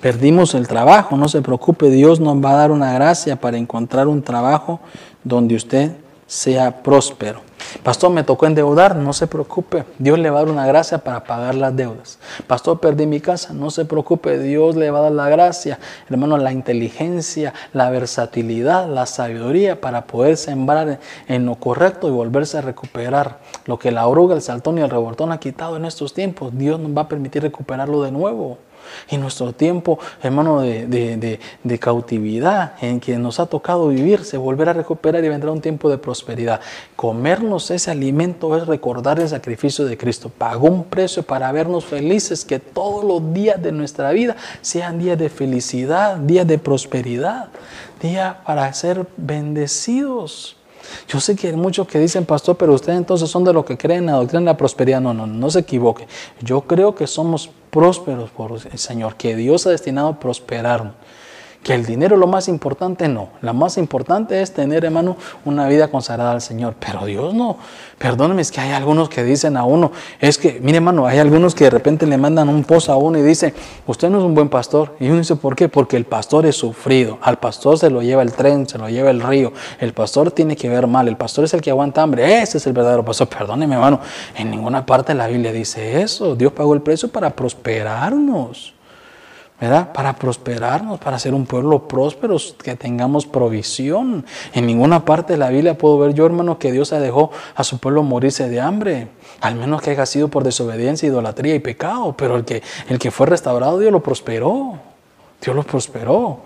Perdimos 0.00 0.54
el 0.54 0.68
trabajo, 0.68 1.16
no 1.16 1.28
se 1.28 1.42
preocupe, 1.42 1.88
Dios 1.88 2.20
nos 2.20 2.36
va 2.36 2.52
a 2.52 2.56
dar 2.56 2.70
una 2.70 2.92
gracia 2.92 3.36
para 3.36 3.56
encontrar 3.56 4.08
un 4.08 4.22
trabajo 4.22 4.80
donde 5.24 5.54
usted 5.54 5.92
sea 6.26 6.82
próspero. 6.82 7.40
Pastor, 7.82 8.10
me 8.10 8.22
tocó 8.22 8.46
endeudar, 8.46 8.96
no 8.96 9.12
se 9.12 9.26
preocupe, 9.26 9.84
Dios 9.98 10.18
le 10.18 10.30
va 10.30 10.38
a 10.38 10.42
dar 10.42 10.52
una 10.52 10.66
gracia 10.66 10.98
para 10.98 11.24
pagar 11.24 11.54
las 11.54 11.74
deudas. 11.74 12.18
Pastor, 12.46 12.80
perdí 12.80 13.06
mi 13.06 13.20
casa, 13.20 13.52
no 13.52 13.70
se 13.70 13.84
preocupe, 13.84 14.38
Dios 14.38 14.76
le 14.76 14.90
va 14.90 15.00
a 15.00 15.02
dar 15.02 15.12
la 15.12 15.28
gracia, 15.28 15.78
hermano, 16.08 16.36
la 16.38 16.52
inteligencia, 16.52 17.54
la 17.72 17.90
versatilidad, 17.90 18.88
la 18.88 19.06
sabiduría 19.06 19.80
para 19.80 20.06
poder 20.06 20.36
sembrar 20.36 21.00
en 21.28 21.46
lo 21.46 21.56
correcto 21.56 22.08
y 22.08 22.12
volverse 22.12 22.58
a 22.58 22.62
recuperar. 22.62 23.38
Lo 23.64 23.78
que 23.78 23.90
la 23.90 24.06
oruga, 24.06 24.34
el 24.34 24.42
saltón 24.42 24.78
y 24.78 24.82
el 24.82 24.90
revoltón 24.90 25.32
ha 25.32 25.40
quitado 25.40 25.76
en 25.76 25.84
estos 25.84 26.14
tiempos, 26.14 26.56
Dios 26.56 26.78
nos 26.78 26.96
va 26.96 27.02
a 27.02 27.08
permitir 27.08 27.42
recuperarlo 27.42 28.02
de 28.02 28.12
nuevo. 28.12 28.58
Y 29.10 29.16
nuestro 29.18 29.52
tiempo, 29.52 29.98
hermano, 30.22 30.60
de, 30.60 31.38
cautividad 31.80 32.74
en 32.80 33.00
que 33.00 33.18
nos 33.18 33.38
ha 33.38 33.46
tocado 33.46 33.88
vivir, 33.88 34.24
se 34.24 34.36
volverá 34.36 34.70
a 34.70 34.74
recuperar 34.74 35.24
y 35.24 35.28
vendrá 35.28 35.50
un 35.50 35.60
tiempo 35.60 35.90
de 35.90 35.98
prosperidad. 35.98 36.60
Comernos 36.96 37.70
ese 37.70 37.90
alimento 37.90 38.56
es 38.56 38.66
recordar 38.66 39.20
el 39.20 39.28
sacrificio 39.28 39.84
de 39.84 39.96
Cristo. 39.96 40.30
Pagó 40.36 40.68
un 40.68 40.84
precio 40.84 41.22
para 41.22 41.52
vernos 41.52 41.84
felices, 41.84 42.44
que 42.44 42.58
todos 42.58 43.04
los 43.04 43.32
días 43.32 43.62
de 43.62 43.72
nuestra 43.72 44.10
vida 44.12 44.36
sean 44.62 44.98
días 44.98 45.18
de 45.18 45.28
felicidad, 45.28 46.16
días 46.16 46.46
de 46.46 46.58
prosperidad, 46.58 47.48
días 48.00 48.36
para 48.44 48.72
ser 48.72 49.06
bendecidos. 49.16 50.56
Yo 51.08 51.20
sé 51.20 51.36
que 51.36 51.48
hay 51.48 51.56
muchos 51.56 51.86
que 51.86 51.98
dicen, 51.98 52.24
pastor, 52.24 52.56
pero 52.56 52.74
ustedes 52.74 52.98
entonces 52.98 53.30
son 53.30 53.44
de 53.44 53.52
los 53.52 53.64
que 53.64 53.76
creen 53.76 54.00
en 54.00 54.06
la 54.06 54.12
doctrina 54.12 54.40
de 54.40 54.46
la 54.46 54.56
prosperidad. 54.56 55.00
No, 55.00 55.14
no, 55.14 55.26
no 55.26 55.50
se 55.50 55.60
equivoque. 55.60 56.06
Yo 56.40 56.62
creo 56.62 56.94
que 56.94 57.06
somos 57.06 57.50
prósperos 57.70 58.30
por 58.30 58.52
el 58.52 58.78
Señor, 58.78 59.16
que 59.16 59.36
Dios 59.36 59.66
ha 59.66 59.70
destinado 59.70 60.18
a. 60.18 60.94
Que 61.66 61.74
el 61.74 61.84
dinero 61.84 62.16
lo 62.16 62.28
más 62.28 62.46
importante, 62.46 63.08
no. 63.08 63.30
La 63.42 63.52
más 63.52 63.76
importante 63.76 64.40
es 64.40 64.54
tener, 64.54 64.84
hermano, 64.84 65.16
una 65.44 65.66
vida 65.66 65.88
consagrada 65.88 66.30
al 66.30 66.40
Señor. 66.40 66.76
Pero 66.78 67.04
Dios 67.06 67.34
no. 67.34 67.56
Perdóneme, 67.98 68.40
es 68.40 68.52
que 68.52 68.60
hay 68.60 68.70
algunos 68.70 69.08
que 69.08 69.24
dicen 69.24 69.56
a 69.56 69.64
uno, 69.64 69.90
es 70.20 70.38
que, 70.38 70.60
mire, 70.62 70.76
hermano, 70.76 71.08
hay 71.08 71.18
algunos 71.18 71.56
que 71.56 71.64
de 71.64 71.70
repente 71.70 72.06
le 72.06 72.18
mandan 72.18 72.48
un 72.50 72.62
post 72.62 72.88
a 72.88 72.94
uno 72.94 73.18
y 73.18 73.22
dicen, 73.22 73.52
usted 73.84 74.08
no 74.10 74.18
es 74.18 74.24
un 74.24 74.32
buen 74.32 74.48
pastor. 74.48 74.94
Y 75.00 75.08
uno 75.08 75.18
dice, 75.18 75.34
¿por 75.34 75.56
qué? 75.56 75.68
Porque 75.68 75.96
el 75.96 76.04
pastor 76.04 76.46
es 76.46 76.54
sufrido. 76.54 77.18
Al 77.20 77.40
pastor 77.40 77.76
se 77.80 77.90
lo 77.90 78.00
lleva 78.00 78.22
el 78.22 78.32
tren, 78.32 78.68
se 78.68 78.78
lo 78.78 78.88
lleva 78.88 79.10
el 79.10 79.20
río. 79.20 79.52
El 79.80 79.92
pastor 79.92 80.30
tiene 80.30 80.54
que 80.54 80.68
ver 80.68 80.86
mal. 80.86 81.08
El 81.08 81.16
pastor 81.16 81.46
es 81.46 81.54
el 81.54 81.62
que 81.62 81.70
aguanta 81.70 82.00
hambre. 82.00 82.42
Ese 82.42 82.58
es 82.58 82.66
el 82.68 82.74
verdadero 82.74 83.04
pastor. 83.04 83.26
Perdóneme, 83.26 83.74
hermano, 83.74 83.98
en 84.36 84.52
ninguna 84.52 84.86
parte 84.86 85.14
de 85.14 85.18
la 85.18 85.26
Biblia 85.26 85.50
dice 85.50 86.00
eso. 86.00 86.36
Dios 86.36 86.52
pagó 86.52 86.74
el 86.74 86.82
precio 86.82 87.08
para 87.08 87.30
prosperarnos. 87.30 88.75
¿Verdad? 89.60 89.92
Para 89.92 90.14
prosperarnos, 90.14 90.98
para 90.98 91.18
ser 91.18 91.32
un 91.32 91.46
pueblo 91.46 91.88
próspero, 91.88 92.36
que 92.62 92.76
tengamos 92.76 93.26
provisión. 93.26 94.26
En 94.52 94.66
ninguna 94.66 95.04
parte 95.04 95.32
de 95.32 95.38
la 95.38 95.48
Biblia 95.48 95.78
puedo 95.78 95.98
ver 95.98 96.14
yo, 96.14 96.26
hermano, 96.26 96.58
que 96.58 96.72
Dios 96.72 96.90
dejó 96.90 97.30
a 97.54 97.64
su 97.64 97.78
pueblo 97.78 98.02
morirse 98.02 98.48
de 98.48 98.60
hambre, 98.60 99.08
al 99.40 99.54
menos 99.54 99.80
que 99.80 99.90
haya 99.90 100.04
sido 100.06 100.28
por 100.28 100.44
desobediencia, 100.44 101.08
idolatría 101.08 101.54
y 101.54 101.60
pecado, 101.60 102.14
pero 102.16 102.36
el 102.36 102.44
que, 102.44 102.62
el 102.88 102.98
que 102.98 103.10
fue 103.10 103.26
restaurado, 103.26 103.78
Dios 103.78 103.92
lo 103.92 104.02
prosperó, 104.02 104.74
Dios 105.42 105.56
lo 105.56 105.62
prosperó. 105.62 106.40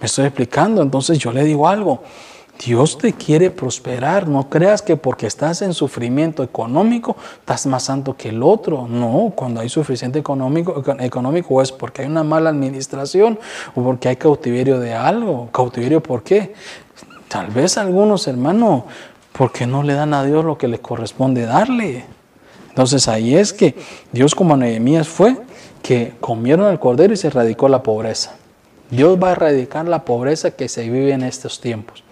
Me 0.00 0.06
estoy 0.06 0.26
explicando, 0.26 0.82
entonces 0.82 1.18
yo 1.18 1.32
le 1.32 1.44
digo 1.44 1.68
algo, 1.68 2.02
Dios 2.62 2.98
te 2.98 3.12
quiere 3.12 3.50
prosperar. 3.50 4.28
No 4.28 4.48
creas 4.48 4.80
que 4.80 4.96
porque 4.96 5.26
estás 5.26 5.62
en 5.62 5.74
sufrimiento 5.74 6.42
económico 6.42 7.16
estás 7.40 7.66
más 7.66 7.84
santo 7.84 8.16
que 8.16 8.30
el 8.30 8.42
otro. 8.42 8.86
No, 8.88 9.32
cuando 9.34 9.60
hay 9.60 9.68
suficiente 9.68 10.18
económico, 10.18 10.82
económico 11.00 11.60
es 11.62 11.72
porque 11.72 12.02
hay 12.02 12.08
una 12.08 12.24
mala 12.24 12.50
administración 12.50 13.38
o 13.74 13.82
porque 13.82 14.08
hay 14.08 14.16
cautiverio 14.16 14.78
de 14.78 14.94
algo. 14.94 15.48
¿Cautiverio 15.52 16.02
por 16.02 16.22
qué? 16.22 16.54
Tal 17.28 17.48
vez 17.48 17.76
algunos 17.76 18.28
hermanos, 18.28 18.84
porque 19.32 19.66
no 19.66 19.82
le 19.82 19.94
dan 19.94 20.14
a 20.14 20.24
Dios 20.24 20.44
lo 20.44 20.56
que 20.56 20.68
le 20.68 20.78
corresponde 20.78 21.44
darle. 21.46 22.04
Entonces 22.68 23.08
ahí 23.08 23.36
es 23.36 23.52
que 23.52 23.74
Dios 24.12 24.34
como 24.34 24.56
Nehemías 24.56 25.08
fue 25.08 25.36
que 25.82 26.14
comieron 26.20 26.70
el 26.70 26.78
cordero 26.78 27.12
y 27.12 27.16
se 27.16 27.26
erradicó 27.26 27.68
la 27.68 27.82
pobreza. 27.82 28.36
Dios 28.90 29.18
va 29.22 29.30
a 29.30 29.32
erradicar 29.32 29.86
la 29.86 30.04
pobreza 30.04 30.52
que 30.52 30.68
se 30.68 30.88
vive 30.88 31.12
en 31.12 31.22
estos 31.22 31.60
tiempos 31.60 32.03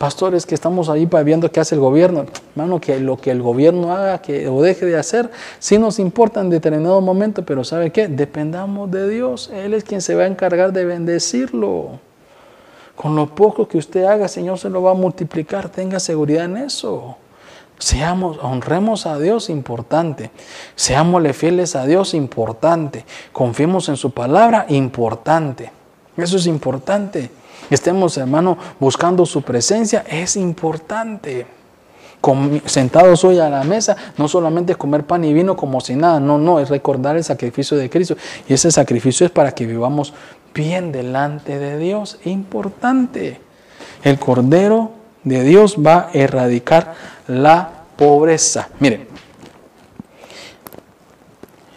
pastores 0.00 0.46
que 0.46 0.54
estamos 0.54 0.88
ahí 0.88 1.06
viendo 1.26 1.52
qué 1.52 1.60
hace 1.60 1.74
el 1.74 1.80
gobierno. 1.82 2.24
Hermano, 2.56 2.80
que 2.80 2.98
lo 3.00 3.18
que 3.18 3.30
el 3.30 3.42
gobierno 3.42 3.92
haga 3.92 4.22
que, 4.22 4.48
o 4.48 4.62
deje 4.62 4.86
de 4.86 4.96
hacer, 4.96 5.30
sí 5.58 5.78
nos 5.78 5.98
importa 5.98 6.40
en 6.40 6.48
determinado 6.48 7.02
momento, 7.02 7.44
pero 7.44 7.64
¿sabe 7.64 7.92
qué? 7.92 8.08
Dependamos 8.08 8.90
de 8.90 9.10
Dios. 9.10 9.50
Él 9.52 9.74
es 9.74 9.84
quien 9.84 10.00
se 10.00 10.14
va 10.14 10.22
a 10.22 10.26
encargar 10.26 10.72
de 10.72 10.86
bendecirlo. 10.86 12.00
Con 12.96 13.14
lo 13.14 13.26
poco 13.34 13.68
que 13.68 13.76
usted 13.76 14.04
haga, 14.04 14.26
Señor 14.26 14.58
se 14.58 14.70
lo 14.70 14.80
va 14.80 14.92
a 14.92 14.94
multiplicar. 14.94 15.68
Tenga 15.68 16.00
seguridad 16.00 16.46
en 16.46 16.56
eso. 16.56 17.18
Seamos, 17.78 18.38
honremos 18.40 19.04
a 19.04 19.18
Dios, 19.18 19.50
importante. 19.50 20.30
Seámosle 20.76 21.34
fieles 21.34 21.76
a 21.76 21.84
Dios, 21.84 22.14
importante. 22.14 23.04
Confiemos 23.32 23.90
en 23.90 23.98
su 23.98 24.12
palabra, 24.12 24.64
importante. 24.70 25.70
Eso 26.16 26.38
es 26.38 26.46
importante 26.46 27.30
estemos, 27.74 28.16
hermano, 28.16 28.58
buscando 28.78 29.24
su 29.26 29.42
presencia, 29.42 30.04
es 30.08 30.36
importante. 30.36 31.46
sentados 32.66 33.24
hoy 33.24 33.38
a 33.38 33.48
la 33.48 33.64
mesa, 33.64 33.96
no 34.18 34.28
solamente 34.28 34.74
comer 34.74 35.04
pan 35.04 35.24
y 35.24 35.32
vino 35.32 35.56
como 35.56 35.80
si 35.80 35.96
nada, 35.96 36.20
no, 36.20 36.38
no, 36.38 36.60
es 36.60 36.68
recordar 36.68 37.16
el 37.16 37.24
sacrificio 37.24 37.76
de 37.76 37.88
Cristo. 37.88 38.16
Y 38.48 38.54
ese 38.54 38.70
sacrificio 38.70 39.24
es 39.24 39.32
para 39.32 39.52
que 39.52 39.66
vivamos 39.66 40.12
bien 40.54 40.92
delante 40.92 41.58
de 41.58 41.78
Dios. 41.78 42.18
Importante. 42.24 43.40
El 44.02 44.18
Cordero 44.18 44.92
de 45.24 45.42
Dios 45.42 45.76
va 45.84 46.08
a 46.08 46.10
erradicar 46.12 46.94
la 47.26 47.70
pobreza. 47.96 48.68
Miren, 48.78 49.06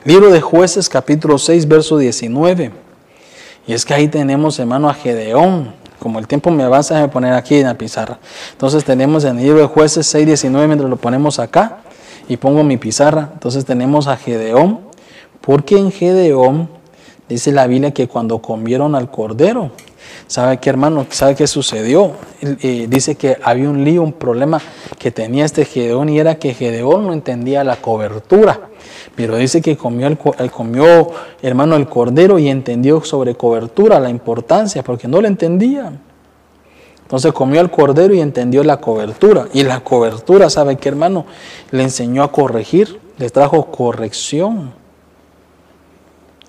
libro 0.05 0.31
de 0.31 0.41
jueces 0.41 0.89
capítulo 0.89 1.37
6, 1.37 1.67
verso 1.67 1.97
19. 1.97 2.71
Y 3.67 3.73
es 3.73 3.85
que 3.85 3.93
ahí 3.93 4.07
tenemos, 4.07 4.59
hermano, 4.59 4.89
a 4.89 4.93
Gedeón 4.93 5.73
como 6.03 6.19
el 6.19 6.27
tiempo 6.27 6.51
me 6.51 6.63
avanza, 6.63 7.01
a 7.01 7.09
poner 7.09 7.31
aquí 7.31 7.55
en 7.55 7.63
la 7.63 7.77
pizarra. 7.77 8.19
Entonces 8.51 8.83
tenemos 8.83 9.23
en 9.23 9.39
el 9.39 9.45
libro 9.45 9.61
de 9.61 9.67
jueces 9.67 10.13
6.19, 10.13 10.67
mientras 10.67 10.89
lo 10.89 10.97
ponemos 10.97 11.39
acá, 11.39 11.77
y 12.27 12.35
pongo 12.35 12.61
mi 12.65 12.75
pizarra. 12.75 13.29
Entonces 13.31 13.63
tenemos 13.63 14.07
a 14.07 14.17
Gedeón, 14.17 14.81
porque 15.39 15.77
en 15.77 15.93
Gedeón 15.93 16.67
dice 17.29 17.53
la 17.53 17.67
Biblia 17.67 17.91
que 17.91 18.09
cuando 18.09 18.39
comieron 18.39 18.95
al 18.95 19.09
cordero, 19.09 19.71
¿sabe 20.27 20.57
qué 20.57 20.69
hermano? 20.69 21.05
¿Sabe 21.09 21.35
qué 21.35 21.47
sucedió? 21.47 22.11
Eh, 22.41 22.87
dice 22.89 23.15
que 23.15 23.37
había 23.41 23.69
un 23.69 23.85
lío, 23.85 24.03
un 24.03 24.11
problema 24.11 24.61
que 24.99 25.09
tenía 25.09 25.45
este 25.45 25.63
Gedeón 25.63 26.09
y 26.09 26.19
era 26.19 26.35
que 26.35 26.53
Gedeón 26.53 27.07
no 27.07 27.13
entendía 27.13 27.63
la 27.63 27.77
cobertura. 27.77 28.59
Pero 29.15 29.35
dice 29.37 29.61
que 29.61 29.77
comió, 29.77 30.07
el, 30.07 30.17
comió, 30.51 31.11
hermano, 31.41 31.75
el 31.75 31.87
cordero 31.87 32.39
y 32.39 32.49
entendió 32.49 33.03
sobre 33.03 33.35
cobertura 33.35 33.99
la 33.99 34.09
importancia, 34.09 34.83
porque 34.83 35.07
no 35.07 35.21
lo 35.21 35.27
entendía. 35.27 35.93
Entonces 37.03 37.31
comió 37.31 37.61
el 37.61 37.69
cordero 37.69 38.15
y 38.15 38.21
entendió 38.21 38.63
la 38.63 38.77
cobertura. 38.77 39.47
Y 39.53 39.63
la 39.63 39.81
cobertura, 39.81 40.49
¿sabe 40.49 40.77
qué, 40.77 40.89
hermano? 40.89 41.25
Le 41.69 41.83
enseñó 41.83 42.23
a 42.23 42.31
corregir, 42.31 42.99
le 43.17 43.29
trajo 43.29 43.65
corrección. 43.65 44.73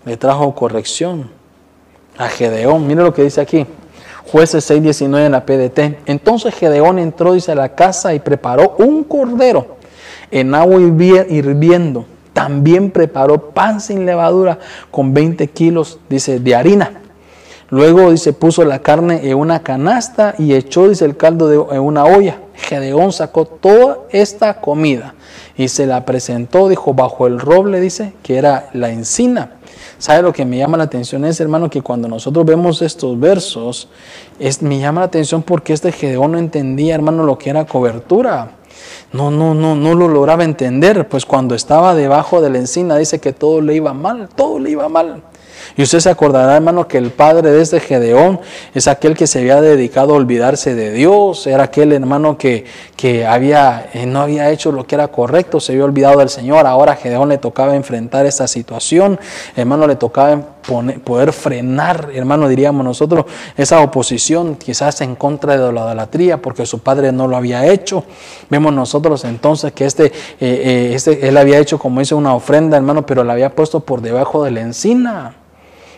Le 0.06 0.16
trajo 0.16 0.54
corrección 0.54 1.30
a 2.16 2.28
Gedeón. 2.28 2.86
Mire 2.86 3.02
lo 3.02 3.12
que 3.12 3.24
dice 3.24 3.42
aquí. 3.42 3.66
Jueces 4.30 4.70
6:19 4.70 5.26
en 5.26 5.32
la 5.32 5.44
PDT. 5.44 5.98
Entonces 6.06 6.54
Gedeón 6.54 6.98
entró, 6.98 7.34
dice, 7.34 7.52
a 7.52 7.54
la 7.54 7.74
casa 7.74 8.14
y 8.14 8.20
preparó 8.20 8.74
un 8.78 9.04
cordero 9.04 9.76
en 10.30 10.54
agua 10.54 10.80
hirviendo 10.80 12.06
también 12.34 12.90
preparó 12.90 13.50
pan 13.50 13.80
sin 13.80 14.04
levadura 14.04 14.58
con 14.90 15.14
20 15.14 15.48
kilos, 15.48 15.98
dice, 16.10 16.40
de 16.40 16.54
harina. 16.54 17.00
Luego, 17.70 18.10
dice, 18.10 18.34
puso 18.34 18.64
la 18.64 18.80
carne 18.80 19.20
en 19.30 19.38
una 19.38 19.62
canasta 19.62 20.34
y 20.36 20.52
echó, 20.52 20.88
dice, 20.88 21.06
el 21.06 21.16
caldo 21.16 21.72
en 21.72 21.80
una 21.80 22.04
olla. 22.04 22.38
Gedeón 22.54 23.12
sacó 23.12 23.46
toda 23.46 24.00
esta 24.10 24.60
comida 24.60 25.14
y 25.56 25.68
se 25.68 25.86
la 25.86 26.04
presentó, 26.04 26.68
dijo, 26.68 26.92
bajo 26.92 27.26
el 27.26 27.40
roble, 27.40 27.80
dice, 27.80 28.12
que 28.22 28.36
era 28.36 28.68
la 28.74 28.90
encina. 28.90 29.52
¿Sabe 29.98 30.22
lo 30.22 30.32
que 30.32 30.44
me 30.44 30.58
llama 30.58 30.76
la 30.76 30.84
atención 30.84 31.24
es, 31.24 31.40
hermano, 31.40 31.70
que 31.70 31.80
cuando 31.80 32.08
nosotros 32.08 32.44
vemos 32.44 32.82
estos 32.82 33.18
versos, 33.18 33.88
es, 34.38 34.60
me 34.60 34.78
llama 34.78 35.00
la 35.00 35.06
atención 35.06 35.42
porque 35.42 35.72
este 35.72 35.92
Gedeón 35.92 36.32
no 36.32 36.38
entendía, 36.38 36.94
hermano, 36.94 37.22
lo 37.22 37.38
que 37.38 37.50
era 37.50 37.64
cobertura 37.64 38.50
no, 39.12 39.30
no, 39.30 39.54
no, 39.54 39.74
no 39.74 39.94
lo 39.94 40.08
lograba 40.08 40.44
entender, 40.44 41.08
pues 41.08 41.26
cuando 41.26 41.54
estaba 41.54 41.94
debajo 41.94 42.40
de 42.40 42.50
la 42.50 42.58
encina 42.58 42.96
dice 42.96 43.20
que 43.20 43.32
todo 43.32 43.60
le 43.60 43.74
iba 43.74 43.92
mal, 43.94 44.28
todo 44.34 44.58
le 44.58 44.70
iba 44.70 44.88
mal. 44.88 45.22
Y 45.76 45.82
usted 45.82 46.00
se 46.00 46.10
acordará, 46.10 46.56
hermano, 46.56 46.88
que 46.88 46.98
el 46.98 47.10
padre 47.10 47.50
de 47.50 47.62
este 47.62 47.80
Gedeón 47.80 48.40
es 48.74 48.88
aquel 48.88 49.14
que 49.14 49.26
se 49.26 49.40
había 49.40 49.60
dedicado 49.60 50.14
a 50.14 50.16
olvidarse 50.16 50.74
de 50.74 50.92
Dios, 50.92 51.46
era 51.46 51.64
aquel 51.64 51.92
hermano 51.92 52.38
que, 52.38 52.64
que 52.96 53.26
había, 53.26 53.90
eh, 53.92 54.06
no 54.06 54.20
había 54.20 54.50
hecho 54.50 54.72
lo 54.72 54.86
que 54.86 54.94
era 54.94 55.08
correcto, 55.08 55.60
se 55.60 55.72
había 55.72 55.84
olvidado 55.84 56.18
del 56.18 56.28
Señor. 56.28 56.66
Ahora 56.66 56.92
a 56.92 56.96
Gedeón 56.96 57.28
le 57.28 57.38
tocaba 57.38 57.76
enfrentar 57.76 58.26
esta 58.26 58.46
situación, 58.46 59.18
hermano, 59.56 59.86
le 59.86 59.96
tocaba 59.96 60.54
poder 61.04 61.32
frenar, 61.32 62.10
hermano, 62.14 62.48
diríamos 62.48 62.84
nosotros, 62.84 63.26
esa 63.56 63.80
oposición 63.80 64.56
quizás 64.56 65.00
en 65.02 65.14
contra 65.14 65.56
de 65.56 65.72
la 65.72 65.80
idolatría, 65.82 66.40
porque 66.40 66.64
su 66.66 66.78
padre 66.78 67.12
no 67.12 67.28
lo 67.28 67.36
había 67.36 67.66
hecho. 67.66 68.04
Vemos 68.48 68.72
nosotros 68.72 69.24
entonces 69.24 69.72
que 69.72 69.84
este, 69.84 70.06
eh, 70.06 70.12
eh, 70.40 70.92
este 70.94 71.28
él 71.28 71.36
había 71.36 71.58
hecho, 71.58 71.78
como 71.78 72.00
dice, 72.00 72.14
una 72.14 72.34
ofrenda, 72.34 72.76
hermano, 72.76 73.04
pero 73.04 73.24
la 73.24 73.34
había 73.34 73.54
puesto 73.54 73.80
por 73.80 74.00
debajo 74.00 74.44
de 74.44 74.50
la 74.50 74.60
encina. 74.60 75.34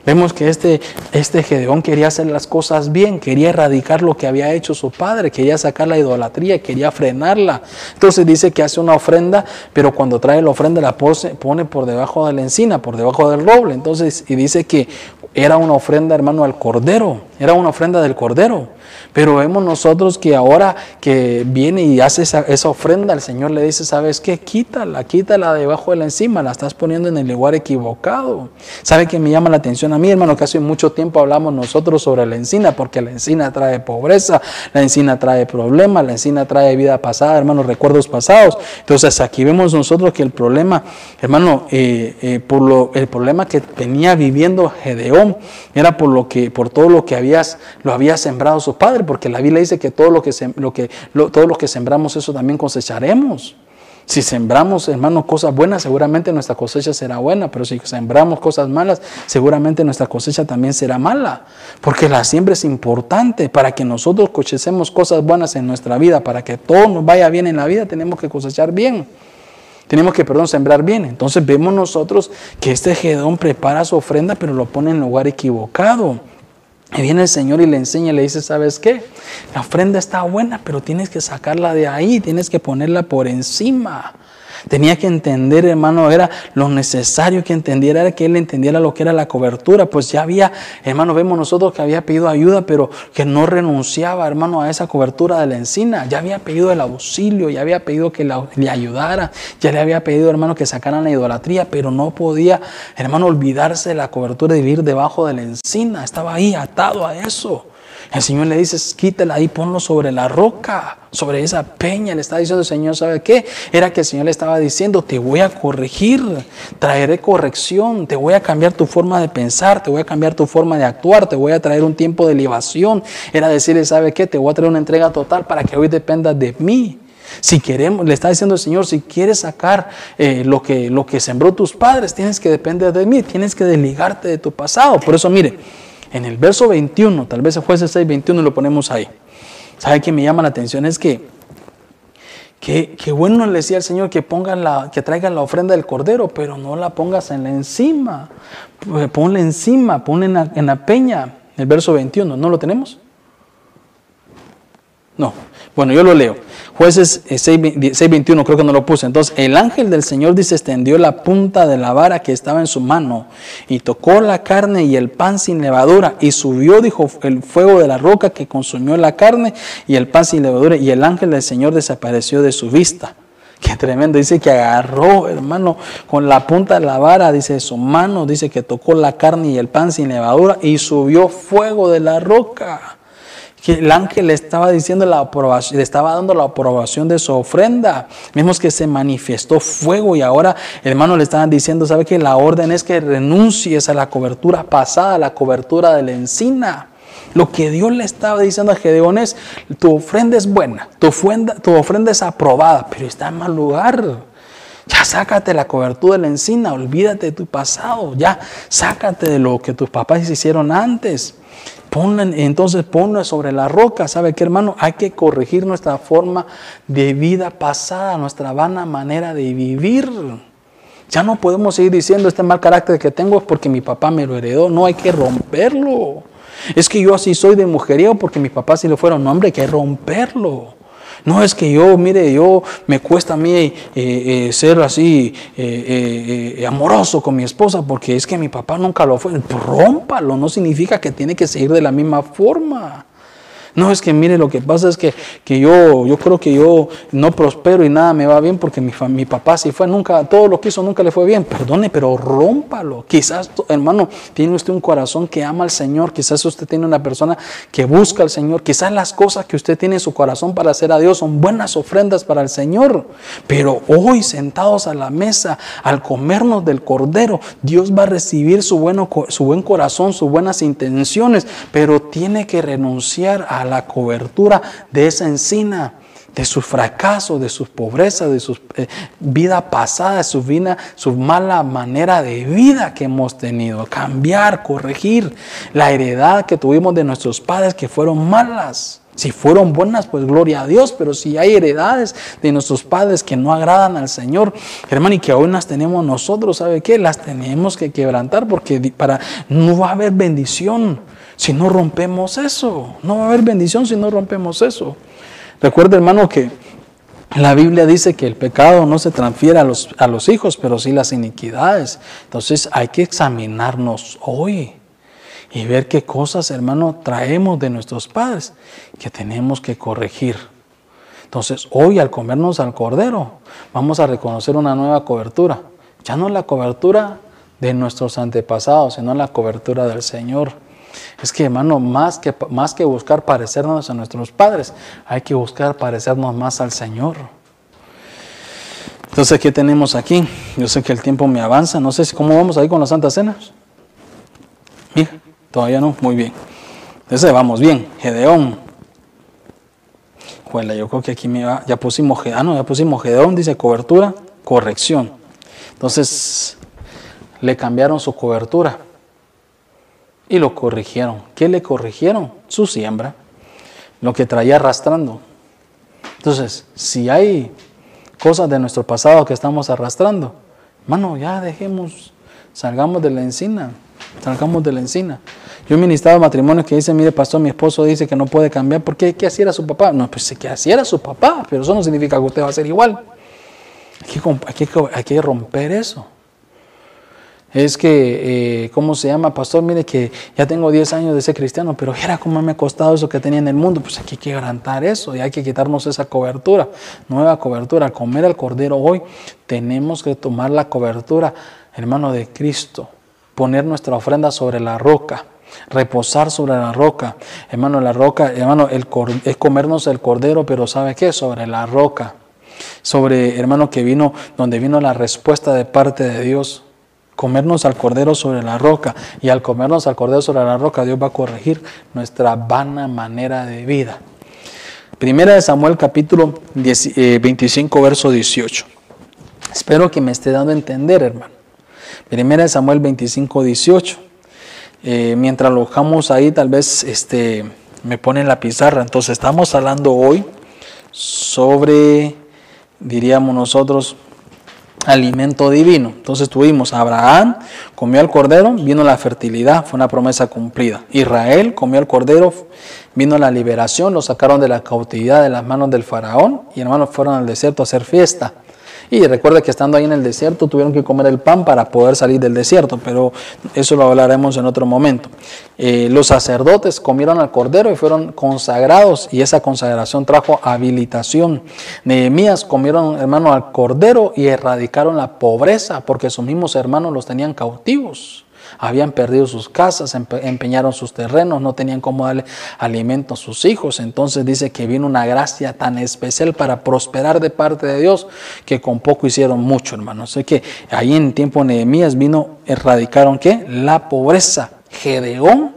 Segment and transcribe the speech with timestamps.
[0.07, 0.81] Vemos que este,
[1.11, 5.33] este Gedeón quería hacer las cosas bien, quería erradicar lo que había hecho su padre,
[5.33, 7.63] quería sacar la idolatría, quería frenarla.
[7.95, 12.25] Entonces dice que hace una ofrenda, pero cuando trae la ofrenda la pone por debajo
[12.29, 13.75] de la encina, por debajo del roble.
[13.75, 14.87] Entonces, y dice que
[15.35, 18.69] era una ofrenda, hermano, al cordero, era una ofrenda del cordero.
[19.13, 23.85] Pero vemos nosotros que ahora que viene y hace esa, ofrenda, el Señor le dice,
[23.85, 24.39] ¿sabes qué?
[24.39, 28.49] Quítala, quítala debajo de la encima, la estás poniendo en el lugar equivocado.
[28.83, 32.03] ¿Sabe que me llama la atención a mí, hermano, que hace mucho tiempo hablamos nosotros
[32.03, 34.41] sobre la encina, porque la encina trae pobreza,
[34.73, 38.59] la encina trae problemas, la encina trae vida pasada, hermano, recuerdos pasados.
[38.81, 40.85] Entonces aquí vemos nosotros que el problema,
[41.21, 45.37] hermano, eh, eh, por lo, el problema que venía viviendo Gedeón
[45.75, 49.29] era por lo que, por todo lo que habías, lo había sembrado su padre, porque
[49.29, 50.91] la Biblia dice que todo lo que, lo que,
[51.33, 53.57] todo lo que sembramos eso también cosecharemos.
[54.07, 59.03] Si sembramos, hermano, cosas buenas, seguramente nuestra cosecha será buena, pero si sembramos cosas malas,
[59.27, 61.45] seguramente nuestra cosecha también será mala.
[61.81, 66.45] Porque la siembra es importante para que nosotros cosechemos cosas buenas en nuestra vida, para
[66.45, 69.09] que todo nos vaya bien en la vida, tenemos que cosechar bien.
[69.89, 71.05] Tenemos que, perdón, sembrar bien.
[71.05, 72.31] Entonces vemos nosotros
[72.61, 76.21] que este Gedón prepara su ofrenda, pero lo pone en lugar equivocado.
[76.95, 79.03] Y viene el Señor y le enseña y le dice, ¿sabes qué?
[79.55, 84.15] La ofrenda está buena, pero tienes que sacarla de ahí, tienes que ponerla por encima.
[84.69, 89.05] Tenía que entender, hermano, era lo necesario que entendiera, era que él entendiera lo que
[89.05, 89.87] era la cobertura.
[89.87, 90.53] Pues ya había,
[90.85, 95.39] hermano, vemos nosotros que había pedido ayuda, pero que no renunciaba, hermano, a esa cobertura
[95.41, 96.07] de la encina.
[96.07, 100.31] Ya había pedido el auxilio, ya había pedido que le ayudara, ya le había pedido,
[100.31, 102.61] hermano, que sacaran la idolatría, pero no podía,
[102.97, 106.03] hermano, olvidarse de la cobertura de vivir debajo de la encina.
[106.03, 107.67] Estaba ahí atado a eso.
[108.13, 112.15] El Señor le dice, quítela ahí, ponlo sobre la roca, sobre esa peña.
[112.15, 113.45] Le está diciendo el Señor, ¿sabe qué?
[113.73, 116.23] Era que el Señor le estaba diciendo, te voy a corregir,
[116.79, 120.47] traeré corrección, te voy a cambiar tu forma de pensar, te voy a cambiar tu
[120.47, 123.03] forma de actuar, te voy a traer un tiempo de libación.
[123.33, 124.27] Era decirle, ¿sabe qué?
[124.27, 127.01] Te voy a traer una entrega total para que hoy dependas de mí.
[127.41, 131.21] Si queremos, le está diciendo el Señor, si quieres sacar eh, lo, que, lo que
[131.21, 135.01] sembró tus padres, tienes que depender de mí, tienes que desligarte de tu pasado.
[135.01, 135.59] Por eso, mire,
[136.13, 139.09] en el verso 21, tal vez jueces 6, 21 lo ponemos ahí.
[139.79, 140.87] ¿Sabe qué me llama la atención?
[140.87, 141.21] Es que,
[142.61, 146.29] que, bueno le decía al Señor que, pongan la, que traigan la ofrenda del cordero,
[146.29, 148.29] pero no la pongas en la encima.
[149.13, 151.35] Ponla encima, ponla en la, en la peña.
[151.57, 152.99] El verso 21, ¿no lo tenemos?
[155.19, 155.33] No.
[155.75, 156.37] Bueno, yo lo leo.
[156.75, 159.07] Jueces 6.21, eh, creo que no lo puse.
[159.07, 162.67] Entonces, el ángel del Señor dice, extendió la punta de la vara que estaba en
[162.67, 163.27] su mano
[163.69, 167.89] y tocó la carne y el pan sin levadura y subió, dijo, el fuego de
[167.89, 169.53] la roca que consumió la carne
[169.87, 173.15] y el pan sin levadura y el ángel del Señor desapareció de su vista.
[173.61, 174.19] Qué tremendo.
[174.19, 178.63] Dice que agarró, hermano, con la punta de la vara, dice su mano, dice que
[178.63, 182.96] tocó la carne y el pan sin levadura y subió fuego de la roca
[183.73, 188.09] el ángel le estaba diciendo la aprobación, le estaba dando la aprobación de su ofrenda.
[188.35, 190.55] Vemos que se manifestó fuego y ahora,
[190.85, 195.15] hermano, le estaban diciendo, ¿sabe que la orden es que renuncies a la cobertura pasada,
[195.15, 196.89] a la cobertura de la encina?
[197.35, 199.37] Lo que Dios le estaba diciendo a Gedeón es,
[199.79, 204.03] tu ofrenda es buena, tu ofrenda, tu ofrenda es aprobada, pero está en mal lugar.
[204.87, 208.39] Ya sácate la cobertura de la encina, olvídate de tu pasado, ya
[208.69, 211.35] sácate de lo que tus papás hicieron antes
[212.35, 214.09] entonces ponlo sobre la roca.
[214.09, 214.77] ¿Sabe qué, hermano?
[214.79, 216.47] Hay que corregir nuestra forma
[216.87, 220.11] de vida pasada, nuestra vana manera de vivir.
[221.09, 224.27] Ya no podemos seguir diciendo este mal carácter que tengo es porque mi papá me
[224.27, 224.69] lo heredó.
[224.69, 226.23] No hay que romperlo.
[226.75, 229.23] Es que yo así soy de mujeriego porque mi papá sí lo fueron.
[229.23, 230.75] No, hombre, hay que romperlo.
[231.25, 236.65] No es que yo, mire, yo me cuesta a mí eh, eh, ser así eh,
[236.67, 239.33] amoroso con mi esposa porque es que mi papá nunca lo fue.
[239.49, 243.07] Rómpalo, no significa que tiene que seguir de la misma forma.
[243.77, 245.13] No, es que mire, lo que pasa es que,
[245.45, 248.91] que yo, yo creo que yo no prospero y nada me va bien porque mi,
[249.11, 251.45] mi papá sí fue, nunca, todo lo que hizo nunca le fue bien.
[251.45, 253.05] Perdone, pero rómpalo.
[253.07, 257.37] Quizás, hermano, tiene usted un corazón que ama al Señor, quizás usted tiene una persona
[257.71, 260.91] que busca al Señor, quizás las cosas que usted tiene en su corazón para hacer
[260.91, 263.07] a Dios son buenas ofrendas para el Señor.
[263.47, 268.79] Pero hoy, sentados a la mesa, al comernos del Cordero, Dios va a recibir su,
[268.79, 275.07] bueno, su buen corazón, sus buenas intenciones, pero tiene que renunciar a la cobertura de
[275.07, 275.95] esa encina,
[276.37, 278.87] de su fracaso, de sus pobrezas, de su eh,
[279.19, 283.87] vida pasada, su, vida, su mala manera de vida que hemos tenido.
[283.87, 285.35] Cambiar, corregir
[285.73, 289.01] la heredad que tuvimos de nuestros padres que fueron malas.
[289.15, 293.35] Si fueron buenas, pues gloria a Dios, pero si hay heredades de nuestros padres que
[293.35, 294.53] no agradan al Señor,
[294.91, 296.99] hermano, y que aún las tenemos nosotros, ¿sabe qué?
[296.99, 301.01] Las tenemos que quebrantar porque para, no va a haber bendición
[301.37, 302.97] si no rompemos eso.
[303.03, 304.97] No va a haber bendición si no rompemos eso.
[305.61, 306.51] Recuerda, hermano, que
[307.37, 310.79] la Biblia dice que el pecado no se transfiere a los, a los hijos, pero
[310.79, 311.99] sí las iniquidades.
[312.25, 314.73] Entonces hay que examinarnos hoy
[315.53, 318.53] y ver qué cosas, hermano, traemos de nuestros padres
[318.99, 320.37] que tenemos que corregir.
[321.25, 323.33] Entonces, hoy al comernos al cordero,
[323.73, 325.61] vamos a reconocer una nueva cobertura.
[326.05, 327.19] Ya no la cobertura
[327.61, 330.53] de nuestros antepasados, sino la cobertura del Señor.
[331.23, 334.73] Es que, hermano, más que, más que buscar parecernos a nuestros padres,
[335.07, 337.17] hay que buscar parecernos más al Señor.
[339.09, 340.29] Entonces, ¿qué tenemos aquí?
[340.57, 342.91] Yo sé que el tiempo me avanza, no sé si cómo vamos ahí con las
[342.91, 343.53] Santas Cenas.
[344.95, 345.11] Mira,
[345.51, 346.33] todavía no, muy bien.
[347.05, 348.59] Entonces vamos bien, Gedeón.
[350.53, 353.57] Bueno, yo creo que aquí me va, ya pusimos, ah, no, ya pusimos Gedeón, dice
[353.57, 355.13] cobertura, corrección.
[355.73, 356.57] Entonces,
[357.41, 358.79] le cambiaron su cobertura
[360.29, 361.23] y lo corrigieron.
[361.35, 362.33] ¿Qué le corrigieron?
[362.49, 363.15] Su siembra,
[364.01, 365.21] lo que traía arrastrando.
[366.19, 367.53] Entonces, si hay
[368.21, 370.35] cosas de nuestro pasado que estamos arrastrando,
[370.85, 372.13] hermano, ya dejemos,
[372.53, 373.71] salgamos de la encina,
[374.23, 375.21] salgamos de la encina.
[375.69, 378.83] Yo he ministrado matrimonios que dicen, mire pastor, mi esposo dice que no puede cambiar,
[378.83, 379.15] ¿por qué?
[379.15, 379.93] ¿Qué así era su papá?
[379.93, 382.53] No, pues que así era su papá, pero eso no significa que usted va a
[382.53, 383.05] ser igual.
[384.95, 386.07] hay que romper eso
[387.53, 389.33] es que, eh, ¿cómo se llama?
[389.33, 392.57] Pastor, mire que ya tengo 10 años de ser cristiano, pero era como me ha
[392.57, 393.81] costado eso que tenía en el mundo.
[393.81, 396.69] Pues hay que quebrantar eso y hay que quitarnos esa cobertura,
[397.09, 397.87] nueva cobertura.
[397.87, 399.01] Al comer el cordero hoy,
[399.47, 401.33] tenemos que tomar la cobertura,
[401.75, 402.89] hermano, de Cristo,
[403.35, 405.25] poner nuestra ofrenda sobre la roca
[405.69, 407.17] reposar sobre la roca.
[407.51, 408.85] Hermano, la roca, hermano, el,
[409.25, 411.13] es comernos el cordero, pero ¿sabe qué?
[411.13, 412.15] Sobre la roca.
[412.83, 416.65] Sobre, hermano, que vino, donde vino la respuesta de parte de Dios
[417.17, 418.95] comernos al cordero sobre la roca.
[419.21, 421.63] Y al comernos al cordero sobre la roca, Dios va a corregir
[421.95, 423.99] nuestra vana manera de vida.
[424.99, 428.65] Primera de Samuel capítulo 25, eh, verso 18.
[429.53, 431.35] Espero que me esté dando a entender, hermano.
[432.09, 433.99] Primera de Samuel 25, 18.
[434.85, 437.45] Eh, mientras lo dejamos ahí, tal vez este,
[437.83, 438.83] me pone en la pizarra.
[438.83, 440.25] Entonces, estamos hablando hoy
[440.93, 442.15] sobre,
[442.81, 443.97] diríamos nosotros,
[444.87, 445.91] alimento divino.
[445.91, 447.37] Entonces tuvimos Abraham,
[447.75, 450.85] comió el cordero, vino la fertilidad, fue una promesa cumplida.
[450.91, 452.33] Israel comió el cordero,
[452.95, 456.91] vino la liberación, lo sacaron de la cautividad de las manos del faraón y hermanos
[456.93, 458.33] fueron al desierto a hacer fiesta.
[458.91, 461.97] Y recuerda que estando ahí en el desierto tuvieron que comer el pan para poder
[461.97, 463.13] salir del desierto, pero
[463.55, 465.09] eso lo hablaremos en otro momento.
[465.59, 471.43] Eh, los sacerdotes comieron al cordero y fueron consagrados y esa consagración trajo habilitación.
[471.85, 477.35] Nehemías comieron, hermano, al cordero y erradicaron la pobreza porque sus mismos hermanos los tenían
[477.35, 478.26] cautivos
[478.59, 482.25] habían perdido sus casas, empeñaron sus terrenos, no tenían cómo darle
[482.59, 483.81] alimento a sus hijos.
[483.81, 488.07] Entonces dice que vino una gracia tan especial para prosperar de parte de Dios
[488.45, 490.07] que con poco hicieron mucho, hermano.
[490.07, 493.47] Sé que ahí en tiempo de Nehemías vino, erradicaron qué?
[493.49, 494.51] La pobreza.
[494.71, 495.55] Gedeón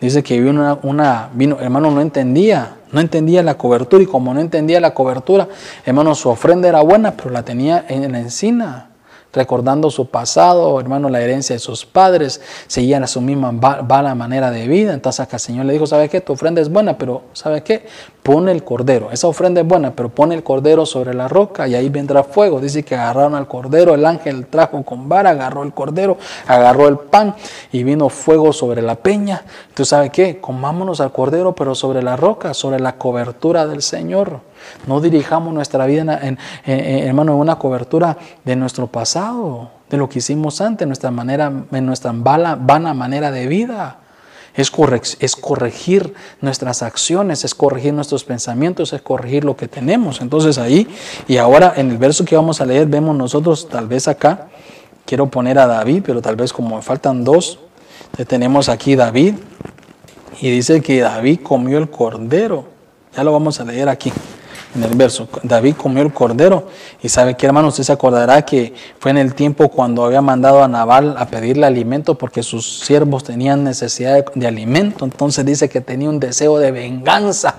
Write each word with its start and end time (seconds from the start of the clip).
dice 0.00 0.22
que 0.22 0.40
vino 0.40 0.60
una, 0.60 0.78
una, 0.82 1.30
vino, 1.32 1.58
hermano, 1.60 1.90
no 1.90 2.00
entendía, 2.00 2.76
no 2.92 3.00
entendía 3.00 3.42
la 3.42 3.56
cobertura 3.56 4.02
y 4.02 4.06
como 4.06 4.32
no 4.34 4.40
entendía 4.40 4.80
la 4.80 4.94
cobertura, 4.94 5.48
hermano, 5.84 6.14
su 6.14 6.28
ofrenda 6.28 6.68
era 6.68 6.80
buena, 6.80 7.12
pero 7.12 7.30
la 7.30 7.42
tenía 7.42 7.84
en 7.88 8.10
la 8.12 8.20
encina 8.20 8.89
recordando 9.32 9.90
su 9.90 10.06
pasado, 10.06 10.78
hermano, 10.80 11.08
la 11.08 11.20
herencia 11.20 11.54
de 11.54 11.60
sus 11.60 11.84
padres, 11.86 12.40
seguían 12.66 13.04
a 13.04 13.06
su 13.06 13.20
misma 13.20 13.52
bala 13.52 14.14
manera 14.14 14.50
de 14.50 14.66
vida. 14.66 14.92
Entonces 14.92 15.20
acá 15.20 15.36
el 15.36 15.40
Señor 15.40 15.66
le 15.66 15.72
dijo, 15.72 15.86
¿sabe 15.86 16.08
qué? 16.08 16.20
Tu 16.20 16.32
ofrenda 16.32 16.60
es 16.60 16.70
buena, 16.70 16.98
pero 16.98 17.22
¿sabe 17.32 17.62
qué? 17.62 17.86
Pone 18.22 18.52
el 18.52 18.64
cordero. 18.64 19.10
Esa 19.12 19.28
ofrenda 19.28 19.60
es 19.60 19.66
buena, 19.66 19.94
pero 19.94 20.08
pone 20.08 20.34
el 20.34 20.42
cordero 20.42 20.84
sobre 20.84 21.14
la 21.14 21.28
roca 21.28 21.68
y 21.68 21.74
ahí 21.74 21.88
vendrá 21.88 22.22
fuego. 22.22 22.60
Dice 22.60 22.82
que 22.82 22.94
agarraron 22.94 23.34
al 23.34 23.48
cordero, 23.48 23.94
el 23.94 24.04
ángel 24.04 24.46
trajo 24.46 24.82
con 24.82 25.08
vara, 25.08 25.30
agarró 25.30 25.62
el 25.62 25.72
cordero, 25.72 26.18
agarró 26.46 26.88
el 26.88 26.98
pan 26.98 27.34
y 27.72 27.82
vino 27.84 28.08
fuego 28.08 28.52
sobre 28.52 28.82
la 28.82 28.96
peña. 28.96 29.44
Entonces, 29.68 29.88
¿sabe 29.88 30.10
qué? 30.10 30.40
Comámonos 30.40 31.00
al 31.00 31.12
cordero, 31.12 31.54
pero 31.54 31.74
sobre 31.74 32.02
la 32.02 32.16
roca, 32.16 32.52
sobre 32.54 32.80
la 32.80 32.96
cobertura 32.96 33.66
del 33.66 33.82
Señor. 33.82 34.49
No 34.86 35.00
dirijamos 35.00 35.52
nuestra 35.52 35.86
vida, 35.86 36.20
en, 36.22 36.38
hermano, 36.64 37.32
en 37.32 37.38
una 37.38 37.56
cobertura 37.56 38.16
de 38.44 38.56
nuestro 38.56 38.86
pasado, 38.86 39.70
de 39.88 39.96
lo 39.96 40.08
que 40.08 40.20
hicimos 40.20 40.60
antes, 40.60 40.86
nuestra 40.86 41.10
manera, 41.10 41.52
en 41.70 41.86
nuestra 41.86 42.12
vana 42.12 42.94
manera 42.94 43.30
de 43.30 43.46
vida. 43.46 43.98
Es, 44.54 44.72
es 45.20 45.36
corregir 45.36 46.12
nuestras 46.40 46.82
acciones, 46.82 47.44
es 47.44 47.54
corregir 47.54 47.94
nuestros 47.94 48.24
pensamientos, 48.24 48.92
es 48.92 49.00
corregir 49.00 49.44
lo 49.44 49.56
que 49.56 49.68
tenemos. 49.68 50.20
Entonces 50.20 50.58
ahí, 50.58 50.88
y 51.28 51.36
ahora 51.36 51.74
en 51.76 51.90
el 51.90 51.98
verso 51.98 52.24
que 52.24 52.36
vamos 52.36 52.60
a 52.60 52.66
leer, 52.66 52.86
vemos 52.86 53.16
nosotros, 53.16 53.68
tal 53.68 53.86
vez 53.86 54.08
acá, 54.08 54.48
quiero 55.06 55.26
poner 55.28 55.58
a 55.58 55.66
David, 55.66 56.02
pero 56.04 56.20
tal 56.20 56.36
vez 56.36 56.52
como 56.52 56.76
me 56.76 56.82
faltan 56.82 57.22
dos, 57.24 57.60
tenemos 58.26 58.68
aquí 58.68 58.96
David, 58.96 59.34
y 60.40 60.50
dice 60.50 60.80
que 60.80 61.00
David 61.00 61.40
comió 61.42 61.78
el 61.78 61.90
cordero. 61.90 62.64
Ya 63.16 63.24
lo 63.24 63.32
vamos 63.32 63.60
a 63.60 63.64
leer 63.64 63.88
aquí 63.88 64.12
en 64.74 64.84
el 64.84 64.94
verso. 64.96 65.28
David 65.42 65.74
comió 65.76 66.02
el 66.02 66.12
cordero 66.12 66.68
y 67.02 67.08
sabe 67.08 67.36
que 67.36 67.46
hermano, 67.46 67.68
usted 67.68 67.82
se 67.82 67.92
acordará 67.92 68.42
que 68.42 68.72
fue 68.98 69.10
en 69.10 69.18
el 69.18 69.34
tiempo 69.34 69.68
cuando 69.68 70.04
había 70.04 70.22
mandado 70.22 70.62
a 70.62 70.68
Nabal 70.68 71.16
a 71.18 71.26
pedirle 71.26 71.66
alimento 71.66 72.16
porque 72.16 72.42
sus 72.42 72.80
siervos 72.80 73.24
tenían 73.24 73.64
necesidad 73.64 74.24
de, 74.34 74.46
alimento. 74.46 75.04
Entonces 75.04 75.44
dice 75.44 75.68
que 75.68 75.80
tenía 75.80 76.08
un 76.08 76.20
deseo 76.20 76.58
de 76.58 76.70
venganza 76.70 77.56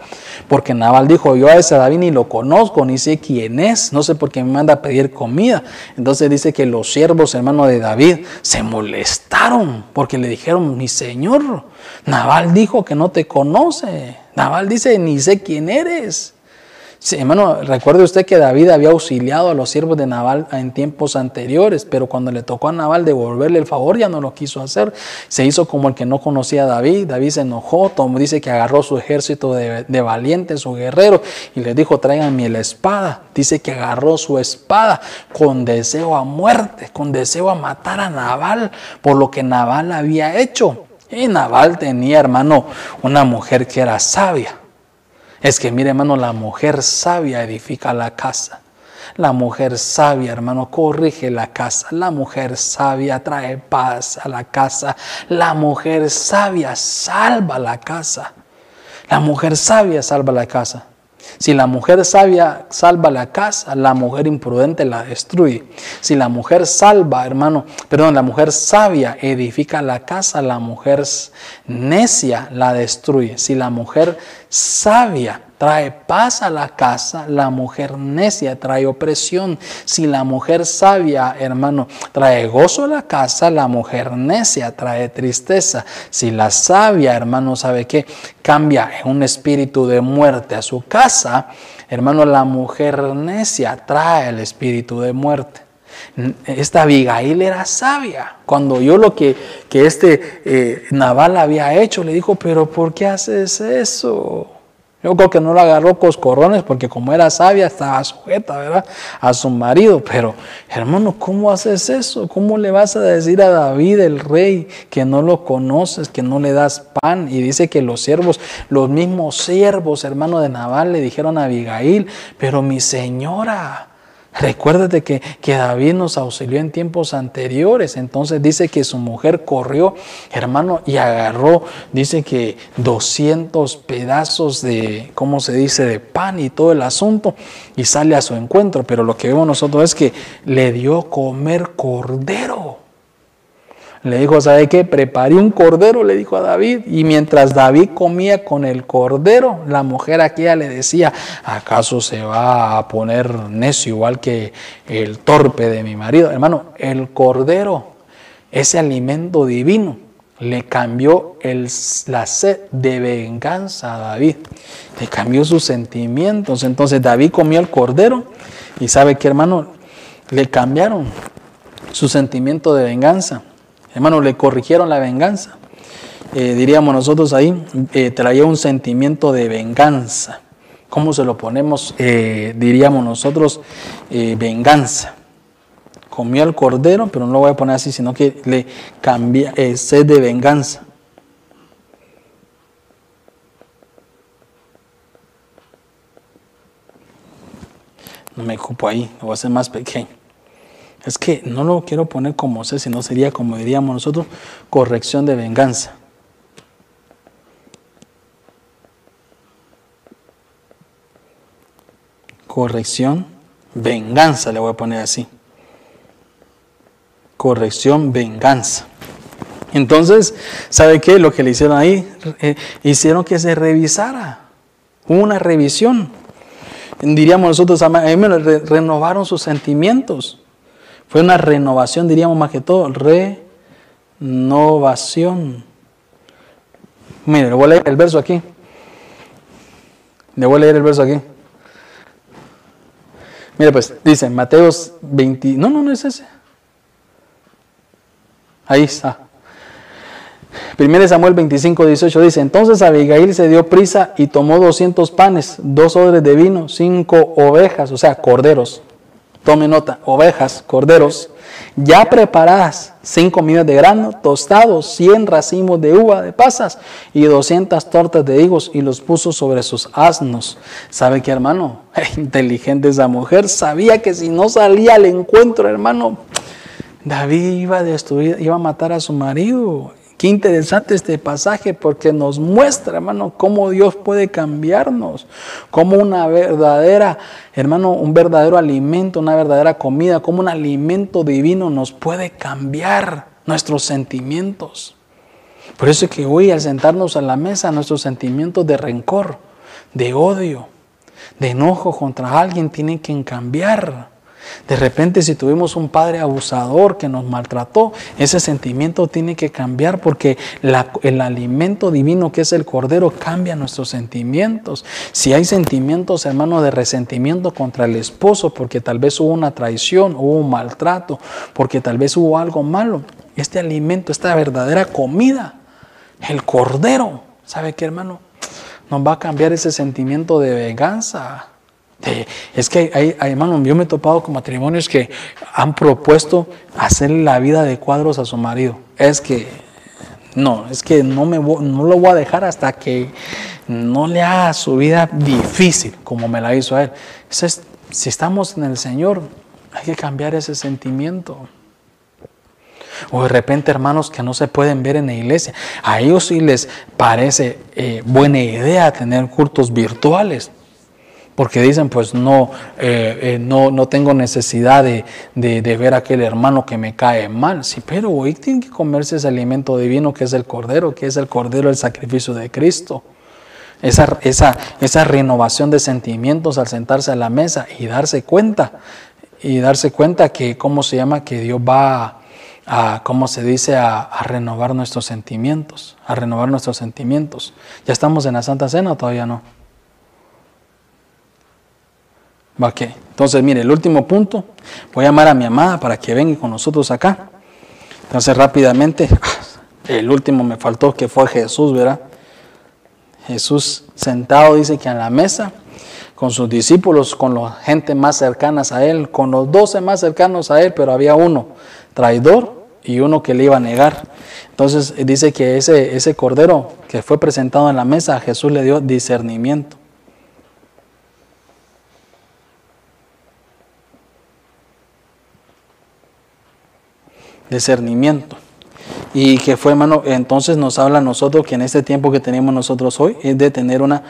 porque 0.47 0.74
Nabal 0.74 1.07
dijo, 1.07 1.36
yo 1.36 1.47
a 1.47 1.55
ese 1.55 1.76
David 1.76 1.99
ni 1.99 2.12
lo 2.12 2.30
conozco, 2.30 2.86
ni 2.86 2.97
sé 2.97 3.20
quién 3.20 3.59
es, 3.59 3.91
no 3.93 4.03
sé 4.03 4.16
por 4.16 4.32
qué 4.32 4.43
me 4.43 4.51
manda 4.51 4.74
a 4.76 4.82
pedir 4.82 5.12
comida. 5.12 5.64
Entonces 5.97 6.30
dice 6.30 6.53
que 6.53 6.66
los 6.66 6.91
siervos, 6.91 7.36
hermano 7.36 7.66
de 7.66 7.80
David, 7.80 8.26
se 8.41 8.64
molestaron 8.64 9.86
porque 9.93 10.18
le 10.18 10.28
dijeron, 10.28 10.78
mi 10.78 10.88
señor, 10.88 11.66
Nabal 12.05 12.53
dijo 12.53 12.86
que 12.86 12.95
no 12.95 13.09
te 13.12 13.28
conoce. 13.28 14.18
Nabal 14.36 14.70
dice, 14.70 14.97
ni 14.97 15.20
sé 15.20 15.41
quién 15.41 15.70
eres. 15.70 16.34
Sí, 17.04 17.16
hermano, 17.16 17.64
recuerde 17.64 18.04
usted 18.04 18.28
que 18.28 18.38
David 18.38 18.70
había 18.70 18.91
auxiliado 18.91 19.49
a 19.49 19.56
los 19.56 19.72
siervos 19.72 19.97
de 19.97 20.06
Naval 20.06 20.45
en 20.52 20.72
tiempos 20.72 21.16
anteriores, 21.16 21.84
pero 21.84 22.06
cuando 22.06 22.32
le 22.32 22.43
tocó 22.43 22.68
a 22.68 22.72
Naval 22.72 23.06
devolverle 23.06 23.58
el 23.58 23.66
favor 23.66 23.97
ya 23.97 24.08
no 24.08 24.22
lo 24.22 24.36
quiso 24.36 24.62
hacer. 24.62 24.93
Se 25.28 25.43
hizo 25.43 25.68
como 25.68 25.88
el 25.88 25.95
que 25.95 26.06
no 26.06 26.22
conocía 26.22 26.66
a 26.66 26.68
David. 26.68 27.08
David 27.08 27.32
se 27.32 27.41
enojó, 27.41 27.89
Tom 27.89 28.16
dice 28.18 28.39
que 28.39 28.52
agarró 28.52 28.84
su 28.84 28.99
ejército 28.99 29.56
de, 29.56 29.84
de 29.88 30.02
valientes, 30.02 30.60
su 30.60 30.74
guerrero, 30.74 31.24
y 31.56 31.62
le 31.62 31.74
dijo, 31.74 31.99
tráiganme 31.99 32.47
la 32.49 32.60
espada. 32.60 33.24
Dice 33.34 33.64
que 33.64 33.72
agarró 33.72 34.16
su 34.20 34.38
espada 34.38 35.02
con 35.34 35.66
deseo 35.66 36.16
a 36.16 36.24
muerte, 36.24 36.91
con 36.93 37.12
deseo 37.12 37.49
a 37.49 37.56
matar 37.56 37.99
a 37.99 38.12
Naval 38.12 38.70
por 39.02 39.16
lo 39.16 39.32
que 39.32 39.41
Naval 39.41 39.91
había 39.91 40.39
hecho. 40.39 40.86
Y 41.10 41.28
Naval 41.28 41.80
tenía, 41.80 42.20
hermano, 42.20 42.68
una 43.02 43.24
mujer 43.24 43.66
que 43.66 43.82
era 43.82 43.97
sabia. 43.97 44.61
Es 45.42 45.60
que 45.60 45.72
mire 45.72 45.89
hermano, 45.89 46.16
la 46.16 46.34
mujer 46.34 46.84
sabia 46.84 47.44
edifica 47.44 47.94
la 47.94 48.16
casa. 48.16 48.62
La 49.18 49.32
mujer 49.32 49.78
sabia, 49.78 50.32
hermano, 50.32 50.70
corrige 50.70 51.32
la 51.32 51.48
casa. 51.48 51.88
La 51.92 52.12
mujer 52.12 52.56
sabia 52.56 53.24
trae 53.24 53.58
paz 53.58 54.20
a 54.24 54.30
la 54.30 54.46
casa. 54.46 54.96
La 55.30 55.54
mujer 55.54 56.10
sabia 56.10 56.76
salva 56.76 57.60
la 57.60 57.80
casa. 57.80 58.34
La 59.10 59.20
mujer 59.20 59.58
sabia 59.58 60.02
salva 60.04 60.32
la 60.32 60.46
casa. 60.46 60.86
Si 61.38 61.53
la 61.53 61.67
mujer 61.67 62.05
sabia 62.05 62.65
salva 62.69 63.11
la 63.11 63.32
casa, 63.32 63.76
la 63.76 63.93
mujer 63.93 64.28
imprudente 64.28 64.86
la 64.86 65.03
destruye. 65.03 65.63
Si 65.99 66.15
la 66.15 66.30
mujer 66.30 66.67
salva, 66.67 67.26
hermano, 67.26 67.65
perdón, 67.89 68.15
la 68.15 68.22
mujer 68.22 68.51
sabia 68.51 69.17
edifica 69.22 69.82
la 69.82 70.05
casa, 70.05 70.41
la 70.41 70.59
mujer 70.59 71.03
necia 71.67 72.49
la 72.51 72.74
destruye. 72.74 73.38
Si 73.38 73.55
la 73.55 73.69
mujer 73.69 74.17
sabia 74.49 75.41
trae 75.62 75.91
paz 75.91 76.41
a 76.41 76.49
la 76.49 76.70
casa, 76.70 77.28
la 77.28 77.51
mujer 77.51 77.95
necia 77.95 78.59
trae 78.59 78.88
opresión. 78.88 79.59
Si 79.86 80.07
la 80.07 80.24
mujer 80.24 80.66
sabia, 80.66 81.36
hermano, 81.39 81.88
trae 82.12 82.47
gozo 82.47 82.86
a 82.86 82.88
la 82.88 83.03
casa, 83.03 83.51
la 83.51 83.68
mujer 83.68 84.14
necia 84.14 84.76
trae 84.76 85.09
tristeza. 85.09 85.86
Si 86.09 86.32
la 86.32 86.49
sabia, 86.49 87.16
hermano, 87.16 87.55
sabe 87.55 87.86
que 87.86 88.07
cambia 88.41 88.89
un 89.05 89.22
espíritu 89.22 89.86
de 89.86 90.01
muerte 90.01 90.55
a 90.55 90.64
su 90.64 90.84
casa, 90.88 91.49
hermano, 91.88 92.26
la 92.26 92.43
mujer 92.43 92.99
necia 93.14 93.86
trae 93.86 94.30
el 94.30 94.39
espíritu 94.39 94.99
de 94.99 95.14
muerte 95.14 95.62
esta 96.47 96.82
Abigail 96.82 97.39
era 97.43 97.66
sabia. 97.66 98.38
Cuando 98.47 98.82
yo 98.82 98.97
lo 98.97 99.14
que, 99.14 99.36
que 99.70 99.86
este 99.86 100.41
eh, 100.43 100.86
Naval 100.89 101.38
había 101.38 101.76
hecho, 101.76 102.03
le 102.03 102.14
dijo, 102.14 102.34
pero 102.34 102.66
¿por 102.66 102.95
qué 102.95 103.05
haces 103.05 103.62
eso? 103.62 104.61
Yo 105.04 105.16
creo 105.16 105.30
que 105.32 105.41
no 105.41 105.54
lo 105.54 105.60
agarró 105.60 105.97
coscorrones 105.97 106.62
porque 106.62 106.88
como 106.88 107.12
era 107.12 107.30
sabia 107.32 107.66
estaba 107.66 108.04
sujeta, 108.04 108.58
¿verdad? 108.58 108.86
A 109.20 109.34
su 109.34 109.49
marido. 109.49 110.04
Pero, 110.04 110.36
hermano, 110.70 111.16
¿cómo 111.18 111.49
haces 111.49 111.89
eso? 111.89 112.28
¿Cómo 112.28 112.58
le 112.58 112.70
vas 112.70 112.95
a 112.95 113.02
decir 113.02 113.41
a 113.41 113.49
David, 113.49 113.99
el 113.99 114.20
rey, 114.20 114.68
que 114.89 115.04
no 115.04 115.22
lo 115.22 115.43
conoces, 115.43 116.10
que 116.10 116.22
no 116.22 116.39
le 116.39 116.54
das 116.54 116.88
pan? 117.02 117.28
Y 117.30 117.41
dice 117.41 117.68
que 117.68 117.82
los 117.82 118.02
siervos, 118.02 118.39
los 118.70 118.89
mismos 118.89 119.38
siervos, 119.38 120.04
hermano 120.04 120.39
de 120.39 120.49
Naval, 120.49 120.93
le 120.93 121.02
dijeron 121.02 121.38
a 121.38 121.45
Abigail, 121.45 122.08
pero 122.38 122.62
mi 122.62 122.80
señora, 122.80 123.91
Recuérdate 124.40 125.04
que, 125.04 125.22
que, 125.42 125.56
David 125.56 125.94
nos 125.94 126.18
auxilió 126.18 126.60
en 126.60 126.72
tiempos 126.72 127.14
anteriores. 127.14 127.98
Entonces 127.98 128.42
dice 128.42 128.70
que 128.70 128.84
su 128.84 128.98
mujer 128.98 129.44
corrió, 129.44 129.96
hermano, 130.32 130.82
y 130.86 130.98
agarró, 130.98 131.64
dice 131.92 132.24
que 132.24 132.58
200 132.78 133.78
pedazos 133.78 134.62
de, 134.62 135.12
¿cómo 135.16 135.40
se 135.42 135.54
dice?, 135.54 135.86
de 135.86 136.00
pan 136.00 136.40
y 136.40 136.50
todo 136.50 136.72
el 136.72 136.82
asunto, 136.82 137.36
y 137.76 137.84
sale 137.86 138.16
a 138.16 138.22
su 138.22 138.36
encuentro. 138.36 138.84
Pero 138.84 139.04
lo 139.04 139.18
que 139.18 139.28
vemos 139.28 139.46
nosotros 139.46 139.84
es 139.84 139.96
que 139.96 140.14
le 140.46 140.72
dio 140.72 141.10
comer 141.10 141.72
cordero. 141.76 142.81
Le 144.04 144.18
dijo, 144.18 144.41
¿sabe 144.41 144.68
qué? 144.68 144.84
Preparé 144.84 145.36
un 145.36 145.52
cordero, 145.52 146.04
le 146.04 146.16
dijo 146.16 146.36
a 146.36 146.41
David. 146.41 146.82
Y 146.88 147.04
mientras 147.04 147.54
David 147.54 147.91
comía 147.93 148.43
con 148.43 148.66
el 148.66 148.88
cordero, 148.88 149.60
la 149.68 149.84
mujer 149.84 150.22
aquella 150.22 150.56
le 150.56 150.70
decía, 150.70 151.14
¿acaso 151.43 152.02
se 152.02 152.24
va 152.24 152.80
a 152.80 152.88
poner 152.88 153.32
necio 153.49 153.93
igual 153.93 154.20
que 154.20 154.54
el 154.88 155.20
torpe 155.20 155.70
de 155.70 155.84
mi 155.84 155.95
marido? 155.95 156.32
Hermano, 156.32 156.66
el 156.78 157.12
cordero, 157.12 157.91
ese 158.52 158.80
alimento 158.80 159.45
divino, 159.45 159.97
le 160.39 160.64
cambió 160.64 161.38
la 162.08 162.26
sed 162.26 162.62
de 162.72 162.99
venganza 162.99 163.95
a 163.95 163.99
David. 163.99 164.38
Le 164.99 165.08
cambió 165.08 165.45
sus 165.45 165.64
sentimientos. 165.64 166.64
Entonces 166.64 167.04
David 167.04 167.30
comió 167.30 167.60
el 167.60 167.70
cordero 167.70 168.26
y 168.80 168.88
sabe 168.88 169.16
que 169.16 169.28
hermano, 169.28 169.68
le 170.32 170.49
cambiaron 170.49 171.06
su 171.91 172.10
sentimiento 172.10 172.74
de 172.74 172.86
venganza. 172.86 173.43
Hermano, 173.94 174.22
le 174.22 174.36
corrigieron 174.36 174.89
la 174.89 175.00
venganza. 175.00 175.58
Eh, 176.34 176.54
diríamos 176.54 176.94
nosotros 176.94 177.34
ahí, 177.34 177.54
eh, 177.92 178.12
traía 178.12 178.46
un 178.46 178.56
sentimiento 178.56 179.34
de 179.34 179.50
venganza. 179.50 180.39
¿Cómo 180.89 181.12
se 181.12 181.26
lo 181.26 181.38
ponemos? 181.38 181.94
Eh, 181.98 182.54
diríamos 182.58 183.04
nosotros, 183.04 183.62
venganza. 184.10 185.16
Comió 186.10 186.44
el 186.44 186.54
cordero, 186.54 187.08
pero 187.08 187.26
no 187.26 187.34
lo 187.34 187.39
voy 187.39 187.52
a 187.52 187.56
poner 187.56 187.76
así, 187.76 187.92
sino 187.92 188.14
que 188.14 188.42
le 188.46 188.66
cambia 189.00 189.54
sed 189.76 190.06
de 190.06 190.20
venganza. 190.20 190.84
No 198.36 198.44
me 198.44 198.56
ocupo 198.58 198.88
ahí, 198.88 199.10
lo 199.20 199.28
voy 199.28 199.32
a 199.32 199.34
hacer 199.34 199.50
más 199.50 199.70
pequeño. 199.70 200.20
Es 201.06 201.18
que 201.18 201.41
no 201.45 201.64
lo 201.64 201.84
quiero 201.84 202.06
poner 202.06 202.36
como 202.36 202.64
sé, 202.64 202.78
sino 202.78 203.02
sería 203.02 203.32
como 203.32 203.58
diríamos 203.58 203.93
nosotros, 203.93 204.28
corrección 204.70 205.26
de 205.26 205.36
venganza. 205.36 205.93
Corrección, 212.45 213.26
venganza, 213.74 214.52
le 214.52 214.60
voy 214.60 214.72
a 214.72 214.78
poner 214.78 214.99
así. 214.99 215.26
Corrección, 217.38 218.12
venganza. 218.12 218.86
Entonces, 219.74 220.36
¿sabe 220.70 220.99
qué? 220.99 221.18
Lo 221.18 221.32
que 221.34 221.43
le 221.43 221.52
hicieron 221.52 221.78
ahí, 221.78 222.08
eh, 222.41 222.56
hicieron 222.84 223.24
que 223.24 223.39
se 223.39 223.56
revisara. 223.56 224.39
una 225.08 225.39
revisión. 225.39 226.12
Diríamos 227.02 227.47
nosotros, 227.47 227.82
renovaron 227.82 229.26
sus 229.26 229.41
sentimientos. 229.41 230.41
Fue 231.12 231.20
una 231.20 231.38
renovación, 231.38 232.07
diríamos 232.07 232.38
más 232.38 232.51
que 232.51 232.62
todo, 232.62 232.89
renovación. 234.22 235.66
Mire, 237.26 237.49
le 237.49 237.53
voy 237.53 237.66
a 237.66 237.68
leer 237.68 237.84
el 237.86 237.97
verso 237.97 238.18
aquí. 238.18 238.41
Le 240.38 240.45
voy 240.45 240.55
a 240.55 240.59
leer 240.59 240.78
el 240.78 240.84
verso 240.84 241.01
aquí. 241.01 241.20
Mire, 243.57 243.74
pues 243.74 243.93
dice 244.05 244.30
Mateos 244.30 244.93
20. 245.01 245.49
No, 245.57 245.70
no, 245.70 245.84
no 245.84 245.91
es 245.91 246.05
ese. 246.05 246.24
Ahí 248.66 248.84
está. 248.84 249.20
1 250.80 251.07
Samuel 251.09 251.34
25, 251.34 251.88
18 251.88 252.22
dice, 252.22 252.39
entonces 252.39 252.82
Abigail 252.82 253.36
se 253.36 253.49
dio 253.49 253.68
prisa 253.68 254.14
y 254.16 254.28
tomó 254.28 254.59
200 254.59 255.12
panes, 255.12 255.55
dos 255.59 255.97
odres 255.97 256.24
de 256.24 256.36
vino, 256.38 256.70
cinco 256.70 257.34
ovejas, 257.36 257.91
o 257.91 257.97
sea, 257.97 258.16
corderos, 258.16 258.82
Tome 259.44 259.68
nota, 259.68 260.00
ovejas, 260.06 260.64
corderos, 260.66 261.30
ya 261.76 262.06
preparadas, 262.06 262.94
cinco 263.02 263.42
millones 263.42 263.66
de 263.68 263.76
grano, 263.76 264.12
tostados, 264.22 264.96
cien 264.96 265.26
racimos 265.26 265.82
de 265.82 265.94
uva 265.94 266.22
de 266.22 266.32
pasas 266.32 266.78
y 267.14 267.24
doscientas 267.24 267.89
tortas 267.89 268.24
de 268.24 268.42
higos 268.42 268.70
y 268.74 268.82
los 268.82 269.02
puso 269.02 269.32
sobre 269.32 269.64
sus 269.64 269.89
asnos. 269.94 270.58
¿Sabe 270.89 271.22
qué, 271.22 271.32
hermano? 271.32 271.82
Inteligente 272.18 272.89
esa 272.89 273.08
mujer, 273.08 273.50
sabía 273.50 274.02
que 274.02 274.14
si 274.14 274.30
no 274.30 274.48
salía 274.48 274.96
al 274.96 275.06
encuentro, 275.06 275.68
hermano, 275.68 276.18
David 277.04 277.54
iba 277.54 277.80
a 277.80 277.84
destruir, 277.84 278.38
iba 278.39 278.56
a 278.56 278.60
matar 278.60 278.92
a 278.92 279.00
su 279.00 279.14
marido. 279.14 279.94
Qué 280.22 280.28
interesante 280.28 280.93
este 280.93 281.17
pasaje 281.17 281.74
porque 281.74 282.13
nos 282.13 282.38
muestra, 282.38 282.97
hermano, 282.97 283.34
cómo 283.38 283.72
Dios 283.72 283.95
puede 283.95 284.28
cambiarnos, 284.28 285.26
cómo 285.72 285.97
una 285.97 286.28
verdadera, 286.28 287.17
hermano, 287.55 287.93
un 287.93 288.13
verdadero 288.13 288.59
alimento, 288.59 289.19
una 289.19 289.36
verdadera 289.36 289.80
comida, 289.80 290.19
como 290.19 290.41
un 290.41 290.47
alimento 290.47 291.24
divino 291.24 291.72
nos 291.72 291.91
puede 291.91 292.30
cambiar 292.30 293.30
nuestros 293.47 293.82
sentimientos. 293.82 294.95
Por 295.76 295.89
eso 295.89 296.05
es 296.05 296.11
que 296.11 296.28
hoy 296.28 296.51
al 296.51 296.61
sentarnos 296.61 297.17
a 297.17 297.22
la 297.24 297.36
mesa, 297.36 297.72
nuestros 297.72 298.01
sentimientos 298.01 298.67
de 298.67 298.78
rencor, 298.78 299.39
de 299.95 300.13
odio, 300.13 300.67
de 301.39 301.49
enojo 301.49 301.97
contra 301.97 302.39
alguien 302.39 302.69
tienen 302.69 302.99
que 302.99 303.24
cambiar. 303.24 304.11
De 304.68 304.76
repente 304.76 305.22
si 305.22 305.36
tuvimos 305.36 305.76
un 305.76 305.89
padre 305.89 306.20
abusador 306.20 306.98
que 306.98 307.10
nos 307.10 307.26
maltrató, 307.26 307.94
ese 308.18 308.39
sentimiento 308.39 309.08
tiene 309.08 309.36
que 309.36 309.52
cambiar 309.52 310.00
porque 310.00 310.38
el 310.62 311.22
alimento 311.22 311.92
divino 311.92 312.32
que 312.32 312.42
es 312.42 312.54
el 312.54 312.66
cordero 312.66 313.12
cambia 313.12 313.56
nuestros 313.56 313.89
sentimientos. 313.89 314.86
Si 315.12 315.34
hay 315.34 315.46
sentimientos, 315.46 316.26
hermano, 316.26 316.62
de 316.62 316.72
resentimiento 316.72 317.54
contra 317.54 317.86
el 317.86 317.96
esposo 317.96 318.54
porque 318.54 318.82
tal 318.82 319.00
vez 319.00 319.20
hubo 319.20 319.34
una 319.34 319.52
traición, 319.52 320.16
hubo 320.16 320.39
un 320.39 320.50
maltrato, 320.50 321.20
porque 321.54 321.82
tal 321.82 321.98
vez 321.98 322.16
hubo 322.18 322.38
algo 322.38 322.64
malo, 322.64 323.02
este 323.36 323.60
alimento, 323.60 324.12
esta 324.12 324.34
verdadera 324.36 324.86
comida, 324.86 325.56
el 326.28 326.44
cordero, 326.44 327.24
¿sabe 327.46 327.74
qué, 327.74 327.86
hermano? 327.86 328.20
Nos 328.89 329.06
va 329.06 329.14
a 329.14 329.20
cambiar 329.20 329.54
ese 329.54 329.72
sentimiento 329.72 330.39
de 330.39 330.54
venganza 330.54 331.51
es 332.56 332.70
que 332.70 332.91
hay, 332.93 333.32
hermano, 333.32 333.62
yo 333.64 333.76
me 333.76 333.84
he 333.84 333.88
topado 333.88 334.24
con 334.24 334.34
matrimonios 334.34 334.89
que 334.89 335.10
han 335.54 335.76
propuesto 335.76 336.47
hacerle 336.78 337.24
la 337.24 337.39
vida 337.39 337.64
de 337.64 337.78
cuadros 337.78 338.20
a 338.20 338.26
su 338.26 338.38
marido. 338.38 338.78
Es 338.97 339.22
que, 339.22 339.47
no, 340.36 340.66
es 340.70 340.84
que 340.84 341.04
no, 341.04 341.26
me, 341.26 341.38
no 341.38 341.84
lo 341.84 341.97
voy 341.97 342.12
a 342.12 342.16
dejar 342.16 342.43
hasta 342.43 342.74
que 342.74 343.12
no 343.68 344.08
le 344.08 344.22
haga 344.22 344.54
su 344.54 344.78
vida 344.78 345.10
difícil 345.12 345.95
como 346.04 346.28
me 346.28 346.41
la 346.41 346.56
hizo 346.56 346.76
a 346.76 346.84
él. 346.84 346.91
Si 347.30 348.10
estamos 348.10 348.58
en 348.58 348.64
el 348.64 348.78
Señor, 348.78 349.22
hay 349.74 349.84
que 349.84 349.95
cambiar 349.95 350.36
ese 350.36 350.56
sentimiento. 350.56 351.38
O 353.10 353.24
de 353.24 353.30
repente 353.30 353.72
hermanos 353.72 354.12
que 354.12 354.22
no 354.22 354.34
se 354.34 354.47
pueden 354.47 354.84
ver 354.84 354.95
en 354.95 355.08
la 355.08 355.14
iglesia, 355.14 355.54
a 355.82 355.99
ellos 355.99 356.28
sí 356.28 356.39
les 356.39 356.70
parece 356.97 357.60
eh, 357.76 358.04
buena 358.06 358.39
idea 358.39 358.91
tener 358.91 359.28
cultos 359.28 359.74
virtuales 359.74 360.52
porque 361.42 361.60
dicen, 361.60 361.89
pues 361.89 362.14
no, 362.14 362.52
eh, 362.78 363.18
eh, 363.20 363.40
no, 363.40 363.72
no, 363.72 363.88
tengo 363.88 364.14
necesidad 364.14 364.84
de, 364.84 365.03
ver 365.34 365.95
a 365.95 365.98
aquel 365.98 366.22
hermano 366.22 366.68
que 366.68 366.78
me 366.78 366.95
cae 366.95 367.30
mal. 367.30 367.64
Sí, 367.64 367.82
pero 367.84 368.11
hoy 368.11 368.36
tienen 368.36 368.61
que 368.61 368.70
comerse 368.70 369.15
ese 369.15 369.28
alimento 369.28 369.76
divino 369.76 370.14
que 370.14 370.26
es 370.26 370.34
el 370.34 370.45
Cordero, 370.45 370.94
que 370.94 371.07
es 371.07 371.18
el 371.18 371.28
Cordero 371.28 371.70
del 371.70 371.78
sacrificio 371.78 372.36
de 372.36 372.52
Cristo. 372.52 373.02
Esa, 373.82 374.20
esa, 374.22 374.56
esa 374.82 375.03
renovación 375.03 375.72
de 375.72 375.80
sentimientos 375.80 376.60
al 376.60 376.68
sentarse 376.68 377.11
a 377.11 377.15
la 377.15 377.32
mesa 377.32 377.65
y 377.80 377.88
darse 377.88 378.22
cuenta, 378.22 378.74
y 379.41 379.57
darse 379.61 379.91
cuenta 379.91 380.30
que, 380.30 380.60
¿cómo 380.60 380.84
se 380.84 380.98
llama? 380.98 381.24
Que 381.24 381.40
Dios 381.40 381.60
va 381.60 382.20
a, 382.68 383.02
¿cómo 383.03 383.28
se 383.28 383.41
dice? 383.41 383.78
A, 383.78 384.02
a, 384.02 384.22
renovar 384.26 384.76
nuestros 384.76 385.06
sentimientos, 385.06 385.98
a 386.06 386.14
renovar 386.14 386.49
nuestros 386.49 386.78
sentimientos. 386.78 387.56
¿Ya 387.88 387.94
estamos 387.94 388.28
en 388.28 388.36
la 388.36 388.44
Santa 388.44 388.70
Cena 388.70 388.91
o 388.91 388.95
todavía 388.95 389.26
no? 389.26 389.41
Ok, 392.64 392.82
entonces 392.82 393.42
mire, 393.42 393.62
el 393.62 393.72
último 393.72 394.06
punto, 394.06 394.46
voy 394.94 395.04
a 395.04 395.08
llamar 395.08 395.28
a 395.28 395.34
mi 395.34 395.46
amada 395.46 395.80
para 395.80 395.98
que 395.98 396.14
venga 396.14 396.40
con 396.40 396.52
nosotros 396.52 396.92
acá. 396.92 397.32
Entonces 398.04 398.38
rápidamente, 398.38 399.10
el 399.88 400.12
último 400.12 400.44
me 400.44 400.58
faltó 400.58 400.94
que 400.94 401.08
fue 401.08 401.28
Jesús, 401.28 401.74
¿verdad? 401.74 402.00
Jesús 403.26 403.86
sentado 403.96 404.56
dice 404.56 404.78
que 404.78 404.90
en 404.90 405.00
la 405.00 405.10
mesa, 405.10 405.52
con 406.14 406.30
sus 406.30 406.48
discípulos, 406.50 407.16
con 407.16 407.34
la 407.34 407.52
gente 407.52 407.96
más 407.96 408.18
cercanas 408.18 408.72
a 408.72 408.86
él, 408.86 409.10
con 409.10 409.32
los 409.32 409.52
doce 409.52 409.82
más 409.82 410.00
cercanos 410.00 410.52
a 410.52 410.62
él, 410.62 410.74
pero 410.76 410.92
había 410.92 411.16
uno 411.16 411.48
traidor 411.96 412.68
y 412.84 413.00
uno 413.00 413.24
que 413.24 413.34
le 413.34 413.46
iba 413.46 413.58
a 413.58 413.60
negar. 413.60 414.04
Entonces 414.52 414.94
dice 415.04 415.34
que 415.34 415.58
ese, 415.58 415.96
ese 415.96 416.14
cordero 416.14 416.74
que 416.88 417.02
fue 417.02 417.20
presentado 417.20 417.72
en 417.72 417.76
la 417.76 417.86
mesa, 417.86 418.20
Jesús 418.20 418.52
le 418.52 418.62
dio 418.62 418.82
discernimiento. 418.82 419.81
Discernimiento. 427.52 428.38
Y 429.14 429.38
que 429.38 429.57
fue, 429.57 429.73
hermano, 429.73 430.02
entonces 430.06 430.57
nos 430.57 430.80
habla 430.80 430.99
a 430.99 431.02
nosotros 431.02 431.45
que 431.45 431.56
en 431.56 431.61
este 431.61 431.84
tiempo 431.84 432.11
que 432.11 432.19
tenemos 432.19 432.53
nosotros 432.53 432.99
hoy 432.99 433.18
es 433.22 433.38
de 433.38 433.52
tener 433.52 433.82
una 433.82 434.03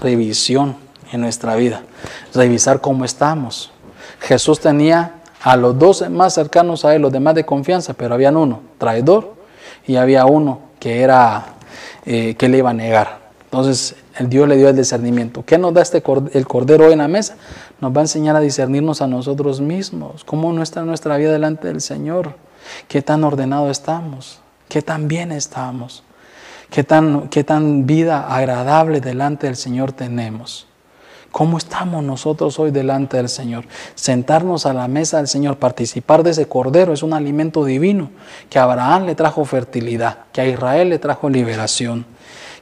revisión 0.00 0.76
en 1.12 1.20
nuestra 1.20 1.54
vida, 1.54 1.82
revisar 2.34 2.80
cómo 2.80 3.04
estamos. 3.04 3.70
Jesús 4.20 4.58
tenía 4.60 5.16
a 5.42 5.56
los 5.56 5.78
doce 5.78 6.08
más 6.08 6.34
cercanos 6.34 6.84
a 6.84 6.94
él, 6.94 7.02
los 7.02 7.12
demás 7.12 7.34
de 7.34 7.44
confianza, 7.44 7.92
pero 7.92 8.14
habían 8.14 8.36
uno, 8.36 8.60
traidor, 8.78 9.34
y 9.86 9.96
había 9.96 10.24
uno 10.24 10.60
que 10.80 11.02
era, 11.02 11.54
eh, 12.06 12.34
que 12.36 12.48
le 12.48 12.58
iba 12.58 12.70
a 12.70 12.74
negar. 12.74 13.26
Entonces, 13.44 13.94
el 14.18 14.28
Dios 14.28 14.48
le 14.48 14.56
dio 14.56 14.68
el 14.68 14.76
discernimiento. 14.76 15.44
¿Qué 15.44 15.58
nos 15.58 15.72
da 15.72 15.82
este 15.82 16.02
el 16.32 16.46
cordero 16.46 16.86
hoy 16.86 16.94
en 16.94 16.98
la 16.98 17.08
mesa? 17.08 17.36
Nos 17.80 17.92
va 17.92 17.98
a 17.98 18.04
enseñar 18.04 18.34
a 18.34 18.40
discernirnos 18.40 19.02
a 19.02 19.06
nosotros 19.06 19.60
mismos, 19.60 20.24
cómo 20.24 20.52
no 20.52 20.62
está 20.62 20.82
nuestra 20.82 21.16
vida 21.18 21.30
delante 21.30 21.68
del 21.68 21.80
Señor 21.80 22.45
qué 22.88 23.02
tan 23.02 23.24
ordenado 23.24 23.70
estamos, 23.70 24.40
qué 24.68 24.82
tan 24.82 25.08
bien 25.08 25.32
estamos, 25.32 26.02
qué 26.70 26.84
tan, 26.84 27.28
qué 27.28 27.44
tan 27.44 27.86
vida 27.86 28.34
agradable 28.34 29.00
delante 29.00 29.46
del 29.46 29.56
Señor 29.56 29.92
tenemos. 29.92 30.66
¿Cómo 31.32 31.58
estamos 31.58 32.02
nosotros 32.02 32.58
hoy 32.58 32.70
delante 32.70 33.18
del 33.18 33.28
Señor? 33.28 33.66
Sentarnos 33.94 34.64
a 34.64 34.72
la 34.72 34.88
mesa 34.88 35.18
del 35.18 35.28
Señor, 35.28 35.58
participar 35.58 36.22
de 36.22 36.30
ese 36.30 36.48
cordero 36.48 36.94
es 36.94 37.02
un 37.02 37.12
alimento 37.12 37.64
divino 37.64 38.10
que 38.48 38.58
a 38.58 38.62
Abraham 38.62 39.04
le 39.04 39.14
trajo 39.14 39.44
fertilidad, 39.44 40.20
que 40.32 40.40
a 40.40 40.46
Israel 40.46 40.88
le 40.88 40.98
trajo 40.98 41.28
liberación 41.28 42.06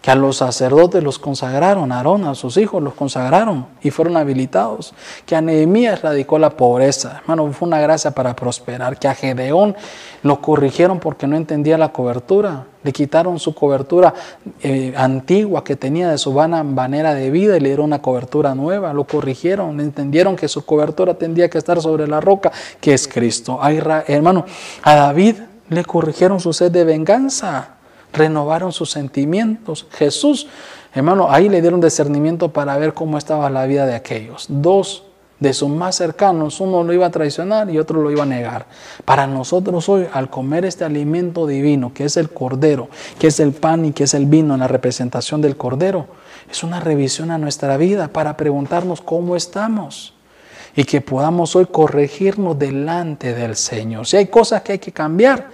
que 0.04 0.10
a 0.10 0.14
los 0.14 0.36
sacerdotes 0.36 1.02
los 1.02 1.18
consagraron, 1.18 1.90
a 1.90 1.96
Aarón, 1.96 2.26
a 2.26 2.34
sus 2.34 2.58
hijos 2.58 2.82
los 2.82 2.92
consagraron 2.92 3.64
y 3.80 3.90
fueron 3.90 4.18
habilitados, 4.18 4.92
que 5.24 5.34
a 5.34 5.40
Nehemías 5.40 6.02
radicó 6.02 6.38
la 6.38 6.50
pobreza, 6.50 7.22
hermano, 7.22 7.50
fue 7.54 7.66
una 7.68 7.80
gracia 7.80 8.10
para 8.10 8.36
prosperar, 8.36 8.98
que 8.98 9.08
a 9.08 9.14
Gedeón 9.14 9.74
lo 10.22 10.42
corrigieron 10.42 11.00
porque 11.00 11.26
no 11.26 11.38
entendía 11.38 11.78
la 11.78 11.90
cobertura, 11.90 12.66
le 12.82 12.92
quitaron 12.92 13.38
su 13.38 13.54
cobertura 13.54 14.12
eh, 14.60 14.92
antigua 14.94 15.64
que 15.64 15.74
tenía 15.74 16.10
de 16.10 16.18
su 16.18 16.34
vana 16.34 16.62
manera 16.62 17.14
de 17.14 17.30
vida 17.30 17.56
y 17.56 17.60
le 17.60 17.70
dieron 17.70 17.86
una 17.86 18.02
cobertura 18.02 18.54
nueva, 18.54 18.92
lo 18.92 19.04
corrigieron, 19.04 19.80
entendieron 19.80 20.36
que 20.36 20.48
su 20.48 20.66
cobertura 20.66 21.14
tendría 21.14 21.48
que 21.48 21.56
estar 21.56 21.80
sobre 21.80 22.06
la 22.06 22.20
roca, 22.20 22.52
que 22.78 22.92
es 22.92 23.08
Cristo. 23.08 23.58
Hermano, 24.06 24.44
a 24.82 24.94
David 24.96 25.36
le 25.70 25.82
corrigieron 25.82 26.40
su 26.40 26.52
sed 26.52 26.70
de 26.70 26.84
venganza 26.84 27.73
renovaron 28.14 28.72
sus 28.72 28.90
sentimientos. 28.90 29.86
Jesús, 29.90 30.46
hermano, 30.94 31.30
ahí 31.30 31.48
le 31.48 31.60
dieron 31.60 31.80
discernimiento 31.80 32.52
para 32.52 32.76
ver 32.78 32.94
cómo 32.94 33.18
estaba 33.18 33.50
la 33.50 33.66
vida 33.66 33.84
de 33.86 33.94
aquellos. 33.94 34.46
Dos 34.48 35.04
de 35.40 35.52
sus 35.52 35.68
más 35.68 35.96
cercanos, 35.96 36.60
uno 36.60 36.82
lo 36.84 36.92
iba 36.92 37.06
a 37.06 37.10
traicionar 37.10 37.68
y 37.68 37.78
otro 37.78 38.00
lo 38.00 38.10
iba 38.10 38.22
a 38.22 38.26
negar. 38.26 38.66
Para 39.04 39.26
nosotros 39.26 39.88
hoy, 39.88 40.06
al 40.12 40.30
comer 40.30 40.64
este 40.64 40.84
alimento 40.84 41.46
divino, 41.46 41.92
que 41.92 42.04
es 42.04 42.16
el 42.16 42.30
cordero, 42.30 42.88
que 43.18 43.26
es 43.26 43.40
el 43.40 43.52
pan 43.52 43.84
y 43.84 43.92
que 43.92 44.04
es 44.04 44.14
el 44.14 44.26
vino 44.26 44.54
en 44.54 44.60
la 44.60 44.68
representación 44.68 45.42
del 45.42 45.56
cordero, 45.56 46.06
es 46.50 46.62
una 46.62 46.80
revisión 46.80 47.30
a 47.30 47.38
nuestra 47.38 47.76
vida 47.76 48.08
para 48.08 48.36
preguntarnos 48.36 49.00
cómo 49.00 49.36
estamos 49.36 50.14
y 50.76 50.84
que 50.84 51.00
podamos 51.00 51.54
hoy 51.56 51.66
corregirnos 51.66 52.58
delante 52.58 53.34
del 53.34 53.56
Señor. 53.56 54.06
Si 54.06 54.16
hay 54.16 54.26
cosas 54.26 54.62
que 54.62 54.72
hay 54.72 54.78
que 54.78 54.92
cambiar, 54.92 55.48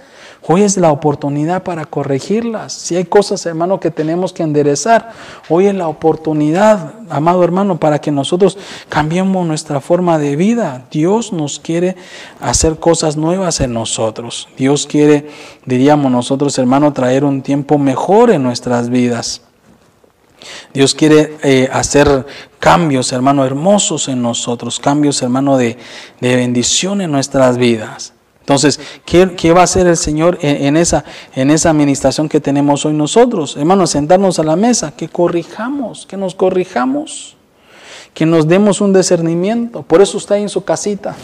Hoy 0.47 0.62
es 0.62 0.79
la 0.79 0.91
oportunidad 0.91 1.62
para 1.62 1.85
corregirlas. 1.85 2.73
Si 2.73 2.97
hay 2.97 3.05
cosas, 3.05 3.45
hermano, 3.45 3.79
que 3.79 3.91
tenemos 3.91 4.33
que 4.33 4.43
enderezar, 4.43 5.12
hoy 5.51 5.67
es 5.67 5.75
la 5.75 5.87
oportunidad, 5.87 6.95
amado 7.11 7.45
hermano, 7.45 7.79
para 7.79 8.01
que 8.01 8.11
nosotros 8.11 8.57
cambiemos 8.89 9.47
nuestra 9.47 9.81
forma 9.81 10.19
de 10.19 10.37
vida. 10.37 10.87
Dios 10.91 11.35
nos 11.35 11.61
quiere 11.61 11.95
hacer 12.41 12.79
cosas 12.79 13.19
nuevas 13.19 13.61
en 13.61 13.75
nosotros. 13.75 14.49
Dios 14.57 14.87
quiere, 14.87 15.29
diríamos 15.67 16.11
nosotros, 16.11 16.59
hermano, 16.59 16.95
traer 16.95 17.25
un 17.25 17.43
tiempo 17.43 17.77
mejor 17.77 18.31
en 18.31 18.43
nuestras 18.43 18.89
vidas. 18.89 19.43
Dios 20.73 20.95
quiere 20.95 21.37
eh, 21.43 21.69
hacer 21.71 22.27
cambios, 22.59 23.12
hermano, 23.12 23.45
hermosos 23.45 24.09
en 24.09 24.23
nosotros, 24.23 24.81
cambios, 24.81 25.21
hermano, 25.21 25.59
de, 25.59 25.77
de 26.21 26.37
bendición 26.37 27.03
en 27.03 27.12
nuestras 27.12 27.59
vidas. 27.59 28.15
Entonces, 28.41 28.81
¿qué, 29.05 29.53
va 29.53 29.61
a 29.61 29.65
hacer 29.65 29.87
el 29.87 29.97
Señor 29.97 30.39
en, 30.43 30.77
esa, 30.77 31.05
en 31.35 31.51
esa 31.51 31.71
administración 31.71 32.29
que 32.29 32.41
tenemos 32.41 32.85
hoy 32.85 32.95
nosotros? 32.95 33.57
Hermanos, 33.57 33.91
sentarnos 33.91 34.39
a 34.39 34.43
la 34.43 34.57
mesa, 34.57 34.93
que 34.97 35.09
corrijamos, 35.09 36.07
que 36.07 36.17
nos 36.17 36.35
corrijamos, 36.35 37.37
que 38.12 38.27
nos 38.27 38.49
demos 38.49 38.81
un 38.81 38.93
discernimiento. 38.93 39.83
Por 39.83 40.03
eso 40.03 40.19
está 40.19 40.37
en 40.37 40.49
su 40.49 40.65
casita, 40.65 41.15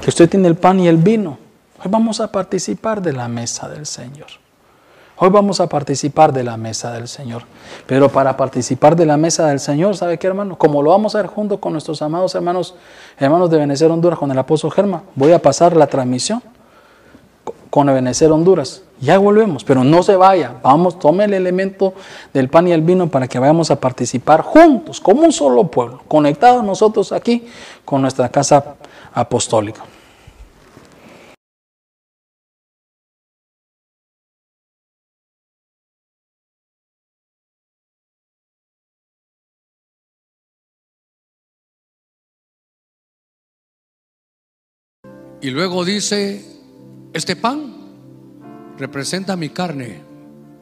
que 0.00 0.08
usted 0.08 0.28
tiene 0.28 0.48
el 0.48 0.56
pan 0.56 0.80
y 0.80 0.88
el 0.88 0.96
vino. 0.96 1.38
Hoy 1.78 1.90
vamos 1.90 2.20
a 2.20 2.32
participar 2.32 3.02
de 3.02 3.12
la 3.12 3.28
mesa 3.28 3.68
del 3.68 3.84
Señor. 3.84 4.43
Hoy 5.16 5.30
vamos 5.30 5.60
a 5.60 5.68
participar 5.68 6.32
de 6.32 6.42
la 6.42 6.56
mesa 6.56 6.92
del 6.92 7.06
Señor. 7.06 7.44
Pero 7.86 8.08
para 8.08 8.36
participar 8.36 8.96
de 8.96 9.06
la 9.06 9.16
mesa 9.16 9.46
del 9.46 9.60
Señor, 9.60 9.96
¿sabe 9.96 10.18
qué, 10.18 10.26
hermano? 10.26 10.58
Como 10.58 10.82
lo 10.82 10.90
vamos 10.90 11.14
a 11.14 11.20
hacer 11.20 11.30
junto 11.30 11.60
con 11.60 11.72
nuestros 11.72 12.02
amados 12.02 12.34
hermanos, 12.34 12.74
hermanos 13.16 13.48
de 13.48 13.58
Venecer 13.58 13.92
Honduras, 13.92 14.18
con 14.18 14.32
el 14.32 14.38
apóstol 14.38 14.72
Germa, 14.72 15.04
voy 15.14 15.30
a 15.30 15.38
pasar 15.38 15.76
la 15.76 15.86
transmisión 15.86 16.42
con 17.70 17.88
Ebenecer 17.88 18.32
Honduras. 18.32 18.82
Ya 19.00 19.18
volvemos, 19.18 19.62
pero 19.62 19.84
no 19.84 20.02
se 20.02 20.16
vaya. 20.16 20.56
Vamos, 20.64 20.98
tome 20.98 21.24
el 21.24 21.34
elemento 21.34 21.94
del 22.32 22.48
pan 22.48 22.66
y 22.66 22.72
el 22.72 22.82
vino 22.82 23.08
para 23.08 23.28
que 23.28 23.38
vayamos 23.38 23.70
a 23.70 23.78
participar 23.78 24.42
juntos, 24.42 25.00
como 25.00 25.22
un 25.22 25.32
solo 25.32 25.68
pueblo, 25.68 26.02
conectados 26.08 26.64
nosotros 26.64 27.12
aquí 27.12 27.46
con 27.84 28.02
nuestra 28.02 28.28
casa 28.30 28.74
apostólica. 29.12 29.84
Y 45.44 45.50
luego 45.50 45.84
dice, 45.84 46.42
este 47.12 47.36
pan 47.36 47.74
representa 48.78 49.36
mi 49.36 49.50
carne, 49.50 50.00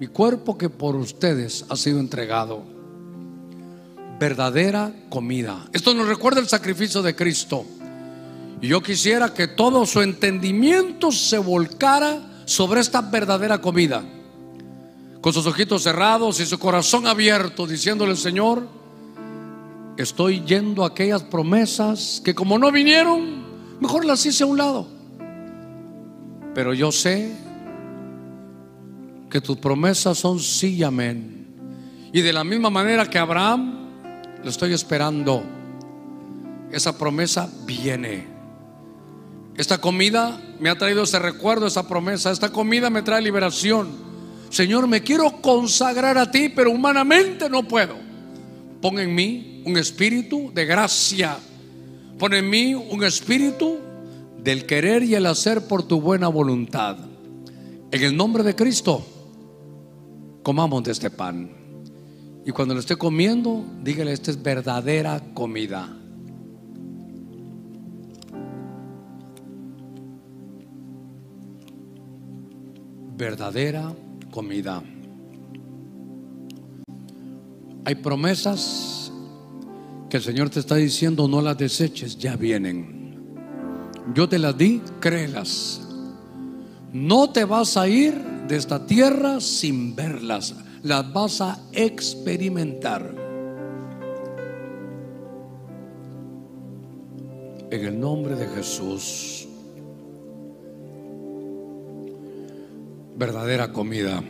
mi 0.01 0.09
cuerpo 0.09 0.59
que 0.59 0.71
por 0.71 0.97
ustedes 0.97 1.65
ha 1.69 1.77
sido 1.77 2.01
entregado. 2.01 2.65
Verdadera 4.19 4.93
comida. 5.09 5.69
Esto 5.73 5.95
nos 5.95 6.09
recuerda 6.09 6.41
el 6.41 6.49
sacrificio 6.49 7.01
de 7.01 7.15
Cristo. 7.15 7.65
Y 8.61 8.67
yo 8.67 8.83
quisiera 8.83 9.33
que 9.33 9.47
todo 9.47 9.87
su 9.87 10.01
entendimiento 10.01 11.13
se 11.13 11.39
volcara 11.39 12.43
sobre 12.45 12.81
esta 12.81 13.03
verdadera 13.03 13.61
comida. 13.61 14.03
Con 15.21 15.33
sus 15.33 15.47
ojitos 15.47 15.85
cerrados 15.85 16.41
y 16.41 16.47
su 16.47 16.59
corazón 16.59 17.07
abierto, 17.07 17.69
diciéndole, 17.69 18.17
Señor, 18.17 18.67
estoy 19.97 20.43
yendo 20.45 20.83
a 20.83 20.89
aquellas 20.89 21.23
promesas 21.23 22.21
que 22.25 22.35
como 22.35 22.59
no 22.59 22.73
vinieron, 22.73 23.42
mejor 23.83 24.05
las 24.05 24.25
hice 24.25 24.45
a 24.45 24.47
un 24.47 24.57
lado. 24.57 24.87
Pero 26.55 26.73
yo 26.73 26.93
sé 26.93 27.33
que 29.29 29.41
tus 29.41 29.59
promesas 29.59 30.19
son 30.19 30.39
sí 30.39 30.77
y 30.77 30.83
amén. 30.85 31.47
Y 32.13 32.21
de 32.21 32.33
la 32.33 32.45
misma 32.45 32.71
manera 32.71 33.11
que 33.11 33.19
Abraham, 33.19 33.89
lo 34.43 34.49
estoy 34.49 34.73
esperando. 34.73 35.43
Esa 36.71 36.97
promesa 36.97 37.51
viene. 37.67 38.27
Esta 39.57 39.79
comida 39.79 40.41
me 40.61 40.71
ha 40.71 40.79
traído 40.79 41.03
ese 41.03 41.19
recuerdo, 41.19 41.67
esa 41.67 41.89
promesa. 41.89 42.31
Esta 42.31 42.51
comida 42.53 42.89
me 42.89 43.03
trae 43.03 43.21
liberación. 43.21 43.91
Señor, 44.49 44.87
me 44.87 45.03
quiero 45.03 45.41
consagrar 45.43 46.19
a 46.19 46.31
ti, 46.31 46.51
pero 46.51 46.71
humanamente 46.71 47.51
no 47.51 47.67
puedo. 47.67 47.97
Pon 48.81 48.99
en 49.01 49.15
mí 49.15 49.63
un 49.67 49.77
espíritu 49.77 50.53
de 50.55 50.67
gracia. 50.67 51.39
Pon 52.23 52.35
en 52.35 52.49
mí 52.49 52.73
un 52.73 53.03
espíritu 53.03 53.81
del 54.39 54.65
querer 54.65 55.03
y 55.03 55.17
el 55.17 55.27
hacer 55.27 55.67
por 55.67 55.83
tu 55.83 56.01
buena 56.01 56.29
voluntad. 56.29 56.97
En 57.91 58.01
el 58.01 58.17
nombre 58.17 58.45
de 58.45 58.55
Cristo, 58.55 59.05
comamos 60.45 60.85
de 60.85 60.93
este 60.93 61.11
pan. 61.11 61.51
Y 62.47 62.53
cuando 62.53 62.75
lo 62.75 62.79
esté 62.79 62.95
comiendo, 62.95 63.65
dígale, 63.83 64.13
esta 64.13 64.31
es 64.31 64.41
verdadera 64.41 65.21
comida. 65.35 65.97
Verdadera 73.17 73.93
comida. 74.31 74.81
Hay 77.85 77.97
promesas 77.97 79.02
que 80.13 80.19
el 80.19 80.23
Señor 80.23 80.51
te 80.51 80.61
está 80.61 80.75
diciendo, 80.75 81.27
no 81.27 81.41
las 81.41 81.57
deseches, 81.57 82.19
ya 82.19 82.37
vienen. 82.37 83.35
Yo 84.15 84.29
te 84.29 84.39
las 84.39 84.59
di, 84.59 84.83
créelas. 85.01 85.81
No 86.93 87.31
te 87.31 87.47
vas 87.47 87.79
a 87.79 87.89
ir 87.89 88.13
de 88.47 88.57
esta 88.57 88.87
tierra 88.87 89.41
sin 89.41 89.97
verlas, 89.97 90.55
las 90.83 91.11
vas 91.15 91.41
a 91.41 91.59
experimentar. 91.73 93.15
En 97.71 97.83
el 97.87 97.99
nombre 97.99 98.35
de 98.35 98.49
Jesús, 98.49 99.49
verdadera 103.17 103.73
comida. 103.73 104.23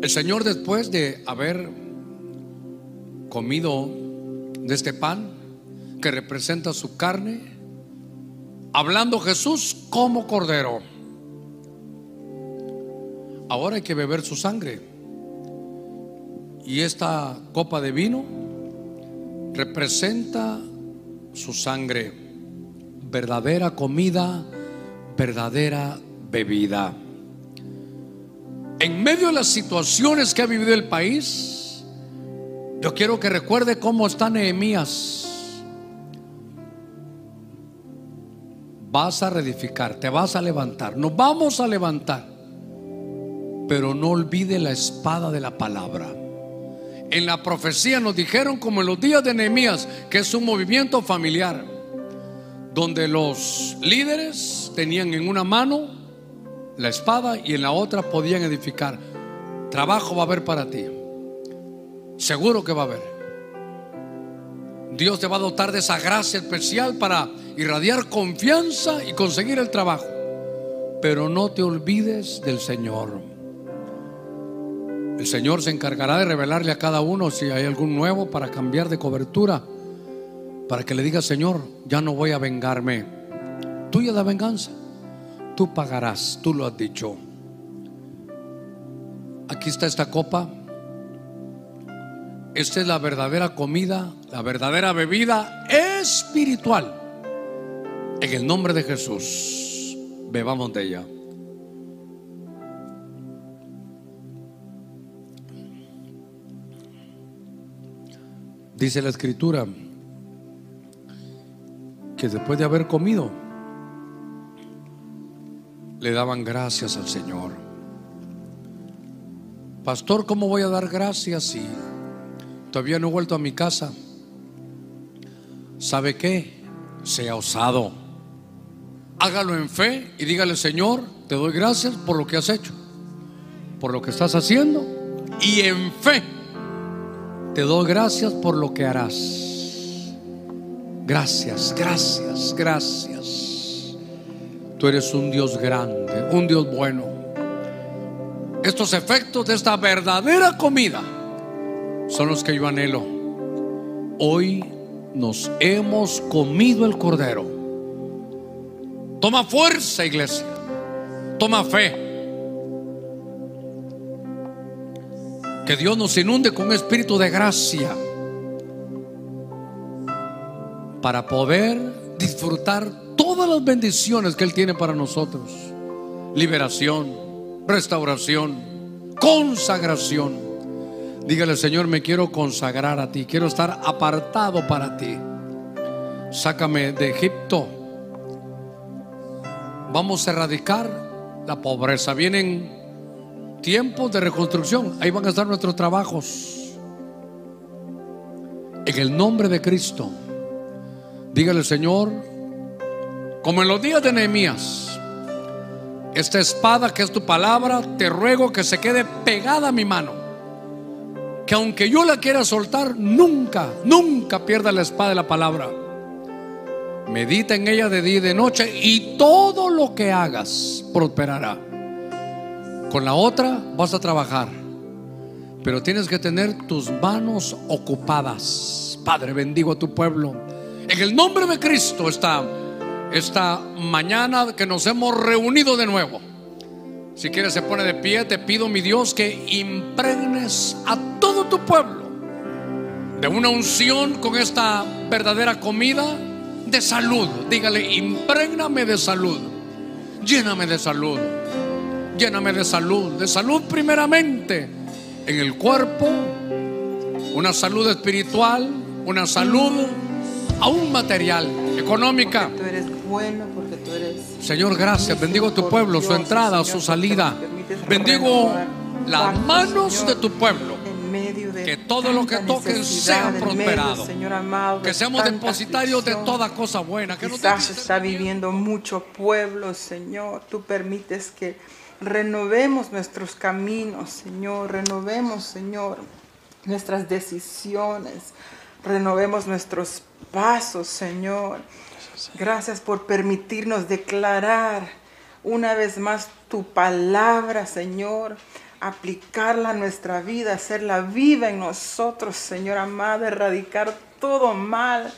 El 0.00 0.10
Señor 0.10 0.44
después 0.44 0.92
de 0.92 1.24
haber 1.26 1.81
comido 3.32 3.88
de 4.58 4.74
este 4.74 4.92
pan 4.92 5.30
que 6.02 6.10
representa 6.10 6.74
su 6.74 6.98
carne, 6.98 7.40
hablando 8.74 9.18
Jesús 9.20 9.86
como 9.88 10.26
cordero. 10.26 10.80
Ahora 13.48 13.76
hay 13.76 13.82
que 13.82 13.94
beber 13.94 14.20
su 14.20 14.36
sangre. 14.36 14.82
Y 16.66 16.80
esta 16.80 17.38
copa 17.54 17.80
de 17.80 17.92
vino 17.92 18.22
representa 19.54 20.60
su 21.32 21.54
sangre, 21.54 22.12
verdadera 23.10 23.70
comida, 23.70 24.44
verdadera 25.16 25.98
bebida. 26.30 26.94
En 28.78 29.02
medio 29.02 29.28
de 29.28 29.32
las 29.32 29.46
situaciones 29.46 30.34
que 30.34 30.42
ha 30.42 30.46
vivido 30.46 30.74
el 30.74 30.88
país, 30.88 31.61
yo 32.82 32.92
quiero 32.94 33.20
que 33.20 33.28
recuerde 33.28 33.78
cómo 33.78 34.08
está 34.08 34.28
Nehemías. 34.28 35.28
Vas 38.90 39.22
a 39.22 39.30
reedificar, 39.30 39.94
te 39.94 40.10
vas 40.10 40.34
a 40.34 40.42
levantar, 40.42 40.96
nos 40.96 41.14
vamos 41.14 41.60
a 41.60 41.68
levantar, 41.68 42.26
pero 43.68 43.94
no 43.94 44.10
olvide 44.10 44.58
la 44.58 44.72
espada 44.72 45.30
de 45.30 45.40
la 45.40 45.56
palabra. 45.56 46.12
En 47.10 47.24
la 47.24 47.42
profecía 47.42 48.00
nos 48.00 48.16
dijeron, 48.16 48.58
como 48.58 48.80
en 48.80 48.88
los 48.88 49.00
días 49.00 49.22
de 49.22 49.32
Nehemías, 49.32 49.88
que 50.10 50.18
es 50.18 50.34
un 50.34 50.44
movimiento 50.44 51.02
familiar, 51.02 51.64
donde 52.74 53.06
los 53.06 53.76
líderes 53.80 54.72
tenían 54.74 55.14
en 55.14 55.28
una 55.28 55.44
mano 55.44 55.86
la 56.76 56.88
espada 56.88 57.38
y 57.38 57.54
en 57.54 57.62
la 57.62 57.70
otra 57.70 58.02
podían 58.02 58.42
edificar. 58.42 58.98
Trabajo 59.70 60.16
va 60.16 60.22
a 60.22 60.26
haber 60.26 60.44
para 60.44 60.68
ti. 60.68 61.01
Seguro 62.22 62.62
que 62.62 62.72
va 62.72 62.82
a 62.82 62.84
haber. 62.84 63.02
Dios 64.96 65.18
te 65.18 65.26
va 65.26 65.36
a 65.36 65.40
dotar 65.40 65.72
de 65.72 65.80
esa 65.80 65.98
gracia 65.98 66.38
especial 66.38 66.94
para 66.96 67.28
irradiar 67.56 68.08
confianza 68.08 69.02
y 69.02 69.12
conseguir 69.12 69.58
el 69.58 69.70
trabajo. 69.70 70.06
Pero 71.02 71.28
no 71.28 71.50
te 71.50 71.64
olvides 71.64 72.40
del 72.42 72.60
Señor. 72.60 73.20
El 75.18 75.26
Señor 75.26 75.62
se 75.62 75.70
encargará 75.70 76.18
de 76.18 76.26
revelarle 76.26 76.70
a 76.70 76.78
cada 76.78 77.00
uno 77.00 77.32
si 77.32 77.46
hay 77.46 77.64
algún 77.64 77.96
nuevo 77.96 78.30
para 78.30 78.52
cambiar 78.52 78.88
de 78.88 79.00
cobertura. 79.00 79.60
Para 80.68 80.84
que 80.84 80.94
le 80.94 81.02
diga, 81.02 81.22
Señor, 81.22 81.60
ya 81.86 82.00
no 82.00 82.14
voy 82.14 82.30
a 82.30 82.38
vengarme. 82.38 83.04
Tuya 83.90 84.12
la 84.12 84.22
venganza 84.22 84.70
tú 85.56 85.74
pagarás, 85.74 86.38
tú 86.40 86.54
lo 86.54 86.66
has 86.66 86.76
dicho. 86.76 87.16
Aquí 89.48 89.68
está 89.68 89.86
esta 89.86 90.10
copa. 90.10 90.61
Esta 92.54 92.82
es 92.82 92.86
la 92.86 92.98
verdadera 92.98 93.54
comida, 93.54 94.12
la 94.30 94.42
verdadera 94.42 94.92
bebida 94.92 95.64
espiritual. 95.68 97.00
En 98.20 98.30
el 98.30 98.46
nombre 98.46 98.74
de 98.74 98.82
Jesús, 98.82 99.96
bebamos 100.30 100.72
de 100.74 100.82
ella. 100.82 101.04
Dice 108.76 109.00
la 109.00 109.08
escritura 109.08 109.64
que 112.18 112.28
después 112.28 112.58
de 112.58 112.64
haber 112.64 112.86
comido, 112.86 113.30
le 116.00 116.12
daban 116.12 116.44
gracias 116.44 116.98
al 116.98 117.08
Señor. 117.08 117.52
Pastor, 119.84 120.26
¿cómo 120.26 120.48
voy 120.48 120.62
a 120.62 120.68
dar 120.68 120.88
gracias 120.88 121.44
si 121.44 121.66
todavía 122.72 122.98
no 122.98 123.08
he 123.08 123.10
vuelto 123.12 123.36
a 123.36 123.38
mi 123.38 123.52
casa? 123.52 123.92
¿Sabe 125.78 126.16
qué? 126.16 126.64
Sea 127.04 127.36
osado. 127.36 127.92
Hágalo 129.18 129.56
en 129.56 129.68
fe 129.68 130.12
y 130.18 130.24
dígale, 130.24 130.56
Señor, 130.56 131.04
te 131.28 131.36
doy 131.36 131.52
gracias 131.52 131.94
por 131.94 132.16
lo 132.16 132.26
que 132.26 132.36
has 132.36 132.48
hecho, 132.48 132.72
por 133.78 133.92
lo 133.92 134.02
que 134.02 134.10
estás 134.10 134.34
haciendo 134.34 134.84
y 135.40 135.60
en 135.60 135.92
fe 135.92 136.22
te 137.54 137.62
doy 137.62 137.86
gracias 137.86 138.32
por 138.32 138.56
lo 138.56 138.72
que 138.72 138.86
harás. 138.86 140.14
Gracias, 141.04 141.74
gracias, 141.76 142.54
gracias. 142.56 143.96
Tú 144.78 144.88
eres 144.88 145.12
un 145.14 145.30
Dios 145.30 145.58
grande, 145.58 146.28
un 146.32 146.48
Dios 146.48 146.66
bueno. 146.74 147.04
Estos 148.64 148.92
efectos 148.94 149.46
de 149.46 149.54
esta 149.54 149.76
verdadera 149.76 150.56
comida 150.56 151.02
son 152.12 152.28
los 152.28 152.44
que 152.44 152.54
yo 152.54 152.66
anhelo. 152.66 153.02
Hoy 154.18 154.62
nos 155.14 155.50
hemos 155.60 156.20
comido 156.20 156.84
el 156.84 156.98
cordero. 156.98 157.44
Toma 159.20 159.44
fuerza, 159.44 160.04
iglesia. 160.04 160.44
Toma 161.38 161.64
fe. 161.64 161.96
Que 165.66 165.76
Dios 165.76 165.96
nos 165.96 166.16
inunde 166.18 166.52
con 166.52 166.66
un 166.66 166.72
espíritu 166.72 167.16
de 167.16 167.30
gracia 167.30 167.96
para 171.00 171.26
poder 171.26 171.80
disfrutar 172.18 172.90
todas 173.16 173.48
las 173.48 173.64
bendiciones 173.64 174.36
que 174.36 174.44
Él 174.44 174.52
tiene 174.52 174.74
para 174.74 174.94
nosotros. 174.94 175.50
Liberación, 176.34 177.64
restauración, 177.66 179.14
consagración. 179.18 180.51
Dígale, 181.26 181.56
Señor, 181.56 181.86
me 181.86 182.02
quiero 182.02 182.32
consagrar 182.32 182.98
a 182.98 183.12
ti, 183.12 183.26
quiero 183.26 183.46
estar 183.46 183.80
apartado 183.84 184.66
para 184.66 184.96
ti. 184.96 185.16
Sácame 186.32 186.92
de 186.92 187.10
Egipto. 187.10 187.68
Vamos 189.92 190.26
a 190.26 190.32
erradicar 190.32 191.42
la 191.46 191.60
pobreza. 191.60 192.14
Vienen 192.14 193.58
tiempos 193.62 194.10
de 194.10 194.20
reconstrucción. 194.20 194.96
Ahí 195.00 195.10
van 195.10 195.26
a 195.26 195.28
estar 195.28 195.46
nuestros 195.46 195.76
trabajos. 195.76 196.74
En 198.84 198.98
el 198.98 199.16
nombre 199.16 199.48
de 199.48 199.60
Cristo. 199.60 200.10
Dígale, 201.32 201.62
Señor, 201.62 202.10
como 203.42 203.62
en 203.62 203.68
los 203.68 203.80
días 203.80 204.02
de 204.02 204.12
Nehemías, 204.12 204.98
esta 206.14 206.40
espada 206.40 206.92
que 206.92 207.02
es 207.02 207.12
tu 207.12 207.24
palabra, 207.24 207.80
te 207.96 208.08
ruego 208.08 208.52
que 208.52 208.64
se 208.64 208.78
quede 208.78 209.04
pegada 209.24 209.68
a 209.68 209.72
mi 209.72 209.84
mano. 209.84 210.21
Que 211.46 211.54
aunque 211.54 211.90
yo 211.90 212.04
la 212.04 212.18
quiera 212.18 212.44
soltar, 212.44 212.96
nunca, 212.96 213.68
nunca 213.84 214.44
pierda 214.44 214.72
la 214.72 214.82
espada 214.82 215.10
de 215.10 215.14
la 215.16 215.26
palabra. 215.26 215.68
Medita 217.08 217.54
en 217.54 217.68
ella 217.68 217.88
de 217.88 218.00
día 218.00 218.18
y 218.18 218.20
de 218.20 218.34
noche 218.34 218.80
y 218.80 219.16
todo 219.18 219.68
lo 219.68 219.94
que 219.94 220.12
hagas 220.12 220.84
prosperará. 220.92 221.58
Con 222.90 223.04
la 223.04 223.14
otra 223.14 223.58
vas 223.76 223.94
a 223.94 224.00
trabajar, 224.00 224.48
pero 225.64 225.82
tienes 225.82 226.08
que 226.08 226.18
tener 226.18 226.66
tus 226.66 226.90
manos 226.90 227.56
ocupadas. 227.68 228.98
Padre, 229.04 229.32
bendigo 229.32 229.72
a 229.72 229.78
tu 229.78 229.94
pueblo. 229.94 230.34
En 230.88 231.00
el 231.00 231.14
nombre 231.14 231.46
de 231.46 231.58
Cristo 231.58 232.08
está 232.08 232.44
esta 233.12 233.58
mañana 233.58 234.54
que 234.56 234.66
nos 234.66 234.86
hemos 234.86 235.16
reunido 235.16 235.76
de 235.76 235.86
nuevo. 235.86 236.20
Si 237.14 237.30
quieres 237.30 237.52
se 237.52 237.62
pone 237.62 237.84
de 237.84 237.94
pie, 237.94 238.24
te 238.24 238.38
pido 238.38 238.68
mi 238.68 238.80
Dios 238.80 239.12
que 239.14 239.44
impregnes 239.48 240.76
a 240.86 240.98
todo 241.20 241.31
tu 241.52 241.58
pueblo 241.66 242.00
de 243.20 243.28
una 243.28 243.50
unción 243.50 244.14
con 244.14 244.36
esta 244.36 244.86
verdadera 245.10 245.60
comida 245.60 246.16
de 246.64 246.80
salud. 246.80 247.28
Dígale, 247.50 247.92
imprégname 247.92 248.86
de 248.86 248.96
salud. 248.96 249.38
Lléname 250.24 250.66
de 250.66 250.78
salud. 250.78 251.20
Lléname 252.16 252.54
de 252.54 252.64
salud. 252.64 253.18
De 253.18 253.28
salud 253.28 253.64
primeramente 253.68 254.66
en 255.26 255.38
el 255.40 255.56
cuerpo, 255.58 256.08
una 257.34 257.52
salud 257.52 257.86
espiritual, 257.90 258.66
una 259.04 259.26
salud 259.26 259.72
aún 260.58 260.90
material, 260.90 261.46
económica. 261.76 262.48
Tú 262.56 262.64
eres 262.64 262.86
bueno 263.04 263.44
porque 263.54 263.76
tú 263.76 263.92
eres. 263.92 264.16
Señor, 264.40 264.74
gracias. 264.74 265.20
Bendigo 265.20 265.52
tu 265.52 265.68
pueblo, 265.68 266.00
su 266.00 266.14
entrada, 266.14 266.64
su 266.64 266.80
salida. 266.80 267.34
Bendigo 267.86 268.54
las 269.06 269.38
manos 269.40 270.06
de 270.06 270.14
tu 270.14 270.30
pueblo. 270.30 270.71
Que 271.64 271.76
todo 271.76 272.12
lo 272.12 272.26
que 272.26 272.38
toquen 272.38 272.84
sea 272.84 273.32
prosperado. 273.38 274.06
Que 274.82 274.94
seamos 274.94 275.24
depositarios 275.24 276.04
de 276.04 276.14
toda 276.16 276.50
cosa 276.50 276.80
buena. 276.80 277.18
Que 277.18 277.28
Quizás 277.28 277.70
está 277.70 277.98
viviendo 277.98 278.52
mucho 278.52 279.04
pueblo, 279.04 279.74
Señor. 279.74 280.42
Tú 280.50 280.62
permites 280.62 281.30
que 281.30 281.56
renovemos 282.00 282.92
nuestros 282.92 283.34
caminos, 283.34 284.10
Señor. 284.10 284.72
Renovemos, 284.72 285.44
Señor, 285.44 285.98
nuestras 286.64 287.08
decisiones. 287.08 288.34
Renovemos 288.84 289.46
nuestros 289.46 290.02
pasos, 290.30 290.88
Señor. 290.88 291.60
Gracias 292.34 292.80
por 292.80 293.06
permitirnos 293.06 293.88
declarar 293.88 294.88
una 295.44 295.74
vez 295.74 295.98
más 295.98 296.28
tu 296.48 296.64
palabra, 296.64 297.66
Señor. 297.66 298.36
Aplicarla 298.84 299.70
a 299.70 299.74
nuestra 299.74 300.20
vida, 300.22 300.54
hacerla 300.54 301.02
viva 301.02 301.48
en 301.48 301.60
nosotros, 301.60 302.34
Señor 302.34 302.78
amado, 302.78 303.24
erradicar 303.24 303.94
todo 304.18 304.54
mal, 304.54 305.12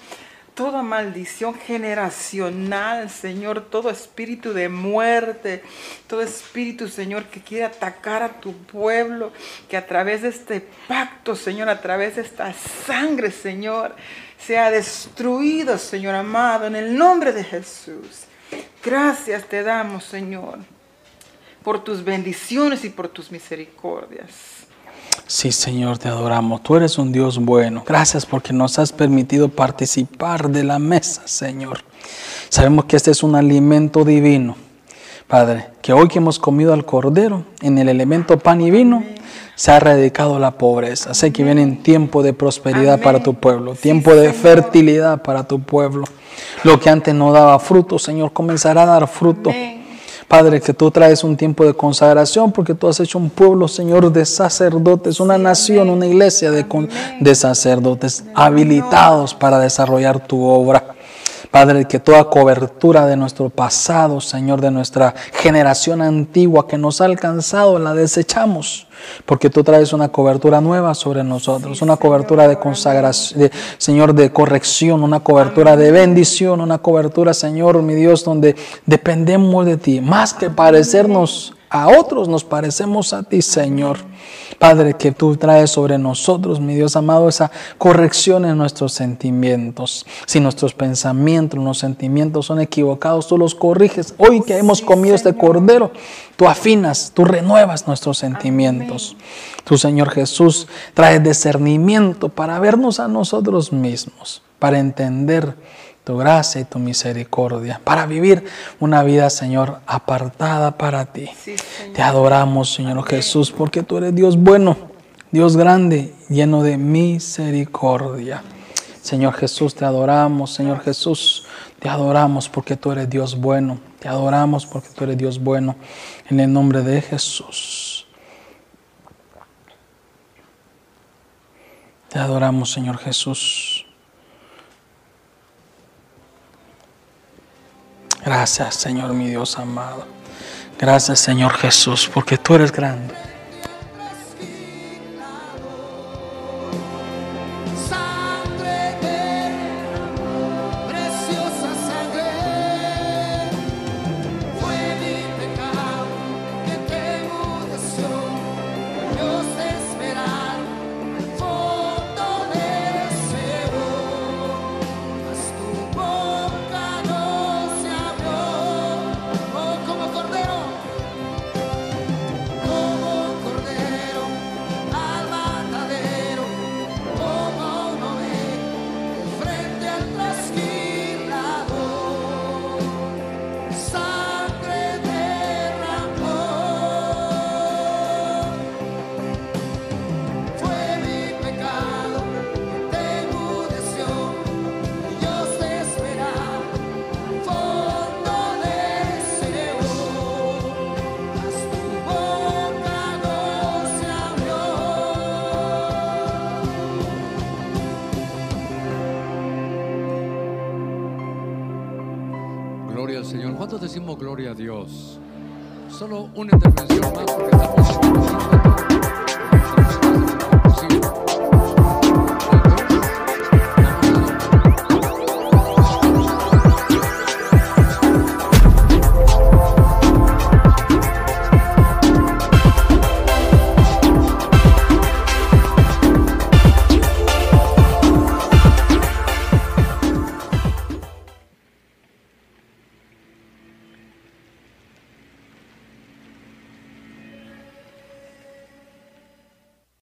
toda 0.54 0.82
maldición 0.82 1.54
generacional, 1.54 3.10
Señor, 3.10 3.62
todo 3.70 3.90
espíritu 3.90 4.52
de 4.52 4.68
muerte, 4.68 5.62
todo 6.06 6.22
espíritu, 6.22 6.88
Señor, 6.88 7.24
que 7.24 7.40
quiere 7.40 7.64
atacar 7.64 8.22
a 8.22 8.40
tu 8.40 8.52
pueblo, 8.52 9.32
que 9.68 9.76
a 9.76 9.86
través 9.86 10.22
de 10.22 10.28
este 10.28 10.60
pacto, 10.86 11.34
Señor, 11.34 11.68
a 11.68 11.80
través 11.80 12.16
de 12.16 12.22
esta 12.22 12.52
sangre, 12.52 13.30
Señor, 13.30 13.96
sea 14.38 14.70
destruido, 14.70 15.78
Señor 15.78 16.14
amado, 16.14 16.66
en 16.66 16.76
el 16.76 16.96
nombre 16.96 17.32
de 17.32 17.44
Jesús. 17.44 18.26
Gracias 18.84 19.44
te 19.46 19.62
damos, 19.62 20.04
Señor, 20.04 20.58
por 21.64 21.82
tus 21.82 22.04
bendiciones 22.04 22.84
y 22.84 22.90
por 22.90 23.08
tus 23.08 23.32
misericordias. 23.32 24.28
Sí, 25.26 25.50
Señor, 25.50 25.96
te 25.96 26.08
adoramos. 26.08 26.62
Tú 26.62 26.76
eres 26.76 26.98
un 26.98 27.10
Dios 27.10 27.38
bueno. 27.38 27.82
Gracias 27.86 28.26
porque 28.26 28.52
nos 28.52 28.78
has 28.78 28.92
permitido 28.92 29.48
participar 29.48 30.50
de 30.50 30.62
la 30.62 30.78
mesa, 30.78 31.22
Señor. 31.24 31.78
Sabemos 32.50 32.84
que 32.84 32.96
este 32.96 33.10
es 33.10 33.22
un 33.22 33.34
alimento 33.34 34.04
divino. 34.04 34.56
Padre, 35.26 35.68
que 35.80 35.94
hoy 35.94 36.08
que 36.08 36.18
hemos 36.18 36.38
comido 36.38 36.74
al 36.74 36.84
Cordero 36.84 37.44
en 37.62 37.78
el 37.78 37.88
elemento 37.88 38.38
pan 38.38 38.60
y 38.60 38.70
vino, 38.70 39.02
se 39.54 39.72
ha 39.72 39.76
erradicado 39.76 40.38
la 40.38 40.58
pobreza. 40.58 41.14
Sé 41.14 41.32
que 41.32 41.44
viene 41.44 41.66
tiempo 41.82 42.22
de 42.22 42.34
prosperidad 42.34 43.00
para 43.00 43.22
tu 43.22 43.32
pueblo, 43.32 43.74
tiempo 43.74 44.14
de 44.14 44.34
fertilidad 44.34 45.22
para 45.22 45.48
tu 45.48 45.60
pueblo. 45.60 46.04
Lo 46.62 46.78
que 46.78 46.90
antes 46.90 47.14
no 47.14 47.32
daba 47.32 47.58
fruto, 47.58 47.98
Señor, 47.98 48.34
comenzará 48.34 48.82
a 48.82 48.86
dar 48.86 49.08
fruto. 49.08 49.50
Padre, 50.28 50.60
que 50.60 50.74
tú 50.74 50.90
traes 50.90 51.22
un 51.24 51.36
tiempo 51.36 51.64
de 51.64 51.74
consagración 51.74 52.52
porque 52.52 52.74
tú 52.74 52.88
has 52.88 52.98
hecho 53.00 53.18
un 53.18 53.30
pueblo, 53.30 53.68
Señor, 53.68 54.12
de 54.12 54.24
sacerdotes, 54.24 55.20
una 55.20 55.38
nación, 55.38 55.90
una 55.90 56.06
iglesia 56.06 56.50
de, 56.50 56.64
de 57.20 57.34
sacerdotes 57.34 58.24
habilitados 58.34 59.34
para 59.34 59.58
desarrollar 59.58 60.26
tu 60.26 60.42
obra. 60.42 60.93
Padre, 61.54 61.84
que 61.84 62.00
toda 62.00 62.24
cobertura 62.24 63.06
de 63.06 63.16
nuestro 63.16 63.48
pasado, 63.48 64.20
Señor, 64.20 64.60
de 64.60 64.72
nuestra 64.72 65.14
generación 65.34 66.02
antigua 66.02 66.66
que 66.66 66.76
nos 66.76 67.00
ha 67.00 67.04
alcanzado, 67.04 67.78
la 67.78 67.94
desechamos, 67.94 68.88
porque 69.24 69.50
tú 69.50 69.62
traes 69.62 69.92
una 69.92 70.08
cobertura 70.08 70.60
nueva 70.60 70.96
sobre 70.96 71.22
nosotros, 71.22 71.80
una 71.80 71.96
cobertura 71.96 72.48
de 72.48 72.58
consagración, 72.58 73.52
Señor, 73.78 74.14
de 74.14 74.32
corrección, 74.32 75.04
una 75.04 75.20
cobertura 75.20 75.76
de 75.76 75.92
bendición, 75.92 76.60
una 76.60 76.78
cobertura, 76.78 77.32
Señor, 77.32 77.80
mi 77.82 77.94
Dios, 77.94 78.24
donde 78.24 78.56
dependemos 78.84 79.64
de 79.64 79.76
ti, 79.76 80.00
más 80.00 80.34
que 80.34 80.50
parecernos 80.50 81.54
a 81.70 81.86
otros, 81.86 82.26
nos 82.26 82.42
parecemos 82.42 83.12
a 83.12 83.22
ti, 83.22 83.42
Señor. 83.42 83.98
Padre, 84.58 84.94
que 84.94 85.12
tú 85.12 85.36
traes 85.36 85.70
sobre 85.70 85.98
nosotros, 85.98 86.60
mi 86.60 86.74
Dios 86.74 86.96
amado, 86.96 87.28
esa 87.28 87.50
corrección 87.78 88.44
en 88.44 88.56
nuestros 88.56 88.92
sentimientos. 88.92 90.06
Si 90.26 90.40
nuestros 90.40 90.74
pensamientos, 90.74 91.58
los 91.58 91.78
sentimientos 91.78 92.46
son 92.46 92.60
equivocados, 92.60 93.28
tú 93.28 93.38
los 93.38 93.54
corriges. 93.54 94.14
Hoy 94.18 94.40
que 94.42 94.56
hemos 94.58 94.80
comido 94.82 95.14
este 95.14 95.34
cordero, 95.34 95.90
tú 96.36 96.46
afinas, 96.46 97.12
tú 97.14 97.24
renuevas 97.24 97.86
nuestros 97.86 98.18
sentimientos. 98.18 99.16
Tu 99.64 99.78
Señor 99.78 100.10
Jesús 100.10 100.68
trae 100.94 101.20
discernimiento 101.20 102.28
para 102.28 102.58
vernos 102.58 103.00
a 103.00 103.08
nosotros 103.08 103.72
mismos, 103.72 104.42
para 104.58 104.78
entender 104.78 105.56
tu 106.04 106.18
gracia 106.18 106.60
y 106.60 106.64
tu 106.64 106.78
misericordia, 106.78 107.80
para 107.82 108.04
vivir 108.04 108.44
una 108.78 109.02
vida, 109.02 109.30
Señor, 109.30 109.80
apartada 109.86 110.76
para 110.76 111.06
ti. 111.06 111.30
Te 111.94 112.02
adoramos, 112.02 112.74
Señor 112.74 113.04
Jesús, 113.06 113.50
porque 113.50 113.82
tú 113.82 113.96
eres 113.96 114.14
Dios 114.14 114.36
bueno, 114.36 114.76
Dios 115.30 115.56
grande, 115.56 116.14
lleno 116.28 116.62
de 116.62 116.76
misericordia. 116.76 118.42
Señor 119.00 119.34
Jesús, 119.34 119.74
te 119.74 119.84
adoramos, 119.84 120.52
Señor 120.52 120.80
Jesús, 120.80 121.46
te 121.78 121.88
adoramos 121.88 122.48
porque 122.48 122.76
tú 122.76 122.92
eres 122.92 123.08
Dios 123.08 123.38
bueno, 123.38 123.78
te 123.98 124.08
adoramos 124.08 124.66
porque 124.66 124.88
tú 124.94 125.04
eres 125.04 125.16
Dios 125.16 125.42
bueno, 125.42 125.76
en 126.28 126.40
el 126.40 126.52
nombre 126.52 126.82
de 126.82 127.00
Jesús. 127.00 128.06
Te 132.08 132.18
adoramos, 132.18 132.70
Señor 132.70 132.98
Jesús. 132.98 133.83
Gracias, 138.24 138.76
Señor 138.76 139.12
mi 139.12 139.28
Dios 139.28 139.58
amado. 139.58 140.06
Gracias, 140.78 141.20
Señor 141.20 141.52
Jesús, 141.54 142.10
porque 142.12 142.38
tú 142.38 142.54
eres 142.54 142.72
grande. 142.72 143.23